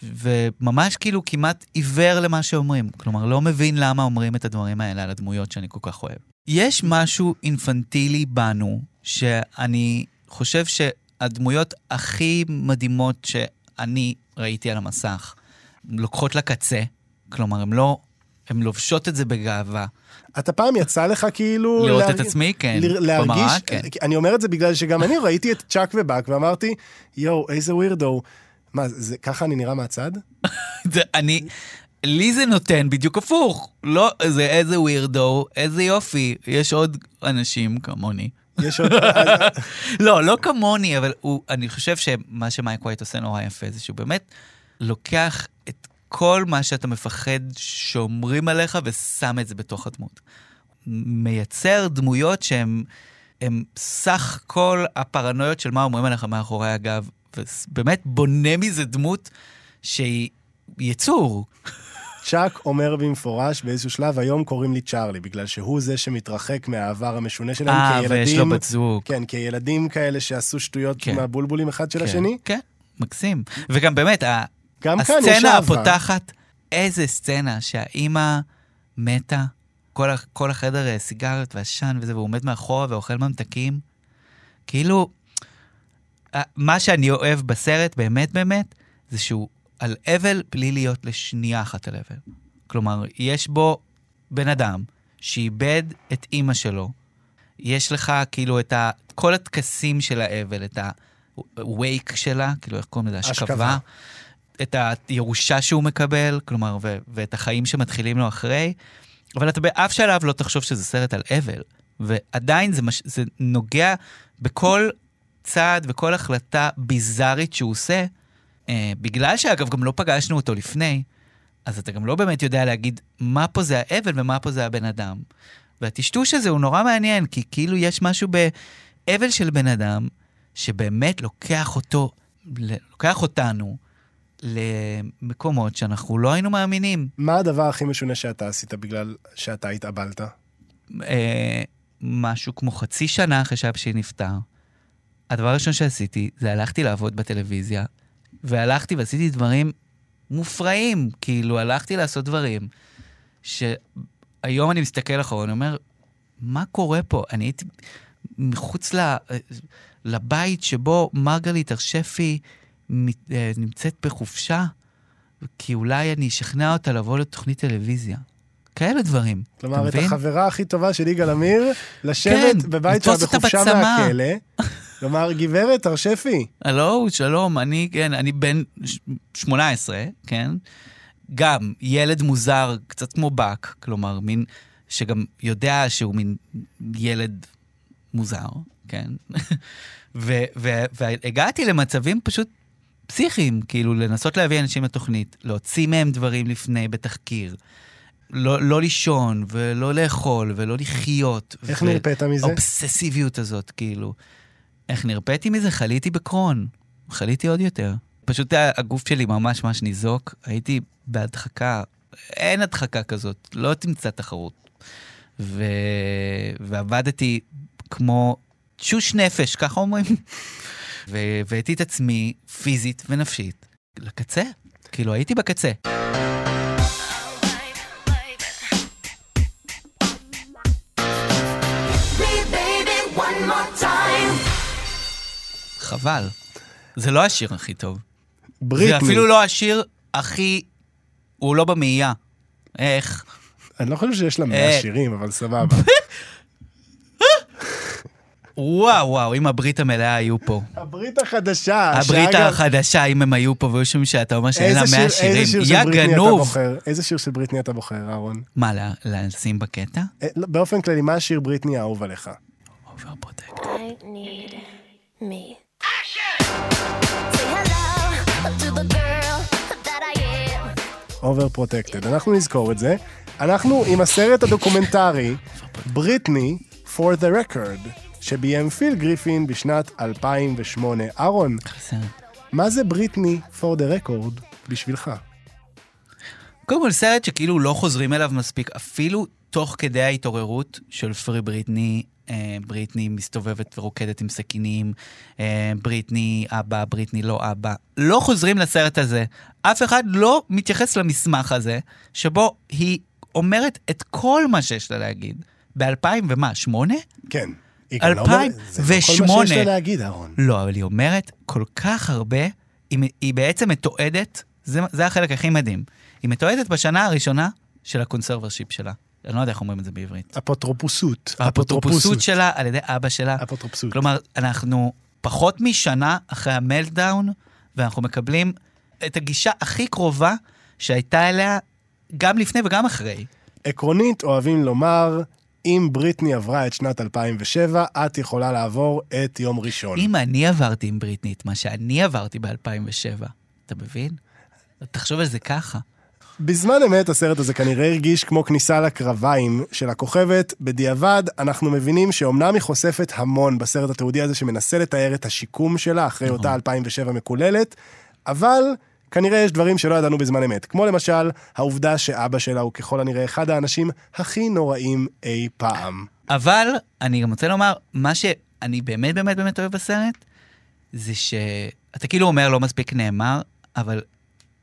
וממש 0.03 0.97
כאילו 0.97 1.25
כמעט 1.25 1.65
עיוור 1.75 2.21
למה 2.21 2.43
שאומרים. 2.43 2.91
כלומר, 2.97 3.27
לא 3.27 3.41
מבין 3.41 3.77
למה 3.79 4.03
אומרים 4.03 4.37
את 4.37 4.45
הדברים 4.45 4.81
האלה 4.81 5.03
על 5.03 5.11
הדמויות 5.11 5.53
שאני 5.53 5.67
כל 5.71 5.79
כך 5.83 6.03
אוהב. 6.03 6.17
יש 6.47 6.85
משהו 6.85 7.35
אינפנטילי 7.43 8.27
בנו, 8.27 8.81
שאני 9.03 10.05
חושב 10.29 10.65
שהדמויות 10.67 11.75
הכי 11.91 12.45
מדהימות 12.49 13.25
שאני 13.25 14.15
ראיתי 14.37 14.71
על 14.71 14.77
המסך, 14.77 15.35
לוקחות 15.89 16.35
לקצה, 16.35 16.83
כלומר, 17.29 17.61
הן 17.61 17.73
לא, 17.73 17.99
הן 18.49 18.63
לובשות 18.63 19.09
את 19.09 19.17
זה 19.17 19.25
בגאווה. 19.25 19.87
אתה 20.39 20.53
פעם 20.53 20.77
יצא 20.77 21.07
לך 21.07 21.27
כאילו... 21.35 21.87
לראות 21.87 22.03
את 22.03 22.09
להרג- 22.09 22.21
עצמי, 22.27 22.53
כן. 22.59 22.79
ל- 22.83 23.07
להרגיש, 23.07 23.31
במראה, 23.37 23.61
כן. 23.67 23.81
אני 24.03 24.17
אומר 24.17 24.35
את 24.35 24.41
זה 24.41 24.49
בגלל 24.49 24.75
שגם 24.75 25.03
אני 25.03 25.19
ראיתי 25.19 25.53
את 25.53 25.63
צ'אק 25.69 25.91
ובאק 25.95 26.29
ואמרתי, 26.29 26.75
יואו, 27.17 27.47
איזה 27.49 27.75
ווירדו. 27.75 28.23
מה, 28.73 28.89
זה, 28.89 29.19
ככה 29.19 29.45
אני 29.45 29.55
נראה 29.57 29.75
מהצד? 29.75 30.11
זה, 30.93 31.01
אני, 31.15 31.41
לי 32.05 32.33
זה 32.33 32.47
נותן 32.47 32.91
בדיוק 32.91 33.19
הפוך. 33.19 33.71
לא, 33.85 34.11
זה 34.27 34.47
איזה 34.47 34.81
ווירדו, 34.81 35.45
איזה 35.57 35.83
יופי. 35.83 36.35
יש 36.47 36.73
עוד 36.73 36.97
אנשים 37.23 37.79
כמוני. 37.79 38.29
יש 38.63 38.81
עוד... 38.81 38.93
לא, 40.01 40.25
לא 40.25 40.37
כמוני, 40.43 40.99
אבל 40.99 41.13
הוא, 41.21 41.43
אני 41.51 41.69
חושב 41.69 41.97
שמה 41.97 42.51
שמייק 42.51 42.85
ווייט 42.85 43.01
עושה 43.01 43.21
נורא 43.21 43.43
יפה 43.43 43.67
זה 43.71 43.81
שהוא 43.81 43.97
באמת 43.97 44.25
לוקח 44.81 45.45
את 45.45 45.49
כל 46.09 46.45
מה 46.47 46.63
שאתה 46.63 46.87
מפחד 46.87 47.41
שאומרים 47.57 48.49
עליך 48.49 48.79
ושם 48.85 49.39
את 49.41 49.49
זה 49.49 49.55
בתוך 49.55 49.87
הדמות. 49.87 50.21
מייצר 50.87 51.89
דמויות 51.89 52.43
שהן 52.43 52.85
סך 53.77 54.41
כל 54.47 54.85
הפרנויות 54.97 55.61
של 55.61 55.71
מה 55.71 55.85
אומרים 55.85 56.05
עליך 56.05 56.25
מאחורי 56.25 56.69
הגב, 56.69 57.09
ובאמת 57.37 58.03
בונה 58.05 58.57
מזה 58.57 58.85
דמות 58.85 59.31
שהיא 59.83 60.29
יצור. 60.79 61.47
צ'אק 62.25 62.61
אומר 62.67 62.97
במפורש 62.97 63.63
באיזשהו 63.63 63.91
שלב, 63.91 64.19
היום 64.19 64.45
קוראים 64.45 64.75
לי 64.75 64.81
צ'ארלי, 64.81 65.21
בגלל 65.21 65.47
שהוא 65.47 65.81
זה 65.81 65.97
שמתרחק 65.97 66.69
מהעבר 66.69 67.17
המשונה 67.17 67.55
שלהם 67.55 67.77
אה, 67.77 68.01
כילדים. 68.01 68.19
ויש 68.19 68.35
לו 68.35 68.49
בת 68.49 68.63
זוג. 68.63 69.03
כן, 69.05 69.23
כילדים 69.25 69.89
כאלה 69.89 70.21
שעשו 70.21 70.61
שטויות 70.61 70.97
כן. 71.01 71.11
עם 71.11 71.19
הבולבולים 71.19 71.69
אחד 71.69 71.91
של 71.91 71.99
כן, 71.99 72.05
השני. 72.05 72.39
כן, 72.45 72.59
מקסים. 73.01 73.43
וגם 73.71 73.95
באמת, 73.95 74.23
גם 74.83 75.05
כאן 75.05 75.17
יש 75.19 75.29
הסצנה 75.29 75.55
אהבה. 75.55 75.59
הפותחת, 75.59 76.33
איזה 76.73 77.07
סצנה 77.07 77.61
שהאימא 77.61 78.39
מתה, 78.97 79.45
כל, 79.93 80.09
כל 80.33 80.51
החדר 80.51 80.87
אה, 80.87 80.99
סיגריות 80.99 81.55
ועשן 81.55 81.99
וזה, 82.01 82.13
והוא 82.15 82.25
עומד 82.25 82.45
מאחורה 82.45 82.87
ואוכל 82.91 83.17
ממתקים. 83.17 83.81
כאילו, 84.67 85.11
מה 86.57 86.81
שאני 86.81 87.11
אוהב 87.11 87.41
בסרט, 87.41 87.97
באמת 87.97 88.33
באמת, 88.33 88.75
זה 89.11 89.19
שהוא 89.19 89.49
על 89.79 89.97
אבל 90.07 90.43
בלי 90.53 90.73
להיות 90.73 91.07
לשנייה 91.07 91.63
אחת 91.63 91.89
על 91.89 91.95
אבל. 91.95 92.17
כלומר, 92.67 93.05
יש 93.19 93.49
בו 93.49 93.79
בן 94.31 94.49
אדם 94.49 94.83
שאיבד 95.21 95.83
את 96.13 96.27
אימא 96.33 96.55
שלו, 96.55 96.91
יש 97.59 97.93
לך 97.93 98.13
כאילו 98.33 98.61
את 98.61 98.73
ה... 98.73 98.91
כל 99.15 99.35
הטקסים 99.35 100.01
של 100.01 100.21
האבל, 100.21 100.65
את 100.65 100.79
ה-wake 100.79 102.17
שלה, 102.17 102.53
כאילו 102.61 102.77
איך 102.77 102.87
קוראים 102.87 103.09
לזה? 103.09 103.19
השכבה. 103.19 103.79
את 104.63 104.77
הירושה 105.09 105.63
שהוא 105.63 105.83
מקבל, 105.83 106.41
כלומר, 106.45 106.79
ו- 106.83 106.99
ואת 107.09 107.35
החיים 107.35 107.67
שמתחילים 107.67 108.19
לו 108.19 108.29
אחרי, 108.29 108.73
אבל 109.37 109.49
אתה 109.49 109.61
באף 109.61 109.93
שלב 109.93 110.25
לא 110.25 110.33
תחשוב 110.33 110.63
שזה 110.63 110.85
סרט 110.85 111.15
על 111.15 111.23
אבל. 111.39 111.63
ועדיין 112.01 112.73
זה, 112.73 112.83
מש... 112.83 113.03
זה 113.05 113.23
נוגע 113.41 113.95
בכל 114.41 114.89
צעד 115.43 115.87
וכל 115.89 116.15
החלטה 116.15 116.71
ביזארית 116.77 117.53
שהוא 117.53 117.71
עושה, 117.71 118.05
אה, 118.69 118.93
בגלל 119.01 119.37
שאגב 119.37 119.69
גם 119.69 119.85
לא 119.85 119.93
פגשנו 119.97 120.37
אותו 120.37 120.55
לפני, 120.55 121.03
אז 121.67 121.79
אתה 121.79 121.93
גם 121.93 122.07
לא 122.07 122.15
באמת 122.15 122.43
יודע 122.43 122.65
להגיד 122.65 123.01
מה 123.21 123.49
פה 123.49 123.63
זה 123.63 123.83
האבל 123.89 124.13
ומה 124.15 124.39
פה 124.39 124.51
זה 124.51 124.67
הבן 124.67 124.85
אדם. 124.85 125.19
והטשטוש 125.81 126.35
הזה 126.35 126.49
הוא 126.49 126.61
נורא 126.61 126.83
מעניין, 126.83 127.27
כי 127.27 127.43
כאילו 127.51 127.77
יש 127.77 128.03
משהו 128.03 128.29
באבל 128.29 129.31
של 129.31 129.51
בן 129.51 129.67
אדם, 129.67 130.09
שבאמת 130.55 131.21
לוקח 131.21 131.77
אותו, 131.77 132.11
לוקח 132.91 133.23
אותנו 133.23 133.77
למקומות 134.43 135.77
שאנחנו 135.77 136.19
לא 136.19 136.33
היינו 136.33 136.51
מאמינים. 136.51 137.09
מה 137.19 137.37
הדבר 137.37 137.63
הכי 137.63 137.85
משונה 137.85 138.15
שאתה 138.15 138.49
עשית 138.49 138.75
בגלל 138.75 139.17
שאתה 139.35 139.69
התאבלת? 139.69 140.21
אה, 141.03 141.63
משהו 142.01 142.55
כמו 142.55 142.71
חצי 142.71 143.09
שנה 143.09 143.43
אחרי 143.43 143.57
שאבא 143.57 143.79
שלי 143.79 143.93
נפטר, 143.93 144.33
הדבר 145.31 145.49
הראשון 145.49 145.73
שעשיתי, 145.73 146.31
זה 146.39 146.53
הלכתי 146.53 146.83
לעבוד 146.83 147.17
בטלוויזיה, 147.17 147.85
והלכתי 148.45 148.95
ועשיתי 148.95 149.31
דברים 149.31 149.73
מופרעים. 150.31 151.11
כאילו, 151.21 151.59
הלכתי 151.59 151.97
לעשות 151.97 152.25
דברים 152.25 152.69
שהיום 153.43 154.71
אני 154.71 154.81
מסתכל 154.81 155.21
אחורה, 155.21 155.45
אני 155.45 155.53
אומר, 155.53 155.77
מה 156.41 156.65
קורה 156.73 157.03
פה? 157.03 157.25
אני 157.33 157.45
הייתי 157.45 157.65
מחוץ 158.39 158.95
ל... 158.95 159.17
לבית 160.05 160.63
שבו 160.63 161.11
מרגלית 161.13 161.71
הרשפי 161.71 162.39
אה, 162.43 162.49
נמצאת 163.57 163.95
בחופשה, 164.03 164.65
כי 165.59 165.75
אולי 165.75 166.13
אני 166.13 166.29
אשכנע 166.29 166.73
אותה 166.73 166.93
לבוא 166.93 167.19
לתוכנית 167.19 167.59
טלוויזיה. 167.59 168.17
כאלה 168.77 169.03
דברים. 169.03 169.43
כלומר, 169.61 169.89
את 169.89 169.95
מבין? 169.95 170.05
החברה 170.05 170.47
הכי 170.47 170.65
טובה 170.65 170.93
של 170.93 171.09
יגאל 171.09 171.31
עמיר, 171.31 171.73
לשבת 172.05 172.63
כן, 172.63 172.71
בבית 172.71 173.03
שלה 173.03 173.17
בחופשה. 173.17 173.65
מהכלא. 173.65 174.25
כלומר, 175.01 175.33
גברת 175.33 175.87
הרשפי, 175.87 176.47
הלו, 176.65 177.07
שלום, 177.11 177.59
אני, 177.59 177.89
כן, 177.93 178.13
אני 178.15 178.33
בן 178.33 178.63
ש- 178.85 178.99
18, 179.35 180.05
כן? 180.27 180.51
גם 181.35 181.73
ילד 181.81 182.23
מוזר, 182.23 182.77
קצת 182.87 183.13
כמו 183.13 183.31
באק, 183.31 183.75
כלומר, 183.81 184.21
מין, 184.21 184.45
שגם 184.89 185.25
יודע 185.43 185.85
שהוא 185.89 186.15
מין 186.15 186.37
ילד 186.97 187.47
מוזר, 188.15 188.47
כן? 188.89 189.11
ו- 190.15 190.45
ו- 190.57 190.85
והגעתי 191.01 191.65
למצבים 191.65 192.21
פשוט 192.25 192.49
פסיכיים, 193.07 193.63
כאילו, 193.63 193.95
לנסות 193.95 194.37
להביא 194.37 194.61
אנשים 194.61 194.85
לתוכנית, 194.85 195.37
להוציא 195.45 195.87
מהם 195.87 196.13
דברים 196.13 196.47
לפני 196.47 196.89
בתחקיר. 196.89 197.57
לא, 198.31 198.63
לא 198.63 198.81
לישון, 198.81 199.45
ולא 199.49 199.95
לאכול, 199.95 200.53
ולא 200.57 200.77
לחיות. 200.77 201.57
איך 201.69 201.83
ו- 201.83 201.85
נרפאת 201.85 202.23
מזה? 202.23 202.47
האובססיביות 202.47 203.39
הזאת, 203.39 203.71
כאילו. 203.71 204.15
איך 204.89 205.05
נרפאתי 205.05 205.51
מזה? 205.51 205.71
חליתי 205.71 206.11
בקרון. 206.11 206.67
חליתי 207.11 207.49
עוד 207.49 207.61
יותר. 207.61 207.95
פשוט 208.25 208.53
הגוף 208.77 209.09
שלי 209.09 209.27
ממש 209.27 209.65
ממש 209.65 209.83
ניזוק, 209.83 210.35
הייתי 210.45 210.81
בהדחקה. 211.07 211.83
אין 212.37 212.63
הדחקה 212.63 213.03
כזאת, 213.03 213.49
לא 213.55 213.75
תמצא 213.75 214.11
תחרות. 214.11 214.53
ו... 215.41 215.65
ועבדתי 216.61 217.41
כמו 217.91 218.37
תשוש 218.77 219.15
נפש, 219.15 219.57
ככה 219.57 219.81
אומרים. 219.81 220.05
והבאתי 221.09 221.73
את 221.73 221.81
עצמי 221.81 222.33
פיזית 222.63 223.03
ונפשית 223.09 223.67
לקצה. 223.99 224.43
כאילו, 224.93 225.13
הייתי 225.13 225.35
בקצה. 225.35 225.73
חבל. 235.79 236.29
זה 236.97 237.11
לא 237.11 237.25
השיר 237.25 237.55
הכי 237.55 237.75
טוב. 237.75 237.99
בריטני. 238.63 238.89
זה 238.89 238.97
אפילו 238.97 239.27
לא 239.27 239.43
השיר 239.43 239.83
הכי... 240.15 240.63
הוא 241.37 241.57
לא 241.57 241.65
במאייה. 241.65 242.13
איך? 242.79 243.25
אני 243.81 243.91
לא 243.91 243.97
חושב 243.97 244.13
שיש 244.13 244.39
לה 244.39 244.45
אה. 244.45 244.51
100 244.51 244.81
שירים, 244.81 245.13
אבל 245.13 245.31
סבבה. 245.31 245.77
וואו, 248.59 249.09
וואו, 249.09 249.35
אם 249.35 249.47
הברית 249.47 249.81
המלאה 249.81 250.15
היו 250.15 250.39
פה. 250.41 250.61
הברית 250.77 251.19
החדשה. 251.23 251.91
הברית 251.91 252.33
שאגב, 252.33 252.47
החדשה, 252.47 253.05
אם 253.05 253.23
הם 253.23 253.33
היו 253.33 253.59
פה 253.59 253.67
והיו 253.67 253.87
שומעים 253.87 254.05
שאתה 254.07 254.37
אומר 254.37 254.51
שאין 254.51 254.75
לה 254.75 254.83
איזה 254.83 254.97
100 254.97 255.11
שיר- 255.11 255.27
איזה 255.29 255.37
שירים. 255.37 255.47
שיר 255.47 255.65
של 255.65 255.73
יא 255.73 255.83
בריטני 255.85 256.05
אתה 256.05 256.13
גנוב. 256.13 256.39
בוחר? 256.39 256.77
איזה 256.87 257.03
שיר 257.03 257.19
של 257.19 257.31
בריטני 257.31 257.61
אתה 257.61 257.73
בוחר, 257.73 258.09
אהרון? 258.11 258.43
מה, 258.57 258.73
לה- 258.75 258.93
לשים 259.05 259.59
בקטע? 259.59 260.01
אה, 260.23 260.29
לא, 260.37 260.47
באופן 260.47 260.81
כללי, 260.81 261.01
מה 261.01 261.15
השיר 261.15 261.41
בריטני 261.41 261.77
האהוב 261.79 262.03
עליך? 262.03 262.31
Overprotected. 262.87 263.61
I 263.61 263.67
need 264.03 264.55
me. 265.23 265.57
Say 267.33 267.45
hello 267.55 267.95
to 268.61 268.71
the 268.79 268.95
girl 268.95 269.39
that 269.85 270.03
I 270.15 270.19
am. 270.19 270.81
Overprotected. 271.23 272.07
אנחנו 272.07 272.33
נזכור 272.33 272.73
את 272.73 272.79
זה. 272.79 272.97
אנחנו 273.41 273.85
עם 273.87 274.01
הסרט 274.01 274.43
הדוקומנטרי, 274.43 275.35
בריטני 275.93 276.59
for 276.97 277.17
the 277.21 277.53
record, 277.53 277.89
שביים 278.27 278.69
פיל 278.71 278.95
גריפין 278.95 279.47
בשנת 279.47 279.91
2008. 280.01 281.05
אהרון. 281.21 281.57
מה 282.53 282.71
זה 282.71 282.85
בריטני 282.85 283.41
for 283.61 283.79
the 283.79 284.05
record 284.05 284.41
בשבילך? 284.69 285.11
קודם 286.65 286.83
כל, 286.83 286.91
סרט 286.91 287.25
שכאילו 287.25 287.59
לא 287.61 287.73
חוזרים 287.73 288.13
אליו 288.13 288.31
מספיק, 288.33 288.71
אפילו 288.77 289.27
תוך 289.51 289.77
כדי 289.79 290.03
ההתעוררות 290.03 290.81
של 290.91 291.13
Free 291.13 291.43
Britney, 291.43 292.03
אה, 292.31 292.57
בריטני 292.67 293.09
מסתובבת 293.09 293.79
ורוקדת 293.79 294.21
עם 294.21 294.29
סכינים, 294.29 294.93
אה, 295.41 295.73
בריטני 295.83 296.47
אבא, 296.51 296.85
בריטני 296.85 297.23
לא 297.23 297.51
אבא. 297.51 297.75
לא 297.97 298.21
חוזרים 298.21 298.59
לסרט 298.59 298.99
הזה. 298.99 299.25
אף 299.63 299.83
אחד 299.83 300.05
לא 300.07 300.43
מתייחס 300.51 300.97
למסמך 300.97 301.53
הזה, 301.53 301.79
שבו 302.15 302.57
היא 302.69 302.99
אומרת 303.35 303.79
את 303.91 304.03
כל 304.03 304.47
מה 304.47 304.63
שיש 304.63 304.91
לה 304.91 304.99
להגיד. 304.99 305.45
ב-2000 305.77 306.25
ומה, 306.29 306.55
שמונה? 306.55 306.95
כן. 307.31 307.51
היא 307.91 308.01
גם 308.03 308.13
לא 308.13 308.21
אומרת- 308.21 308.53
זה 308.71 308.83
לא 308.83 308.87
כל 308.89 308.95
מה 308.95 309.01
שיש 309.01 309.21
2008. 309.21 309.57
לה 309.57 309.65
להגיד, 309.65 310.01
אהרון. 310.01 310.35
לא, 310.39 310.63
אבל 310.63 310.75
היא 310.75 310.83
אומרת 310.83 311.31
כל 311.47 311.65
כך 311.77 312.11
הרבה, 312.11 312.47
היא, 312.91 312.99
היא 313.21 313.35
בעצם 313.35 313.69
מתועדת, 313.69 314.43
זה, 314.65 314.81
זה 314.93 315.07
החלק 315.07 315.31
הכי 315.31 315.51
מדהים. 315.51 315.85
היא 316.23 316.31
מתועדת 316.31 316.69
בשנה 316.69 317.05
הראשונה 317.05 317.49
של 317.85 318.01
ה 318.01 318.05
conservatorship 318.05 318.73
שלה. 318.73 318.93
אני 319.25 319.35
לא 319.35 319.41
יודע 319.41 319.53
איך 319.53 319.61
אומרים 319.61 319.79
את 319.79 319.85
זה 319.85 319.93
בעברית. 319.93 320.37
אפוטרופוסות. 320.39 321.37
האפוטרופוסות 321.39 322.21
שלה 322.21 322.51
על 322.55 322.67
ידי 322.67 322.79
אבא 322.83 323.09
שלה. 323.09 323.37
אפוטרופסות. 323.43 323.93
כלומר, 323.93 324.17
אנחנו 324.37 324.93
פחות 325.21 325.61
משנה 325.61 326.19
אחרי 326.29 326.53
ה 326.53 326.60
meltdown, 326.60 327.29
ואנחנו 327.77 328.03
מקבלים 328.03 328.53
את 329.07 329.17
הגישה 329.17 329.51
הכי 329.61 329.87
קרובה 329.87 330.35
שהייתה 330.79 331.29
אליה 331.31 331.59
גם 332.17 332.39
לפני 332.39 332.61
וגם 332.65 332.87
אחרי. 332.87 333.25
עקרונית, 333.65 334.25
אוהבים 334.25 334.65
לומר, 334.65 335.21
אם 335.67 335.89
בריטני 335.93 336.35
עברה 336.35 336.67
את 336.67 336.73
שנת 336.73 337.01
2007, 337.01 337.85
את 338.07 338.19
יכולה 338.19 338.53
לעבור 338.53 339.03
את 339.25 339.41
יום 339.41 339.61
ראשון. 339.61 339.99
אם 339.99 340.17
אני 340.17 340.47
עברתי 340.47 340.87
עם 340.87 340.99
בריטני 340.99 341.33
את 341.33 341.45
מה 341.45 341.55
שאני 341.55 342.03
עברתי 342.03 342.39
ב-2007, 342.39 343.27
אתה 343.67 343.75
מבין? 343.75 344.11
תחשוב 344.91 345.21
על 345.21 345.27
זה 345.27 345.39
ככה. 345.39 345.79
בזמן 346.41 346.81
אמת 346.87 347.09
הסרט 347.09 347.39
הזה 347.39 347.55
כנראה 347.55 347.87
הרגיש 347.87 348.25
כמו 348.25 348.45
כניסה 348.45 348.81
לקרביים 348.81 349.65
של 349.73 349.91
הכוכבת. 349.91 350.55
בדיעבד, 350.61 351.23
אנחנו 351.39 351.71
מבינים 351.71 352.13
שאומנם 352.13 352.55
היא 352.55 352.63
חושפת 352.63 353.13
המון 353.17 353.59
בסרט 353.59 353.91
התיעודי 353.91 354.21
הזה 354.21 354.35
שמנסה 354.35 354.79
לתאר 354.79 355.15
את 355.15 355.25
השיקום 355.25 355.79
שלה 355.79 356.07
אחרי 356.07 356.29
אותה 356.29 356.55
2007 356.55 357.13
מקוללת, 357.13 357.77
אבל 358.27 358.63
כנראה 359.11 359.39
יש 359.39 359.53
דברים 359.53 359.79
שלא 359.79 359.95
ידענו 359.95 360.19
בזמן 360.19 360.43
אמת. 360.43 360.67
כמו 360.67 360.87
למשל, 360.87 361.31
העובדה 361.57 361.99
שאבא 361.99 362.39
שלה 362.39 362.61
הוא 362.61 362.73
ככל 362.73 363.01
הנראה 363.01 363.25
אחד 363.25 363.51
האנשים 363.51 363.91
הכי 364.15 364.49
נוראים 364.49 365.07
אי 365.23 365.49
פעם. 365.57 366.07
אבל 366.29 366.67
אני 367.01 367.23
גם 367.23 367.31
רוצה 367.31 367.49
לומר, 367.49 367.73
מה 367.93 368.13
שאני 368.15 368.81
באמת 368.81 369.15
באמת 369.15 369.37
באמת 369.37 369.59
אוהב 369.61 369.73
בסרט, 369.73 370.25
זה 370.93 371.15
שאתה 371.15 372.07
כאילו 372.09 372.27
אומר 372.27 372.49
לא 372.49 372.61
מספיק 372.61 372.93
נאמר, 372.93 373.41
אבל 373.77 374.01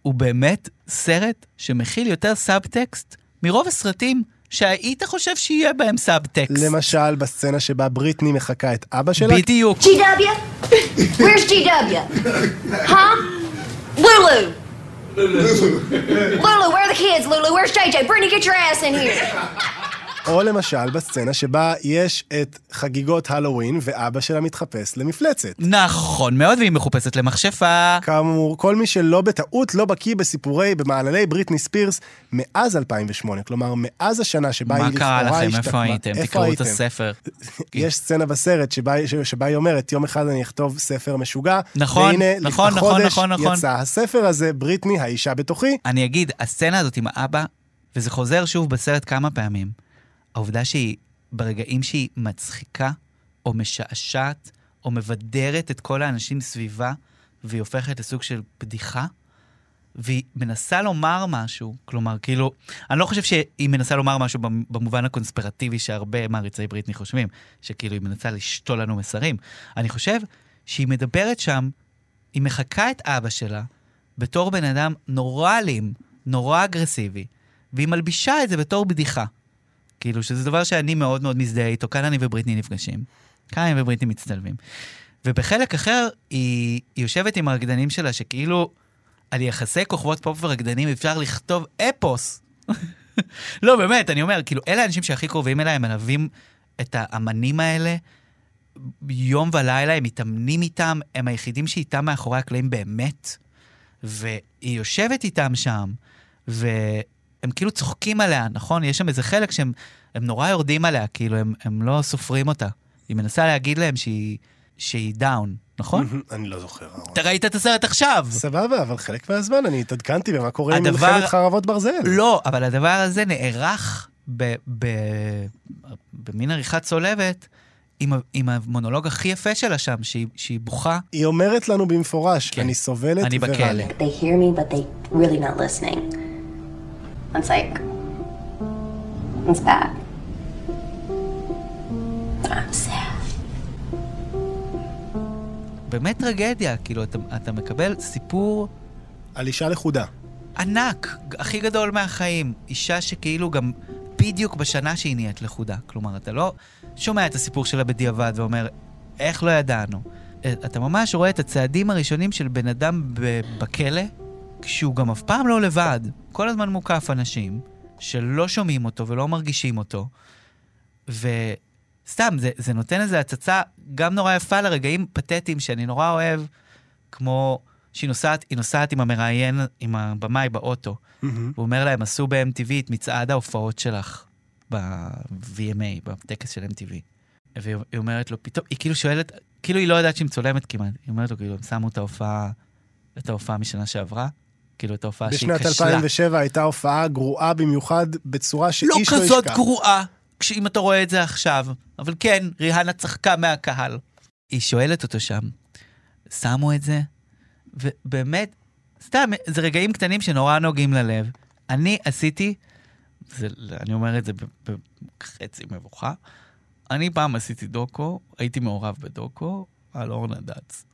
הוא 0.02 0.14
באמת 0.14 0.70
סרט 0.88 1.46
שמכיל 1.58 2.08
יותר 2.08 2.36
סאבטקסט 2.36 3.16
מרוב 3.44 3.68
הסרטים 3.68 4.24
שהיית 4.50 5.04
חושב 5.04 5.36
שיהיה 5.36 5.74
בהם 5.74 5.98
סאבטקסט. 5.98 6.64
למשל, 6.64 7.16
בסצנה 7.16 7.60
שבה 7.60 7.90
בריטני 7.90 8.32
מחקה 8.32 8.74
את 8.74 8.86
אבא 8.92 9.14
שלה, 9.14 9.36
בדיוק. 9.36 9.78
GW? 9.80 10.24
Where's 11.20 11.50
GW? 11.50 11.96
Huh? 12.88 13.43
Lulu. 13.98 14.54
Lulu, 15.16 15.42
Lulu, 15.42 16.40
where 16.40 16.84
are 16.84 16.88
the 16.88 16.96
kids, 16.96 17.28
Lulu? 17.28 17.54
Where's 17.54 17.72
JJ? 17.72 18.08
Brittany, 18.08 18.32
get 18.32 18.46
your 18.46 18.56
ass 18.56 18.82
in 18.82 18.94
here. 18.96 19.14
או 20.28 20.44
למשל 20.44 20.90
בסצנה 20.90 21.34
שבה 21.34 21.74
יש 21.84 22.24
את 22.42 22.60
חגיגות 22.72 23.32
הלואוין 23.32 23.80
ואבא 23.82 24.20
שלה 24.20 24.42
מתחפש 24.42 24.98
למפלצת. 24.98 25.54
נכון 25.60 26.38
מאוד, 26.38 26.58
והיא 26.60 26.72
מחופשת 26.72 27.16
למכשפה. 27.16 27.98
כאמור, 28.02 28.58
כל 28.58 28.76
מי 28.76 28.88
שלא 28.88 29.22
בטעות 29.22 29.76
לא 29.76 29.86
בקיא 29.86 30.16
בסיפורי, 30.16 30.76
במעללי 30.76 31.26
בריטני 31.26 31.60
ספירס 31.60 32.00
מאז 32.32 32.78
2008, 32.78 33.44
כלומר, 33.44 33.74
מאז 33.78 34.20
השנה 34.20 34.54
שבה 34.54 34.76
היא 34.76 34.84
מה 34.84 34.90
לכאורה 34.90 35.00
קרה 35.20 35.24
לכם? 35.24 35.48
השתקמה. 35.48 35.58
איפה 35.58 35.82
הייתם? 35.82 36.26
תקראו 36.26 36.54
את? 36.54 36.62
הספר. 36.62 37.12
יש 37.74 37.96
סצנה 37.96 38.26
בסרט 38.26 38.72
שבה, 38.72 39.08
ש- 39.08 39.16
שבה 39.16 39.46
היא 39.46 39.56
אומרת, 39.56 39.92
יום 39.92 40.04
אחד 40.04 40.28
אני 40.28 40.42
אכתוב 40.42 40.80
ספר 40.80 41.18
משוגע, 41.18 41.60
נכון, 41.76 42.04
והנה, 42.16 42.40
נכון, 42.42 42.74
נכון, 42.74 43.02
נכון, 43.02 43.32
נכון. 43.32 43.54
יצא 43.58 43.72
הספר 43.72 44.26
הזה, 44.26 44.54
בריטני, 44.54 45.00
האישה 45.00 45.34
בתוכי. 45.34 45.78
אני 45.86 46.06
אגיד, 46.06 46.32
הסצנה 46.40 46.80
הזאת 46.80 46.98
עם 46.98 47.06
האבא, 47.08 47.46
וזה 47.96 48.10
חוזר 48.10 48.46
שוב 48.46 48.70
בסרט 48.70 49.04
כמה 49.08 49.32
פעמים, 49.32 49.83
העובדה 50.36 50.66
שהיא, 50.66 50.96
ברגעים 51.32 51.84
שהיא 51.84 52.10
מצחיקה, 52.18 52.92
או 53.46 53.54
משעשעת, 53.54 54.52
או 54.86 54.92
מבדרת 54.92 55.72
את 55.72 55.80
כל 55.80 56.02
האנשים 56.02 56.42
סביבה, 56.42 56.94
והיא 57.44 57.62
הופכת 57.62 58.00
לסוג 58.00 58.24
של 58.24 58.42
בדיחה, 58.60 59.06
והיא 59.96 60.24
מנסה 60.36 60.82
לומר 60.82 61.26
משהו, 61.26 61.76
כלומר, 61.86 62.18
כאילו, 62.22 62.52
אני 62.92 63.00
לא 63.00 63.06
חושב 63.06 63.24
שהיא 63.24 63.70
מנסה 63.70 63.96
לומר 63.96 64.18
משהו 64.18 64.40
במ- 64.40 64.64
במובן 64.70 65.06
הקונספירטיבי 65.06 65.80
שהרבה 65.80 66.28
מעריצי 66.28 66.68
בריטני 66.68 66.94
חושבים, 66.94 67.28
שכאילו 67.62 67.94
היא 67.94 68.02
מנסה 68.02 68.32
לשתול 68.32 68.82
לנו 68.82 68.96
מסרים. 68.96 69.38
אני 69.78 69.90
חושב 69.90 70.20
שהיא 70.66 70.88
מדברת 70.88 71.40
שם, 71.40 71.70
היא 72.34 72.42
מחקה 72.42 72.92
את 72.92 73.02
אבא 73.06 73.30
שלה 73.30 73.64
בתור 74.18 74.52
בן 74.52 74.64
אדם 74.64 74.94
נורא 75.08 75.60
אלים, 75.60 75.94
נורא 76.26 76.66
אגרסיבי, 76.66 77.26
והיא 77.74 77.88
מלבישה 77.88 78.44
את 78.44 78.50
זה 78.50 78.58
בתור 78.58 78.86
בדיחה. 78.86 79.26
כאילו, 80.04 80.24
שזה 80.24 80.44
דבר 80.44 80.64
שאני 80.64 80.96
מאוד 80.96 81.24
מאוד 81.24 81.38
מזדהה 81.38 81.68
איתו, 81.68 81.90
כאן 81.90 82.06
אני 82.06 82.18
ובריטני 82.20 82.56
נפגשים. 82.56 83.04
כאן 83.48 83.64
אני 83.64 83.82
ובריטני 83.82 84.10
מצטלבים. 84.10 84.56
ובחלק 85.26 85.74
אחר, 85.74 86.08
היא, 86.30 86.82
היא 86.96 87.04
יושבת 87.04 87.38
עם 87.38 87.48
הרקדנים 87.48 87.90
שלה, 87.90 88.14
שכאילו, 88.14 88.72
על 89.32 89.42
יחסי 89.42 89.86
כוכבות 89.86 90.20
פופ 90.20 90.44
ורקדנים 90.44 90.90
אפשר 90.90 91.18
לכתוב 91.18 91.66
אפוס. 91.82 92.42
לא, 93.64 93.76
באמת, 93.76 94.10
אני 94.10 94.22
אומר, 94.22 94.42
כאילו, 94.46 94.62
אלה 94.68 94.82
האנשים 94.82 95.04
שהכי 95.04 95.28
קרובים 95.28 95.60
אליי, 95.60 95.76
הם 95.76 95.82
מלווים 95.82 96.30
את 96.82 96.96
האמנים 97.00 97.60
האלה 97.60 97.96
יום 99.10 99.50
ולילה, 99.54 99.94
הם 99.94 100.04
מתאמנים 100.04 100.62
איתם, 100.62 101.00
הם 101.16 101.28
היחידים 101.28 101.68
שאיתם 101.68 102.06
מאחורי 102.06 102.40
הקלעים 102.40 102.70
באמת, 102.70 103.38
והיא 104.04 104.42
יושבת 104.64 105.24
איתם 105.24 105.56
שם, 105.56 105.92
והם 107.44 107.52
כאילו 107.52 107.72
צוחקים 107.72 108.22
עליה, 108.22 108.48
נכון? 108.54 108.84
יש 108.84 108.98
שם 108.98 109.08
איזה 109.10 109.24
חלק 109.24 109.52
שהם 109.52 109.72
הם 110.16 110.24
נורא 110.26 110.50
יורדים 110.50 110.86
עליה, 110.86 111.08
כאילו, 111.08 111.38
הם, 111.38 111.54
הם 111.64 111.82
לא 111.82 112.00
סופרים 112.02 112.48
אותה. 112.48 112.68
היא 113.10 113.18
מנסה 113.18 113.46
להגיד 113.48 113.78
להם 113.78 113.96
שהיא, 113.96 114.38
שהיא 114.78 115.14
דאון, 115.18 115.56
נכון? 115.80 116.22
אני 116.32 116.48
לא 116.50 116.60
זוכר. 116.60 116.88
אתה 117.14 117.22
ראית 117.22 117.46
את 117.46 117.56
הסרט 117.56 117.84
עכשיו. 117.84 118.28
סבבה, 118.32 118.82
אבל 118.82 118.98
חלק 118.98 119.30
מהזמן 119.30 119.66
אני 119.66 119.82
התעדכנתי 119.82 120.34
במה 120.34 120.52
קורה 120.52 120.78
עם 120.78 120.86
הדבר- 120.86 121.14
מלחמת 121.14 121.30
חרבות 121.30 121.66
ברזל. 121.66 121.90
לא, 122.04 122.42
אבל 122.46 122.64
הדבר 122.64 122.88
הזה 122.88 123.26
נערך 123.26 124.08
ב, 124.38 124.54
ב, 124.80 124.86
במין 126.14 126.52
עריכה 126.52 126.80
צולבת 126.80 127.48
עם, 128.00 128.14
ה- 128.14 128.18
עם 128.34 128.50
המונולוג 128.50 129.08
הכי 129.08 129.28
יפה 129.28 129.56
שלה 129.56 129.78
שם, 129.78 129.96
שהיא, 130.04 130.28
שהיא 130.36 130.60
בוכה. 130.60 131.00
היא 131.12 131.26
אומרת 131.26 131.70
לנו 131.70 131.88
במפורש, 131.88 132.50
כן. 132.50 132.62
אני 132.62 132.74
סובלת 132.74 133.26
אני 133.26 133.38
ורע 133.42 133.54
בכלא. 133.54 133.72
לי. 133.72 133.86
They 133.86 134.22
hear 134.22 134.26
It's 137.36 137.50
like, 137.50 137.80
it's 139.50 139.60
bad. 139.60 139.90
I'm 142.44 142.72
sad. 142.72 143.14
באמת 145.90 146.18
טרגדיה, 146.18 146.78
כאילו, 146.78 147.04
אתה, 147.04 147.18
אתה 147.36 147.52
מקבל 147.52 147.96
סיפור 148.00 148.68
על 149.36 149.48
אישה 149.48 149.70
לכודה. 149.70 150.06
ענק, 150.60 151.18
הכי 151.40 151.60
גדול 151.60 151.92
מהחיים. 151.92 152.54
אישה 152.70 153.02
שכאילו 153.02 153.50
גם 153.50 153.72
בדיוק 154.18 154.56
בשנה 154.56 154.96
שהיא 154.96 155.16
נהיית 155.16 155.42
לכודה. 155.42 155.76
כלומר, 155.86 156.18
אתה 156.18 156.32
לא 156.32 156.54
שומע 156.96 157.26
את 157.26 157.36
הסיפור 157.36 157.66
שלה 157.66 157.84
בדיעבד 157.84 158.34
ואומר, 158.36 158.68
איך 159.20 159.44
לא 159.44 159.52
ידענו? 159.52 160.02
אה, 160.46 160.54
אתה 160.54 160.80
ממש 160.80 161.16
רואה 161.16 161.30
את 161.30 161.40
הצעדים 161.40 161.90
הראשונים 161.90 162.32
של 162.32 162.48
בן 162.48 162.68
אדם 162.68 163.14
בכלא, 163.60 164.02
כשהוא 164.64 164.96
גם 164.96 165.12
אף 165.12 165.22
פעם 165.22 165.48
לא 165.48 165.62
לבד. 165.62 166.00
כל 166.32 166.50
הזמן 166.50 166.70
מוקף 166.70 167.10
אנשים 167.10 167.62
שלא 168.00 168.48
שומעים 168.48 168.86
אותו 168.86 169.08
ולא 169.08 169.28
מרגישים 169.28 169.78
אותו. 169.78 170.10
וסתם, 171.08 172.38
זה, 172.38 172.52
זה 172.58 172.74
נותן 172.74 173.02
איזו 173.02 173.16
הצצה 173.16 173.62
גם 173.96 174.16
נורא 174.16 174.36
יפה 174.36 174.62
לרגעים 174.62 175.06
פתטיים 175.14 175.60
שאני 175.60 175.86
נורא 175.86 176.12
אוהב, 176.12 176.42
כמו 177.12 177.60
שהיא 177.94 178.08
נוסעת, 178.08 178.46
היא 178.50 178.58
נוסעת 178.58 178.92
עם 178.92 179.02
המראיין, 179.02 179.60
עם 179.80 179.96
הבמאי 179.96 180.50
באוטו. 180.50 180.98
מהמם. 181.22 181.52
הוא 181.56 181.64
אומר 181.64 181.86
להם, 181.86 182.02
עשו 182.02 182.28
ב-MTV 182.28 182.72
את 182.80 182.90
מצעד 182.90 183.32
ההופעות 183.32 183.80
שלך 183.80 184.26
ב-VMA, 184.72 186.02
בטקס 186.04 186.52
של 186.52 186.64
MTV. 186.64 186.94
והיא 187.56 187.76
היא 187.92 187.98
אומרת 187.98 188.32
לו, 188.32 188.44
פתאום, 188.44 188.66
היא 188.70 188.78
כאילו 188.80 188.96
שואלת, 188.96 189.32
כאילו 189.64 189.80
היא 189.80 189.88
לא 189.88 189.94
יודעת 189.96 190.16
שהיא 190.16 190.26
מצולמת 190.26 190.66
כמעט. 190.66 190.94
היא 191.06 191.12
אומרת 191.12 191.32
לו, 191.32 191.38
כאילו, 191.38 191.54
הם 191.54 191.64
שמו 191.64 191.88
את 191.88 191.98
ההופעה, 191.98 192.52
את 193.18 193.30
ההופעה 193.30 193.58
משנה 193.58 193.86
שעברה, 193.86 194.28
כאילו, 194.78 194.96
את 194.96 195.04
ההופעה 195.04 195.32
שהיא 195.32 195.50
בשנת 195.50 195.60
כשלה. 195.60 195.88
2007 195.88 196.40
הייתה 196.40 196.64
הופעה 196.64 197.08
גרועה 197.08 197.54
במיוחד, 197.54 198.08
בצורה 198.26 198.68
לא 198.68 198.72
שאיש 198.72 198.90
לא 198.90 199.02
ישכח. 199.02 199.16
כזאת 199.16 199.46
גרועה, 199.46 200.04
אם 200.52 200.68
אתה 200.68 200.80
רואה 200.80 201.04
את 201.04 201.10
זה 201.10 201.24
עכשיו. 201.24 201.66
אבל 202.00 202.14
כן, 202.20 202.48
ריהנה 202.60 202.94
צחקה 202.94 203.36
מהקהל. 203.36 204.00
היא 204.52 204.60
שואלת 204.60 205.04
אותו 205.04 205.20
שם, 205.20 205.40
שמו 206.40 206.74
את 206.74 206.82
זה? 206.82 207.02
ובאמת, 207.74 208.56
סתם, 209.06 209.30
זה 209.48 209.62
רגעים 209.62 209.94
קטנים 209.94 210.22
שנורא 210.22 210.60
נוגעים 210.60 210.94
ללב. 210.94 211.32
אני 211.70 211.98
עשיתי, 212.06 212.54
זה, 213.38 213.48
אני 213.80 213.94
אומר 213.94 214.18
את 214.18 214.26
זה 214.26 214.32
בחצי 215.20 215.64
מבוכה, 215.72 216.14
אני 216.92 217.10
פעם 217.10 217.36
עשיתי 217.36 217.68
דוקו, 217.68 218.20
הייתי 218.38 218.60
מעורב 218.60 218.96
בדוקו 219.00 219.66
על 219.94 220.12
אורנה 220.12 220.36
דץ, 220.42 220.86
לא, 220.86 220.93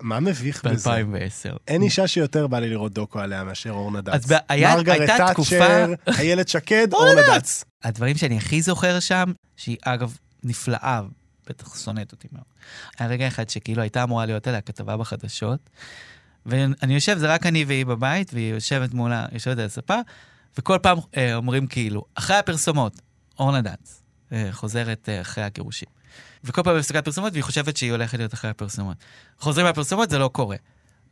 מה 0.00 0.20
מביך 0.20 0.64
בזה? 0.64 0.90
ב-2010. 0.90 1.56
אין 1.68 1.82
אישה 1.82 2.06
שיותר 2.06 2.46
בא 2.46 2.58
לי 2.58 2.70
לראות 2.70 2.92
דוקו 2.92 3.18
עליה 3.20 3.44
מאשר 3.44 3.70
אורנה 3.70 4.00
דץ. 4.00 4.14
אז 4.14 4.32
ב- 4.32 4.36
היה- 4.48 4.74
מרגרט 4.74 4.98
הייתה 5.00 5.16
תאצ'ר, 5.16 5.32
תקופה- 5.32 5.86
איילת 6.18 6.48
שקד, 6.48 6.88
אורנה 6.92 7.20
דץ. 7.36 7.64
הדברים 7.84 8.16
שאני 8.16 8.36
הכי 8.36 8.62
זוכר 8.62 9.00
שם, 9.00 9.32
שהיא 9.56 9.76
אגב 9.82 10.16
נפלאה, 10.44 11.00
בטח 11.48 11.78
שונאת 11.84 12.12
אותי 12.12 12.28
מאוד. 12.32 12.44
היה 12.98 13.08
רגע 13.08 13.28
אחד 13.28 13.48
שכאילו 13.50 13.82
הייתה 13.82 14.02
אמורה 14.02 14.26
להיות 14.26 14.46
עליה 14.46 14.60
כתבה 14.60 14.96
בחדשות, 14.96 15.70
ואני 16.46 16.94
יושב, 16.94 17.18
זה 17.18 17.26
רק 17.34 17.46
אני 17.46 17.64
והיא 17.64 17.86
בבית, 17.86 18.34
והיא 18.34 18.54
יושבת 18.54 18.94
מולה, 18.94 19.26
יושבת 19.32 19.58
על 19.58 19.64
הספה, 19.64 19.96
וכל 20.58 20.78
פעם 20.82 20.98
אה, 21.16 21.34
אומרים 21.34 21.66
כאילו, 21.66 22.04
אחרי 22.14 22.36
הפרסומות, 22.36 23.00
אורנה 23.38 23.60
דץ, 23.60 24.02
אה, 24.32 24.48
חוזרת 24.52 25.08
אה, 25.08 25.20
אחרי 25.20 25.44
הגירושים. 25.44 25.88
וכל 26.44 26.62
פעם 26.62 26.74
בהפסקת 26.74 27.04
פרסומות, 27.04 27.32
והיא 27.32 27.44
חושבת 27.44 27.76
שהיא 27.76 27.92
הולכת 27.92 28.18
להיות 28.18 28.34
אחרי 28.34 28.50
הפרסומות. 28.50 28.96
חוזרים 29.38 29.66
מהפרסומות, 29.66 30.10
זה 30.10 30.18
לא 30.18 30.28
קורה. 30.28 30.56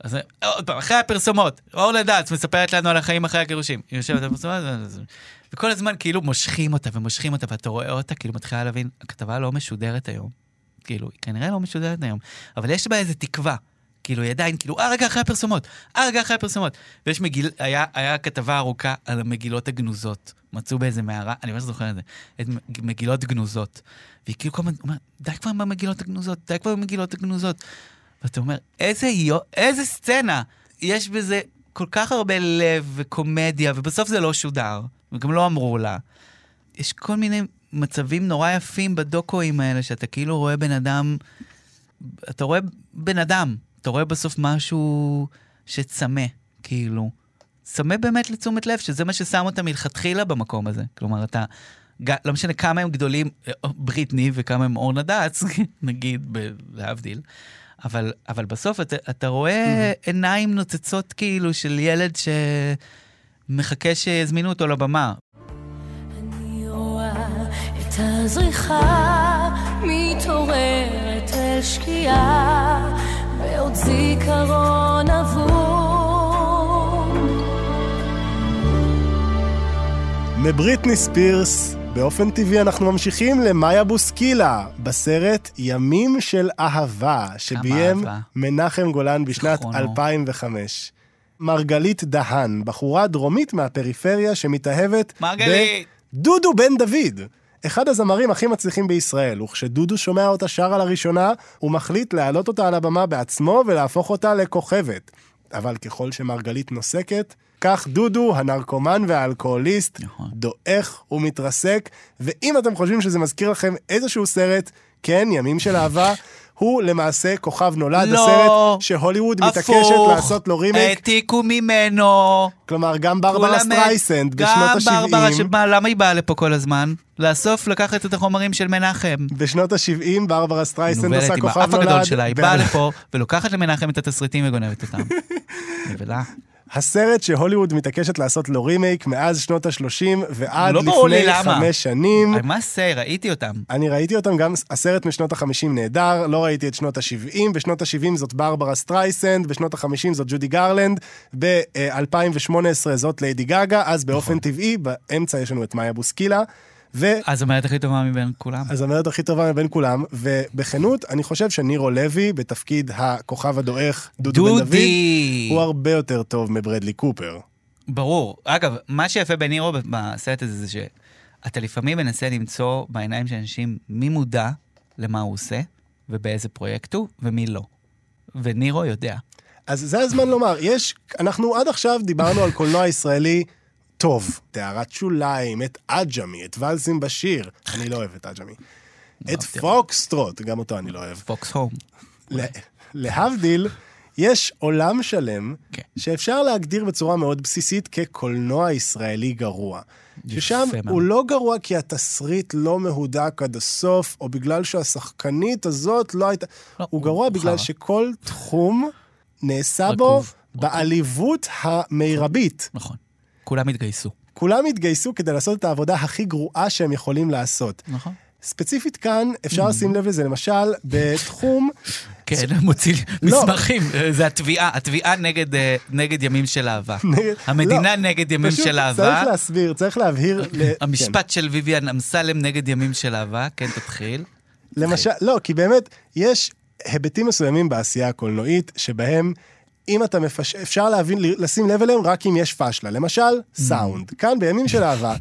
אז 0.01 0.17
עוד 0.45 0.67
פעם, 0.67 0.79
אחרי 0.79 0.97
הפרסומות, 0.97 1.61
אורנה 1.75 2.03
דץ 2.03 2.33
מספרת 2.33 2.73
לנו 2.73 2.89
על 2.89 2.97
החיים 2.97 3.25
אחרי 3.25 3.41
הגירושים. 3.41 3.81
היא 3.91 3.97
יושבת 3.97 4.23
על 4.23 4.25
הפרסומות, 4.25 4.63
וכל 5.53 5.71
הזמן 5.71 5.95
כאילו 5.99 6.23
מושכים 6.23 6.73
אותה 6.73 6.91
ומושכים 6.93 7.33
אותה, 7.33 7.47
ואתה 7.51 7.69
רואה 7.69 7.91
אותה, 7.91 8.15
כאילו 8.15 8.35
מתחילה 8.35 8.65
להבין, 8.65 8.89
הכתבה 9.01 9.39
לא 9.39 9.53
משודרת 9.53 10.09
היום. 10.09 10.31
כאילו, 10.85 11.09
היא 11.13 11.19
כנראה 11.23 11.51
לא 11.51 11.61
משודרת 11.61 12.03
היום, 12.03 12.19
אבל 12.57 12.71
יש 12.71 12.89
בה 12.89 12.97
איזה 12.97 13.15
תקווה. 13.15 13.57
כאילו, 14.05 14.23
היא 14.23 14.31
עדיין, 14.31 14.57
כאילו, 14.57 14.79
אה, 14.79 14.91
רגע 14.91 15.07
אחרי 15.07 15.23
הפרסומות, 15.23 15.67
אה, 15.97 16.07
רגע 16.07 16.21
אחרי 16.21 16.37
הפרסומות. 16.37 16.77
ויש 17.07 17.21
מגיל, 17.21 17.51
היה, 17.59 17.85
היה 17.95 18.19
כתבה 18.19 18.59
ארוכה 18.59 18.95
על 19.05 19.21
המגילות 19.21 19.69
הגנוזות. 19.69 20.33
מצאו 20.57 20.79
באיזה 20.79 21.03
מערה, 21.03 21.35
אני 21.43 21.53
ממש 21.53 21.63
זוכר 21.63 21.91
את 21.91 21.95
זה, 21.95 22.01
את 22.41 22.49
מג- 22.49 22.81
מגילות 22.83 23.25
גנוזות. 23.25 23.83
והיא 24.27 24.37
כאילו 24.39 24.53
כל 24.55 24.63
הזמן 24.63 24.73
אומרת, 24.83 24.99
די 25.21 25.33
כבר 25.33 25.51
עם 25.51 25.61
המגילות 25.61 26.01
הגנוזות, 26.01 26.39
די 26.47 26.59
כבר 26.59 26.71
עם 26.71 26.79
המגילות 26.79 27.15
הגנוזות. 27.15 27.57
ואתה 28.23 28.41
אומר, 28.41 28.57
איזה 28.81 29.07
יו, 29.07 29.39
איזה 29.57 29.85
סצנה! 29.85 30.43
יש 30.83 31.09
בזה 31.09 31.41
כל 31.73 31.87
כך 31.91 32.13
הרבה 32.13 32.39
לב 32.39 32.93
וקומדיה, 32.95 33.73
ובסוף 33.77 34.09
זה 34.09 34.21
לא 34.21 34.33
שודר, 34.33 34.81
וגם 35.13 35.33
לא 35.33 35.47
אמרו 35.47 35.79
לה. 35.79 35.97
יש 36.77 36.93
כל 36.93 37.17
מיני 37.17 37.43
מצבים 37.73 38.29
נורא 38.29 38.51
יפים 38.51 38.95
בדוקואים 38.95 39.61
האלה, 39.61 39.83
שאתה 39.83 40.07
כאילו 40.07 40.39
רואה 40.39 40.57
בן 40.57 40.71
אדם, 40.71 41.17
אתה 42.31 42.45
רואה 42.45 42.59
בן 42.95 43.19
אדם, 43.19 43.57
אתה 43.83 43.91
רואה 43.91 44.05
בסוף 44.05 44.35
משהו 44.39 45.29
שצמא, 45.67 46.25
כאילו. 46.63 47.11
צמא 47.67 47.97
באמת 47.97 48.31
לתשומת 48.31 48.67
לב, 48.67 48.79
שזה 48.79 49.05
מה 49.05 49.13
ששם 49.13 49.43
אותה 49.45 49.63
מלכתחילה 49.63 50.25
במקום 50.25 50.67
הזה. 50.67 50.83
כלומר, 50.99 51.25
אתה, 51.25 51.45
לא 52.25 52.33
משנה 52.33 52.53
כמה 52.53 52.81
הם 52.81 52.91
גדולים, 52.91 53.29
אה, 53.49 53.53
בריטני 53.65 54.31
וכמה 54.35 54.65
הם 54.65 54.77
אורנה 54.77 55.03
דץ, 55.03 55.43
נגיד, 55.83 56.37
להבדיל, 56.73 57.21
אבל, 57.85 58.13
אבל 58.29 58.45
בסוף 58.45 58.81
אתה, 58.81 58.97
אתה 59.11 59.29
רואה 59.29 59.93
עיניים 60.03 60.55
נוצצות 60.55 61.13
כאילו 61.13 61.55
של 61.55 61.79
ילד 61.79 62.13
שמחכה 63.49 63.95
שיזמינו 63.95 64.49
אותו 64.49 64.67
לבמה. 64.67 65.15
אני 66.19 66.69
רואה 66.69 67.27
את 67.81 67.95
הזריחה 67.99 69.55
מתעוררת 69.83 71.31
אל 71.35 71.63
שקיעה 71.63 72.97
בעוד 73.39 73.75
זיכרון 73.75 75.11
אבוד. 75.11 75.66
מבריטני 80.49 80.97
ספירס, 80.97 81.75
באופן 81.95 82.31
טבעי 82.31 82.61
אנחנו 82.61 82.93
ממשיכים 82.93 83.41
למאיה 83.41 83.85
בוסקילה, 83.85 84.67
בסרט 84.79 85.51
ימים 85.59 86.21
של 86.21 86.51
אהבה, 86.61 87.27
שביים 87.39 87.99
אהבה. 87.99 88.19
מנחם 88.37 88.93
גולן 88.93 89.25
בשנת 89.25 89.59
זיכרונו. 89.59 89.79
2005. 89.79 90.93
מרגלית 91.41 92.05
דהן, 92.05 92.63
בחורה 92.65 93.07
דרומית 93.07 93.55
מהפריפריה 93.55 94.35
שמתאהבת 94.35 95.13
מרגלית! 95.21 95.87
בדודו 96.13 96.55
בן 96.55 96.77
דוד, 96.79 97.21
אחד 97.67 97.89
הזמרים 97.89 98.31
הכי 98.31 98.47
מצליחים 98.47 98.89
בישראל, 98.89 99.43
וכשדודו 99.43 99.99
שומע 99.99 100.27
אותה 100.27 100.49
שרה 100.49 100.79
לראשונה, 100.79 101.33
הוא 101.59 101.71
מחליט 101.71 102.15
להעלות 102.15 102.49
אותה 102.49 102.69
על 102.69 102.75
הבמה 102.75 103.07
בעצמו 103.07 103.63
ולהפוך 103.67 104.11
אותה 104.11 104.35
לכוכבת. 104.35 105.11
אבל 105.53 105.77
ככל 105.77 106.13
שמרגלית 106.13 106.73
נוסקת, 106.73 107.35
כך 107.61 107.89
דודו, 107.89 108.37
הנרקומן 108.37 109.03
והאלכוהוליסט, 109.09 110.01
נכון. 110.01 110.31
דועך 110.33 111.03
ומתרסק, 111.11 111.91
ואם 112.21 112.59
אתם 112.59 112.77
חושבים 112.77 113.01
שזה 113.01 113.19
מזכיר 113.19 113.51
לכם 113.51 113.75
איזשהו 113.89 114.27
סרט, 114.27 114.71
כן, 115.03 115.29
ימים 115.33 115.59
של 115.59 115.77
אהבה, 115.77 116.15
הוא 116.59 116.83
למעשה 116.83 117.37
כוכב 117.37 117.75
נולד, 117.77 118.09
לא. 118.09 118.25
הסרט 118.25 118.81
שהוליווד 118.81 119.45
מתעקשת 119.45 119.69
הפוך. 119.69 120.09
לעשות 120.09 120.49
לו 120.49 120.59
רימייק. 120.59 120.89
העתיקו 120.89 121.43
ממנו. 121.43 122.51
כלומר, 122.69 122.97
גם 122.97 123.21
ברברה 123.21 123.59
סטרייסנד 123.59 124.35
בשנות 124.35 124.71
גם 124.87 125.01
ברברה, 125.01 125.27
ה-70. 125.27 125.33
שמה, 125.33 125.67
למה 125.67 125.89
היא 125.89 125.97
באה 125.97 126.15
לפה 126.15 126.35
כל 126.35 126.53
הזמן? 126.53 126.95
לאסוף, 127.19 127.69
לקחת 127.69 128.07
את 128.07 128.15
החומרים 128.15 128.53
של 128.53 128.69
מנחם. 128.69 129.27
בשנות 129.33 129.73
ה-70 129.73 130.27
ברברה 130.29 130.65
סטרייסנד 130.65 131.15
עושה 131.15 131.35
עם 131.35 131.41
כוכב 131.41 131.61
האף 131.61 131.71
נולד. 131.71 131.89
הגדול 131.89 132.05
שלה, 132.05 132.25
היא 132.25 132.37
באה 132.37 132.57
לפה 132.57 132.91
ולוקחת 133.15 133.53
למנחם 133.53 133.91
את 133.91 133.99
התסריטים 133.99 134.45
וגונבת 134.49 134.83
אותם. 134.83 135.03
נבלה. 135.91 136.23
הסרט 136.73 137.23
שהוליווד 137.23 137.75
מתעקשת 137.75 138.19
לעשות 138.19 138.49
לו 138.49 138.65
רימייק 138.65 139.07
מאז 139.07 139.41
שנות 139.41 139.67
ה-30 139.67 140.05
ועד 140.31 140.75
לא 140.75 140.83
ברור 140.83 141.09
לי 141.09 141.27
לפני 141.27 141.33
למה. 141.33 141.55
חמש 141.55 141.83
שנים. 141.83 142.35
I 142.35 142.39
must 142.39 142.77
say, 142.77 142.97
ראיתי 142.97 143.31
אותם. 143.31 143.53
אני 143.71 143.89
ראיתי 143.89 144.17
אותם, 144.17 144.37
גם 144.37 144.55
הסרט 144.71 145.07
משנות 145.07 145.33
ה-50 145.33 145.69
נהדר, 145.69 146.27
לא 146.27 146.45
ראיתי 146.45 146.69
את 146.69 146.75
שנות 146.75 146.97
ה-70, 146.99 147.39
בשנות 147.53 147.83
ה-70 147.83 148.17
זאת 148.17 148.35
ברברה 148.35 148.75
סטרייסנד, 148.75 149.47
בשנות 149.47 149.75
ה-50 149.75 150.13
זאת 150.13 150.27
ג'ודי 150.31 150.49
גרלנד, 150.49 151.01
ב-2018 151.39 152.95
זאת 152.95 153.23
ליידי 153.23 153.45
גאגה, 153.45 153.83
אז 153.87 154.05
נכון. 154.05 154.15
באופן 154.15 154.39
טבעי, 154.39 154.77
באמצע 154.77 155.41
יש 155.41 155.53
לנו 155.53 155.65
את 155.65 155.75
מאיה 155.75 155.93
בוסקילה, 155.93 156.43
והזמרת 156.95 157.29
הזמרת 157.29 157.65
הכי 157.65 157.79
טובה 157.79 158.03
מבין 158.03 158.33
כולם. 158.39 158.65
הכי 159.07 159.23
טובה 159.23 159.53
מבין 159.53 159.67
כולם, 159.71 160.05
ובכנות, 160.13 161.05
אני 161.11 161.23
חושב 161.23 161.51
שנירו 161.51 161.91
לוי, 161.91 162.33
בתפקיד 162.33 162.91
הכוכב 162.95 163.59
הדועך, 163.59 164.11
דודו 164.21 164.45
בן 164.45 164.65
דוד! 164.65 164.77
הוא 165.51 165.61
הרבה 165.61 165.91
יותר 165.91 166.23
טוב 166.23 166.53
מברדלי 166.53 166.93
קופר. 166.93 167.39
ברור. 167.89 168.37
אגב, 168.45 168.77
מה 168.89 169.09
שיפה 169.09 169.37
בנירו 169.37 169.73
בסרט 169.73 170.43
הזה 170.43 170.67
זה 170.67 170.69
שאתה 170.69 171.61
לפעמים 171.61 171.99
מנסה 171.99 172.29
למצוא 172.29 172.87
בעיניים 172.89 173.27
של 173.27 173.35
אנשים 173.35 173.79
מי 173.89 174.09
מודע 174.09 174.51
למה 174.99 175.21
הוא 175.21 175.33
עושה, 175.33 175.61
ובאיזה 176.09 176.49
פרויקט 176.49 176.95
הוא, 176.95 177.09
ומי 177.23 177.47
לא. 177.47 177.63
ונירו 178.43 178.85
יודע. 178.85 179.17
אז 179.67 179.81
זה 179.81 180.01
הזמן 180.01 180.29
לומר, 180.29 180.57
יש, 180.61 180.95
אנחנו 181.21 181.57
עד 181.57 181.69
עכשיו 181.69 182.01
דיברנו 182.05 182.41
על 182.41 182.51
קולנוע 182.51 182.89
ישראלי 182.89 183.45
טוב. 183.99 184.41
טהרת 184.51 184.91
שוליים, 184.91 185.63
את 185.63 185.79
עג'מי, 185.89 186.45
את 186.45 186.57
ואלסים 186.59 187.01
בשיר. 187.01 187.51
אני 187.75 187.89
לא 187.89 187.97
אוהב 187.97 188.11
את 188.17 188.27
עג'מי. 188.27 188.55
את 189.35 189.43
פוקסטרוט, 189.43 190.41
גם 190.43 190.59
אותו 190.59 190.79
אני 190.79 190.91
לא 190.91 190.99
אוהב. 190.99 191.17
פוקס 191.19 191.53
הום. 191.53 191.71
לה- 192.31 192.47
להבדיל, 192.95 193.69
יש 194.19 194.53
עולם 194.59 195.03
שלם 195.03 195.55
כן. 195.73 195.83
שאפשר 195.99 196.43
להגדיר 196.43 196.85
בצורה 196.85 197.17
מאוד 197.17 197.43
בסיסית 197.43 197.89
כקולנוע 197.89 198.73
ישראלי 198.73 199.33
גרוע. 199.33 199.81
ששם. 200.29 200.65
הוא 200.89 201.03
לא 201.03 201.23
גרוע 201.29 201.59
כי 201.59 201.77
התסריט 201.77 202.55
לא 202.57 202.81
מהודק 202.81 203.43
עד 203.43 203.57
הסוף, 203.57 204.17
או 204.21 204.29
בגלל 204.29 204.65
שהשחקנית 204.65 205.67
הזאת 205.67 206.15
לא 206.15 206.29
הייתה... 206.29 206.47
לא, 206.81 206.87
הוא 206.91 207.03
גרוע 207.03 207.27
הוא 207.27 207.33
בגלל. 207.35 207.57
שכל 207.59 208.11
תחום 208.25 208.91
נעשה 209.43 209.89
בו 209.97 210.05
רקוב. 210.17 210.35
בעליבות 210.55 211.49
המרבית. 211.63 212.71
נכון. 212.75 212.97
כולם 213.47 213.69
התגייסו. 213.69 214.11
כולם 214.35 214.65
התגייסו 214.69 215.15
כדי 215.15 215.33
לעשות 215.33 215.59
את 215.59 215.65
העבודה 215.65 215.95
הכי 215.95 216.25
גרועה 216.25 216.71
שהם 216.71 216.93
יכולים 216.93 217.31
לעשות. 217.31 217.83
נכון. 217.89 218.13
ספציפית 218.43 218.97
כאן, 218.97 219.29
אפשר 219.47 219.69
לשים 219.69 219.95
לב 219.95 220.07
לזה, 220.07 220.25
למשל, 220.25 220.53
בתחום 220.85 221.71
כן, 222.27 222.37
מוציא 222.63 222.95
לא. 223.23 223.43
מסמכים. 223.43 223.83
זה 224.11 224.27
התביעה, 224.27 224.71
התביעה 224.75 225.17
נגד, 225.17 225.55
אה, 225.55 225.77
ימים 226.23 226.47
של 226.47 226.69
אהבה. 226.69 226.97
המדינה 227.47 227.97
לא, 227.97 228.03
נגד 228.03 228.33
ימים 228.33 228.51
פשוט 228.51 228.65
של 228.65 228.79
אהבה. 228.79 229.15
צריך 229.15 229.27
להסביר, 229.27 229.73
צריך 229.75 229.99
להבהיר. 229.99 230.43
ל- 230.53 230.59
כן. 230.59 230.73
המשפט 230.81 231.31
של 231.31 231.49
ויvian 231.53 231.91
אמסלם 231.91 232.39
נגד 232.39 232.69
ימים 232.69 232.93
של 232.95 233.15
אהבה, 233.15 233.49
כן, 233.57 233.67
תתחיל. 233.75 234.25
למשל, 234.77 235.11
לא, 235.21 235.41
כי 235.45 235.55
באמת, 235.55 235.89
יש 236.17 236.51
היבטים 236.85 237.27
מסוימים 237.27 237.69
בעשייה 237.69 238.09
הקולנועית, 238.09 238.73
שבהם 238.77 239.33
אם 239.89 240.05
אתה 240.05 240.21
מפש... 240.21 240.55
אפשר 240.55 240.89
להבין, 240.89 241.19
לשים 241.21 241.69
לב 241.69 241.83
אליהם 241.83 242.01
רק 242.05 242.27
אם 242.27 242.37
יש 242.37 242.55
פשלה. 242.55 242.91
למשל, 242.91 243.23
סאונד. 243.55 244.11
כאן, 244.19 244.39
בימים 244.39 244.69
של 244.69 244.83
אהבה, 244.85 245.15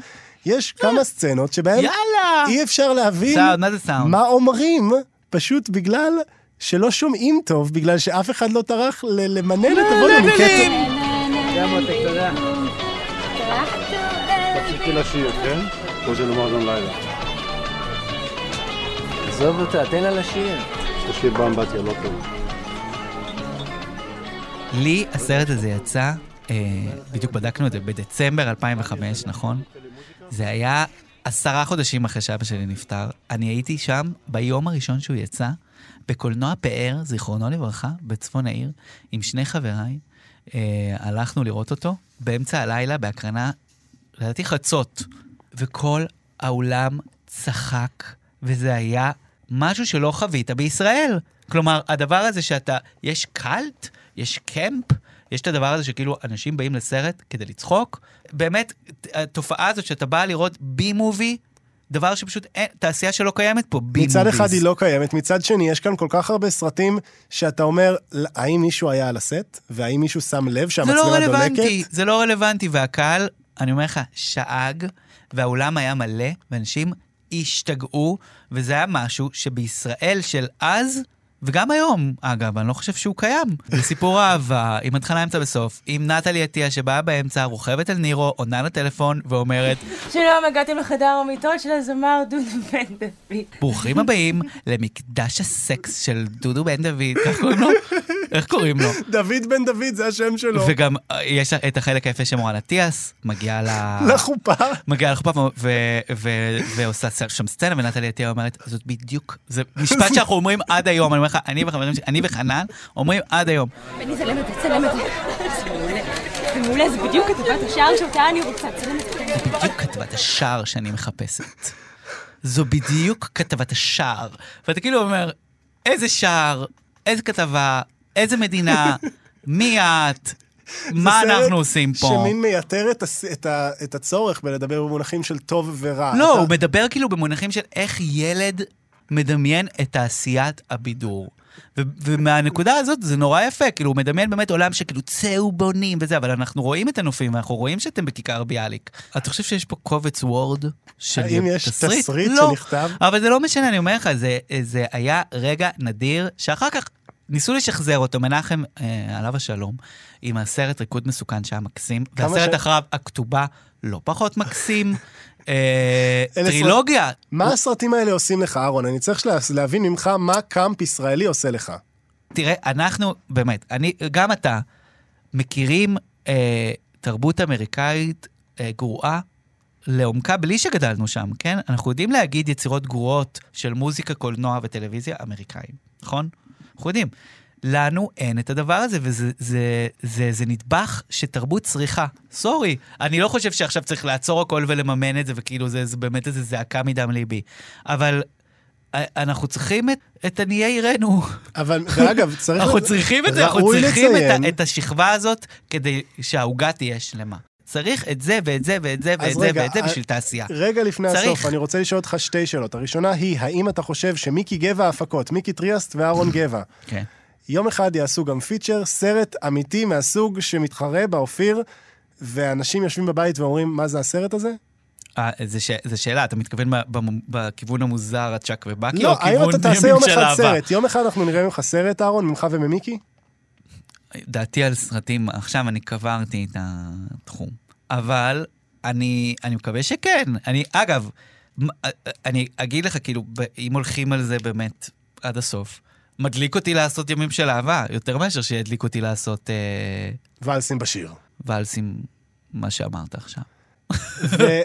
יש 0.45 0.72
כמה 0.72 1.03
סצנות 1.09 1.53
שבהן 1.53 1.76
יאללה! 1.84 2.45
אי 2.47 2.63
אפשר 2.63 2.93
להבין 2.93 3.36
סאונד, 3.36 3.59
מה 3.59 3.72
זה 3.72 3.80
סאונד? 3.80 4.07
מה 4.07 4.22
אומרים, 4.28 4.91
פשוט 5.30 5.70
בגלל 5.70 6.13
שלא 6.59 6.91
שומעים 6.91 7.41
טוב, 7.45 7.74
בגלל 7.74 7.97
שאף 7.97 8.30
אחד 8.30 8.51
לא 8.51 8.61
טרח 8.61 9.03
ל- 9.03 9.38
למנן 9.38 9.72
את 9.72 9.86
הווליום. 9.91 10.30
תפסיקי 14.55 14.91
לשיר, 14.91 15.32
כן? 15.32 15.59
כמו 16.05 16.34
מועדון 16.36 16.66
לילה. 16.66 16.91
עזוב 19.28 19.59
אותה, 19.59 19.84
תן 19.91 20.03
לה 20.03 20.11
לשיר. 20.11 20.57
יש 21.09 21.24
לי 21.24 21.30
באמבטיה, 21.30 21.82
לא 21.82 21.93
טוב. 22.03 22.13
לי 24.74 25.05
הסרט 25.13 25.49
הזה 25.49 25.70
יצא, 25.70 26.13
אה, 26.49 26.55
בדיוק 27.11 27.32
בדקנו 27.32 27.68
את 27.68 27.72
זה, 27.72 27.80
בדצמבר 27.80 28.49
2005, 28.49 29.26
נכון? 29.26 29.61
זה 30.30 30.47
היה 30.47 30.86
עשרה 31.24 31.66
חודשים 31.66 32.05
אחרי 32.05 32.22
שאבא 32.22 32.43
שלי 32.43 32.66
נפטר. 32.66 33.09
אני 33.32 33.45
הייתי 33.45 33.78
שם 33.78 34.11
ביום 34.28 34.68
הראשון 34.68 34.99
שהוא 34.99 35.16
יצא, 35.16 35.49
בקולנוע 36.07 36.53
פאר, 36.61 36.97
זיכרונו 37.03 37.49
לברכה, 37.49 37.89
בצפון 38.01 38.47
העיר, 38.47 38.72
עם 39.11 39.22
שני 39.22 39.45
חבריי. 39.45 39.99
אה, 40.55 40.95
הלכנו 40.99 41.43
לראות 41.43 41.72
אותו 41.72 41.95
באמצע 42.20 42.61
הלילה 42.61 42.97
בהקרנה, 42.97 43.51
לדעתי 44.18 44.45
חצות, 44.45 45.03
וכל 45.53 46.05
האולם 46.39 46.99
צחק, 47.28 48.03
וזה 48.43 48.74
היה 48.74 49.11
משהו 49.49 49.86
שלא 49.86 50.11
חווית 50.11 50.51
בישראל. 50.51 51.20
כלומר, 51.51 51.82
הדבר 51.88 52.16
הזה 52.16 52.41
שאתה, 52.41 52.78
יש 53.03 53.26
קאלט, 53.34 53.89
יש 54.18 54.39
קמפ, 54.45 54.86
יש 55.32 55.41
את 55.41 55.47
הדבר 55.47 55.74
הזה 55.74 55.84
שכאילו 55.84 56.18
אנשים 56.24 56.57
באים 56.57 56.76
לסרט 56.76 57.24
כדי 57.30 57.45
לצחוק. 57.45 57.99
באמת, 58.34 58.74
התופעה 59.13 59.68
הזאת 59.68 59.86
שאתה 59.86 60.05
בא 60.05 60.26
לראות 60.26 60.57
בי 60.59 60.93
מובי, 60.93 61.38
דבר 61.91 62.16
שפשוט 62.16 62.47
אין, 62.55 62.68
תעשייה 62.80 63.11
שלא 63.11 63.34
קיימת 63.36 63.66
פה, 63.70 63.80
בי 63.84 64.05
מצד 64.05 64.20
מוביז. 64.20 64.36
אחד 64.36 64.53
היא 64.53 64.61
לא 64.61 64.76
קיימת, 64.78 65.13
מצד 65.13 65.43
שני 65.43 65.70
יש 65.70 65.80
כאן 65.80 65.95
כל 65.95 66.07
כך 66.09 66.30
הרבה 66.30 66.49
סרטים 66.49 66.99
שאתה 67.30 67.63
אומר, 67.63 67.95
האם 68.36 68.61
מישהו 68.61 68.89
היה 68.89 69.09
על 69.09 69.18
הסט? 69.18 69.59
והאם 69.70 69.99
מישהו 69.99 70.22
שם 70.22 70.47
לב 70.47 70.53
זה 70.53 70.61
לא 70.61 70.70
שהמצלמה 70.70 71.01
רלוונטי, 71.01 71.78
דולקת? 71.78 71.91
זה 71.91 72.05
לא 72.05 72.22
רלוונטי, 72.22 72.68
והקהל, 72.68 73.28
אני 73.61 73.72
אומר 73.72 73.84
לך, 73.84 73.99
שאג, 74.11 74.86
והאולם 75.34 75.78
היה 75.78 75.95
מלא, 75.95 76.30
ואנשים 76.51 76.93
השתגעו, 77.34 78.18
וזה 78.51 78.74
היה 78.74 78.86
משהו 78.88 79.30
שבישראל 79.34 80.20
של 80.22 80.47
אז, 80.59 80.99
וגם 81.43 81.71
היום, 81.71 82.13
אגב, 82.21 82.57
אני 82.57 82.67
לא 82.67 82.73
חושב 82.73 82.93
שהוא 82.93 83.15
קיים. 83.17 83.47
זה 83.67 83.81
סיפור 83.81 84.21
אהבה, 84.21 84.79
עם 84.83 84.95
התחלה 84.95 85.23
אמצע 85.23 85.39
בסוף, 85.39 85.81
עם 85.86 86.11
נטלי 86.11 86.43
עטיה 86.43 86.71
שבאה 86.71 87.01
באמצע, 87.01 87.43
רוכבת 87.43 87.89
על 87.89 87.97
נירו, 87.97 88.33
עונה 88.36 88.61
לטלפון 88.61 89.21
ואומרת, 89.25 89.77
שלום, 90.13 90.45
הגעתם 90.47 90.77
לחדר 90.77 91.05
המיטות 91.05 91.59
של 91.59 91.71
הזמר 91.71 92.23
דודו 92.29 92.45
בן 92.71 92.86
דוד. 92.99 93.43
ברוכים 93.61 93.99
הבאים 93.99 94.41
למקדש 94.67 95.41
הסקס 95.41 96.01
של 96.01 96.25
דודו 96.41 96.63
בן 96.63 96.81
דוד, 96.83 97.17
איך 97.25 97.39
קוראים 97.39 97.59
לו? 97.59 97.67
איך 98.32 98.45
קוראים 98.45 98.80
לו? 98.80 98.89
דוד 99.09 99.49
בן 99.49 99.65
דוד, 99.65 99.93
זה 99.93 100.07
השם 100.07 100.38
שלו. 100.38 100.67
וגם 100.67 100.95
אה, 101.11 101.23
יש 101.23 101.53
את 101.53 101.78
החלק 101.78 102.07
היפה 102.07 102.26
שמורן 102.26 102.55
אטיאס, 102.55 103.13
מגיעה 103.26 103.61
ל... 103.61 103.67
לחופה. 104.13 104.53
מגיעה 104.88 105.11
לחופה 105.11 105.32
ועושה 106.76 107.09
שם 107.28 107.47
סצנה, 107.47 107.76
ונטלי 107.78 108.07
עטיה 108.07 108.30
אומרת, 108.30 108.57
זאת 108.65 108.82
בדיוק, 108.86 109.38
זה 109.47 109.61
משפט 109.76 110.13
שאנחנו 110.13 110.36
אומרים 110.36 110.59
עד 110.69 110.88
היום, 110.88 111.13
אני 111.13 111.17
אומר 111.17 111.26
לך, 111.28 111.38
אני 111.47 111.63
וחברים 111.63 111.93
שלי, 111.93 112.03
אני 112.07 112.21
וחנן, 112.23 112.65
אומרים 112.97 113.21
עד 113.30 113.49
היום. 113.49 113.69
בני, 113.97 114.17
צלם 114.17 114.38
את 114.38 114.47
זה, 114.47 114.53
צלם 114.61 114.86
את 114.86 114.91
זה. 114.95 115.03
זה 116.53 116.61
מעולה. 116.61 116.89
זה 116.89 116.97
בדיוק 117.07 117.28
כתבת 117.28 117.69
השער 117.69 117.89
שאותה 117.99 118.30
אני 118.30 118.41
רוצה. 118.41 118.67
זה. 118.78 118.91
בדיוק 119.57 119.82
כתבת 119.82 120.13
השער 120.13 120.63
שאני 120.63 120.91
מחפשת. 120.91 121.43
זו 122.43 122.65
בדיוק 122.65 123.30
כתבת 123.36 123.71
השער. 123.71 124.28
ואתה 124.67 124.80
כאילו 124.80 125.01
אומר, 125.01 125.32
איזה 125.86 126.09
שער, 126.09 126.65
איזה 127.05 127.21
כתבה, 127.21 127.82
איזה 128.16 128.38
מדינה, 128.38 128.95
מי 129.47 129.80
את, 129.80 130.30
מה 130.91 131.22
אנחנו 131.22 131.55
עושים 131.55 131.93
פה? 131.93 132.07
שמין 132.07 132.41
מייתר 132.41 132.91
את, 132.91 133.03
הס... 133.03 133.26
את, 133.26 133.45
ה... 133.45 133.70
את 133.84 133.95
הצורך 133.95 134.41
בלדבר 134.43 134.84
במונחים 134.84 135.24
של 135.24 135.39
טוב 135.39 135.78
ורע. 135.80 136.13
לא, 136.18 136.34
אתה... 136.34 136.39
הוא 136.39 136.49
מדבר 136.49 136.86
כאילו 136.89 137.09
במונחים 137.09 137.51
של 137.51 137.61
איך 137.76 137.97
ילד 138.01 138.61
מדמיין 139.11 139.68
את 139.82 139.91
תעשיית 139.91 140.61
הבידור. 140.70 141.30
ו- 141.78 141.82
ומהנקודה 142.01 142.74
הזאת 142.74 143.03
זה 143.03 143.18
נורא 143.18 143.41
יפה, 143.41 143.72
כאילו 143.72 143.89
הוא 143.89 143.97
מדמיין 143.97 144.30
באמת 144.30 144.51
עולם 144.51 144.74
שכאילו 144.74 145.01
צהובונים 145.01 145.97
וזה, 146.01 146.18
אבל 146.18 146.32
אנחנו 146.32 146.61
רואים 146.61 146.89
את 146.89 146.97
הנופים, 146.97 147.34
ואנחנו 147.34 147.55
רואים 147.55 147.80
שאתם 147.80 148.05
בכיכר 148.05 148.43
ביאליק. 148.43 148.89
אתה 149.18 149.30
חושב 149.30 149.43
שיש 149.43 149.66
פה 149.66 149.76
קובץ 149.84 150.24
וורד 150.24 150.66
של 150.97 151.22
האם 151.22 151.47
יש 151.47 151.70
תסריט 151.70 152.09
לא, 152.09 152.49
שנכתב? 152.49 152.89
אבל 153.01 153.22
זה 153.22 153.30
לא 153.30 153.39
משנה, 153.39 153.70
אני 153.70 153.78
אומר 153.78 153.95
לך, 153.95 154.09
זה, 154.13 154.39
זה 154.61 154.86
היה 154.91 155.22
רגע 155.34 155.70
נדיר, 155.80 156.30
שאחר 156.38 156.70
כך 156.70 156.89
ניסו 157.30 157.53
לשחזר 157.53 157.97
אותו, 157.97 158.19
מנחם, 158.19 158.63
אה, 158.82 159.17
עליו 159.17 159.36
השלום, 159.36 159.76
עם 160.21 160.38
הסרט 160.38 160.80
ריקוד 160.80 161.07
מסוכן 161.07 161.43
שהיה 161.43 161.59
מקסים, 161.59 162.03
והסרט 162.15 162.51
ש- 162.51 162.55
אחריו, 162.55 162.84
הכתובה, 162.91 163.45
לא 163.84 164.01
פחות 164.03 164.38
מקסים. 164.38 164.95
אה, 165.47 166.26
טרילוגיה. 166.34 167.11
מה 167.32 167.53
הסרטים 167.53 167.93
האלה 167.93 168.11
עושים 168.11 168.41
לך, 168.41 168.57
אהרון? 168.57 168.86
אני 168.86 168.99
צריך 168.99 169.26
לה- 169.26 169.38
להבין 169.53 169.84
ממך 169.84 170.07
מה 170.19 170.41
קאמפ 170.41 170.82
ישראלי 170.82 171.26
עושה 171.26 171.51
לך. 171.51 171.71
תראה, 172.34 172.53
אנחנו, 172.65 173.15
באמת, 173.30 173.65
אני, 173.71 173.91
גם 174.11 174.32
אתה, 174.32 174.59
מכירים 175.34 175.97
אה, 176.28 176.71
תרבות 177.01 177.41
אמריקאית 177.41 178.28
אה, 178.59 178.71
גרועה 178.78 179.19
לעומקה 179.88 180.38
בלי 180.38 180.57
שגדלנו 180.57 181.07
שם, 181.07 181.30
כן? 181.39 181.57
אנחנו 181.69 181.91
יודעים 181.91 182.11
להגיד 182.11 182.49
יצירות 182.49 182.88
גרועות 182.88 183.39
של 183.53 183.73
מוזיקה, 183.73 184.13
קולנוע 184.13 184.59
וטלוויזיה 184.63 185.15
אמריקאים, 185.23 185.76
נכון? 186.03 186.30
אנחנו 186.76 186.89
יודעים. 186.89 187.07
לנו 187.63 188.09
אין 188.17 188.39
את 188.39 188.49
הדבר 188.49 188.73
הזה, 188.73 188.97
וזה 189.01 189.32
זה, 189.39 189.88
זה, 190.01 190.32
זה 190.32 190.45
נדבך 190.45 191.01
שתרבות 191.09 191.63
צריכה. 191.63 192.05
סורי, 192.32 192.76
אני 193.01 193.19
לא 193.19 193.28
חושב 193.28 193.51
שעכשיו 193.51 193.84
צריך 193.84 194.05
לעצור 194.05 194.41
הכל 194.41 194.65
ולממן 194.67 195.19
את 195.19 195.28
זה, 195.28 195.34
וכאילו 195.36 195.69
זה, 195.69 195.86
זה 195.86 195.97
באמת 195.97 196.28
איזה 196.28 196.43
זעקה 196.43 196.84
מדם 196.84 197.11
ליבי. 197.11 197.41
אבל 197.86 198.23
אה, 198.95 199.03
אנחנו 199.17 199.47
צריכים 199.47 199.89
את, 199.89 199.99
את 200.26 200.39
עניי 200.39 200.63
עירנו. 200.63 201.21
אבל, 201.55 201.86
ואגב, 201.95 202.36
צריך... 202.39 202.61
אנחנו 202.63 202.82
צריכים 202.82 203.26
את 203.26 203.34
זה, 203.34 203.45
אנחנו 203.45 203.71
צריכים 203.71 204.11
את, 204.15 204.21
לציין- 204.21 204.47
את 204.47 204.59
השכבה 204.59 205.11
הזאת 205.11 205.45
כדי 205.69 206.01
שהעוגה 206.21 206.71
תהיה 206.71 206.99
שלמה. 206.99 207.38
צריך 207.66 208.07
את 208.11 208.22
זה 208.22 208.39
ואת 208.45 208.63
זה 208.63 208.78
ואת 208.82 209.03
זה 209.03 209.16
ואת 209.20 209.34
זה 209.34 209.49
ואת 209.55 209.74
זה 209.74 209.80
אה, 209.80 209.86
בשביל 209.86 210.03
תעשייה. 210.03 210.45
רגע 210.49 210.84
לפני 210.84 211.07
צריך. 211.11 211.20
הסוף, 211.24 211.45
אני 211.45 211.57
רוצה 211.57 211.80
לשאול 211.80 211.97
אותך 211.97 212.16
שתי 212.18 212.45
שאלות. 212.45 212.76
הראשונה 212.76 213.11
היא, 213.11 213.38
האם 213.39 213.70
אתה 213.70 213.82
חושב 213.82 214.16
שמיקי 214.16 214.57
גבע 214.57 214.86
ההפקות, 214.86 215.32
מיקי 215.32 215.53
טריאסט 215.53 215.95
ואהרון 215.95 216.30
גבע, 216.38 216.61
כן. 216.88 217.03
יום 217.49 217.68
אחד 217.68 217.95
יעשו 217.95 218.26
גם 218.26 218.39
פיצ'ר, 218.39 218.86
סרט 218.86 219.36
אמיתי 219.47 219.86
מהסוג 219.86 220.39
שמתחרה 220.39 221.07
באופיר, 221.07 221.61
ואנשים 222.22 222.84
יושבים 222.84 223.05
בבית 223.05 223.39
ואומרים, 223.39 223.68
מה 223.76 223.88
זה 223.88 223.99
הסרט 223.99 224.34
הזה? 224.34 224.51
אה, 225.18 225.30
ש- 225.59 225.72
זה 225.84 225.97
שאלה, 225.97 226.26
אתה 226.26 226.36
מתכוון 226.36 226.70
בכיוון 227.30 227.82
המוזר, 227.82 228.34
הצ'אק 228.36 228.66
ובאקי, 228.70 229.03
לא, 229.03 229.11
או 229.13 229.18
האם 229.20 229.32
כיוון 229.38 229.49
אתה 229.49 229.59
תעשה 229.59 229.88
יום 229.88 229.99
של 230.05 230.11
אחד 230.11 230.22
אהבה? 230.22 230.36
סרט? 230.36 230.72
יום 230.72 230.86
אחד 230.86 230.99
אנחנו 231.05 231.26
נראה 231.26 231.43
ממך 231.43 231.61
סרט, 231.61 232.01
אהרון, 232.01 232.26
ממך 232.26 232.47
וממיקי? 232.51 232.97
דעתי 234.28 234.64
על 234.64 234.76
סרטים, 234.76 235.30
עכשיו 235.30 235.70
אני 235.70 235.80
קברתי 235.80 236.47
את 236.51 236.58
התחום. 236.60 237.49
אבל 237.91 238.45
אני, 238.86 239.36
אני 239.43 239.56
מקווה 239.56 239.84
שכן. 239.84 240.26
אני, 240.47 240.64
אגב, 240.74 241.10
מ- 241.62 241.68
אני 242.26 242.47
אגיד 242.58 242.86
לך, 242.86 242.97
כאילו, 243.03 243.26
אם 243.58 243.74
הולכים 243.74 244.14
על 244.14 244.24
זה 244.24 244.38
באמת 244.39 244.89
עד 245.22 245.38
הסוף, 245.38 245.82
מדליק 246.20 246.56
אותי 246.56 246.74
לעשות 246.74 247.10
ימים 247.10 247.32
של 247.32 247.49
אהבה, 247.49 247.86
יותר 247.89 248.18
מאשר 248.18 248.41
שידליק 248.41 248.84
אותי 248.84 249.01
לעשות 249.01 249.49
אה, 249.49 250.12
ואלסים 250.41 250.80
בשיר. 250.80 251.14
ואלסים, 251.45 252.03
מה 252.53 252.72
שאמרת 252.72 253.16
עכשיו. 253.16 253.43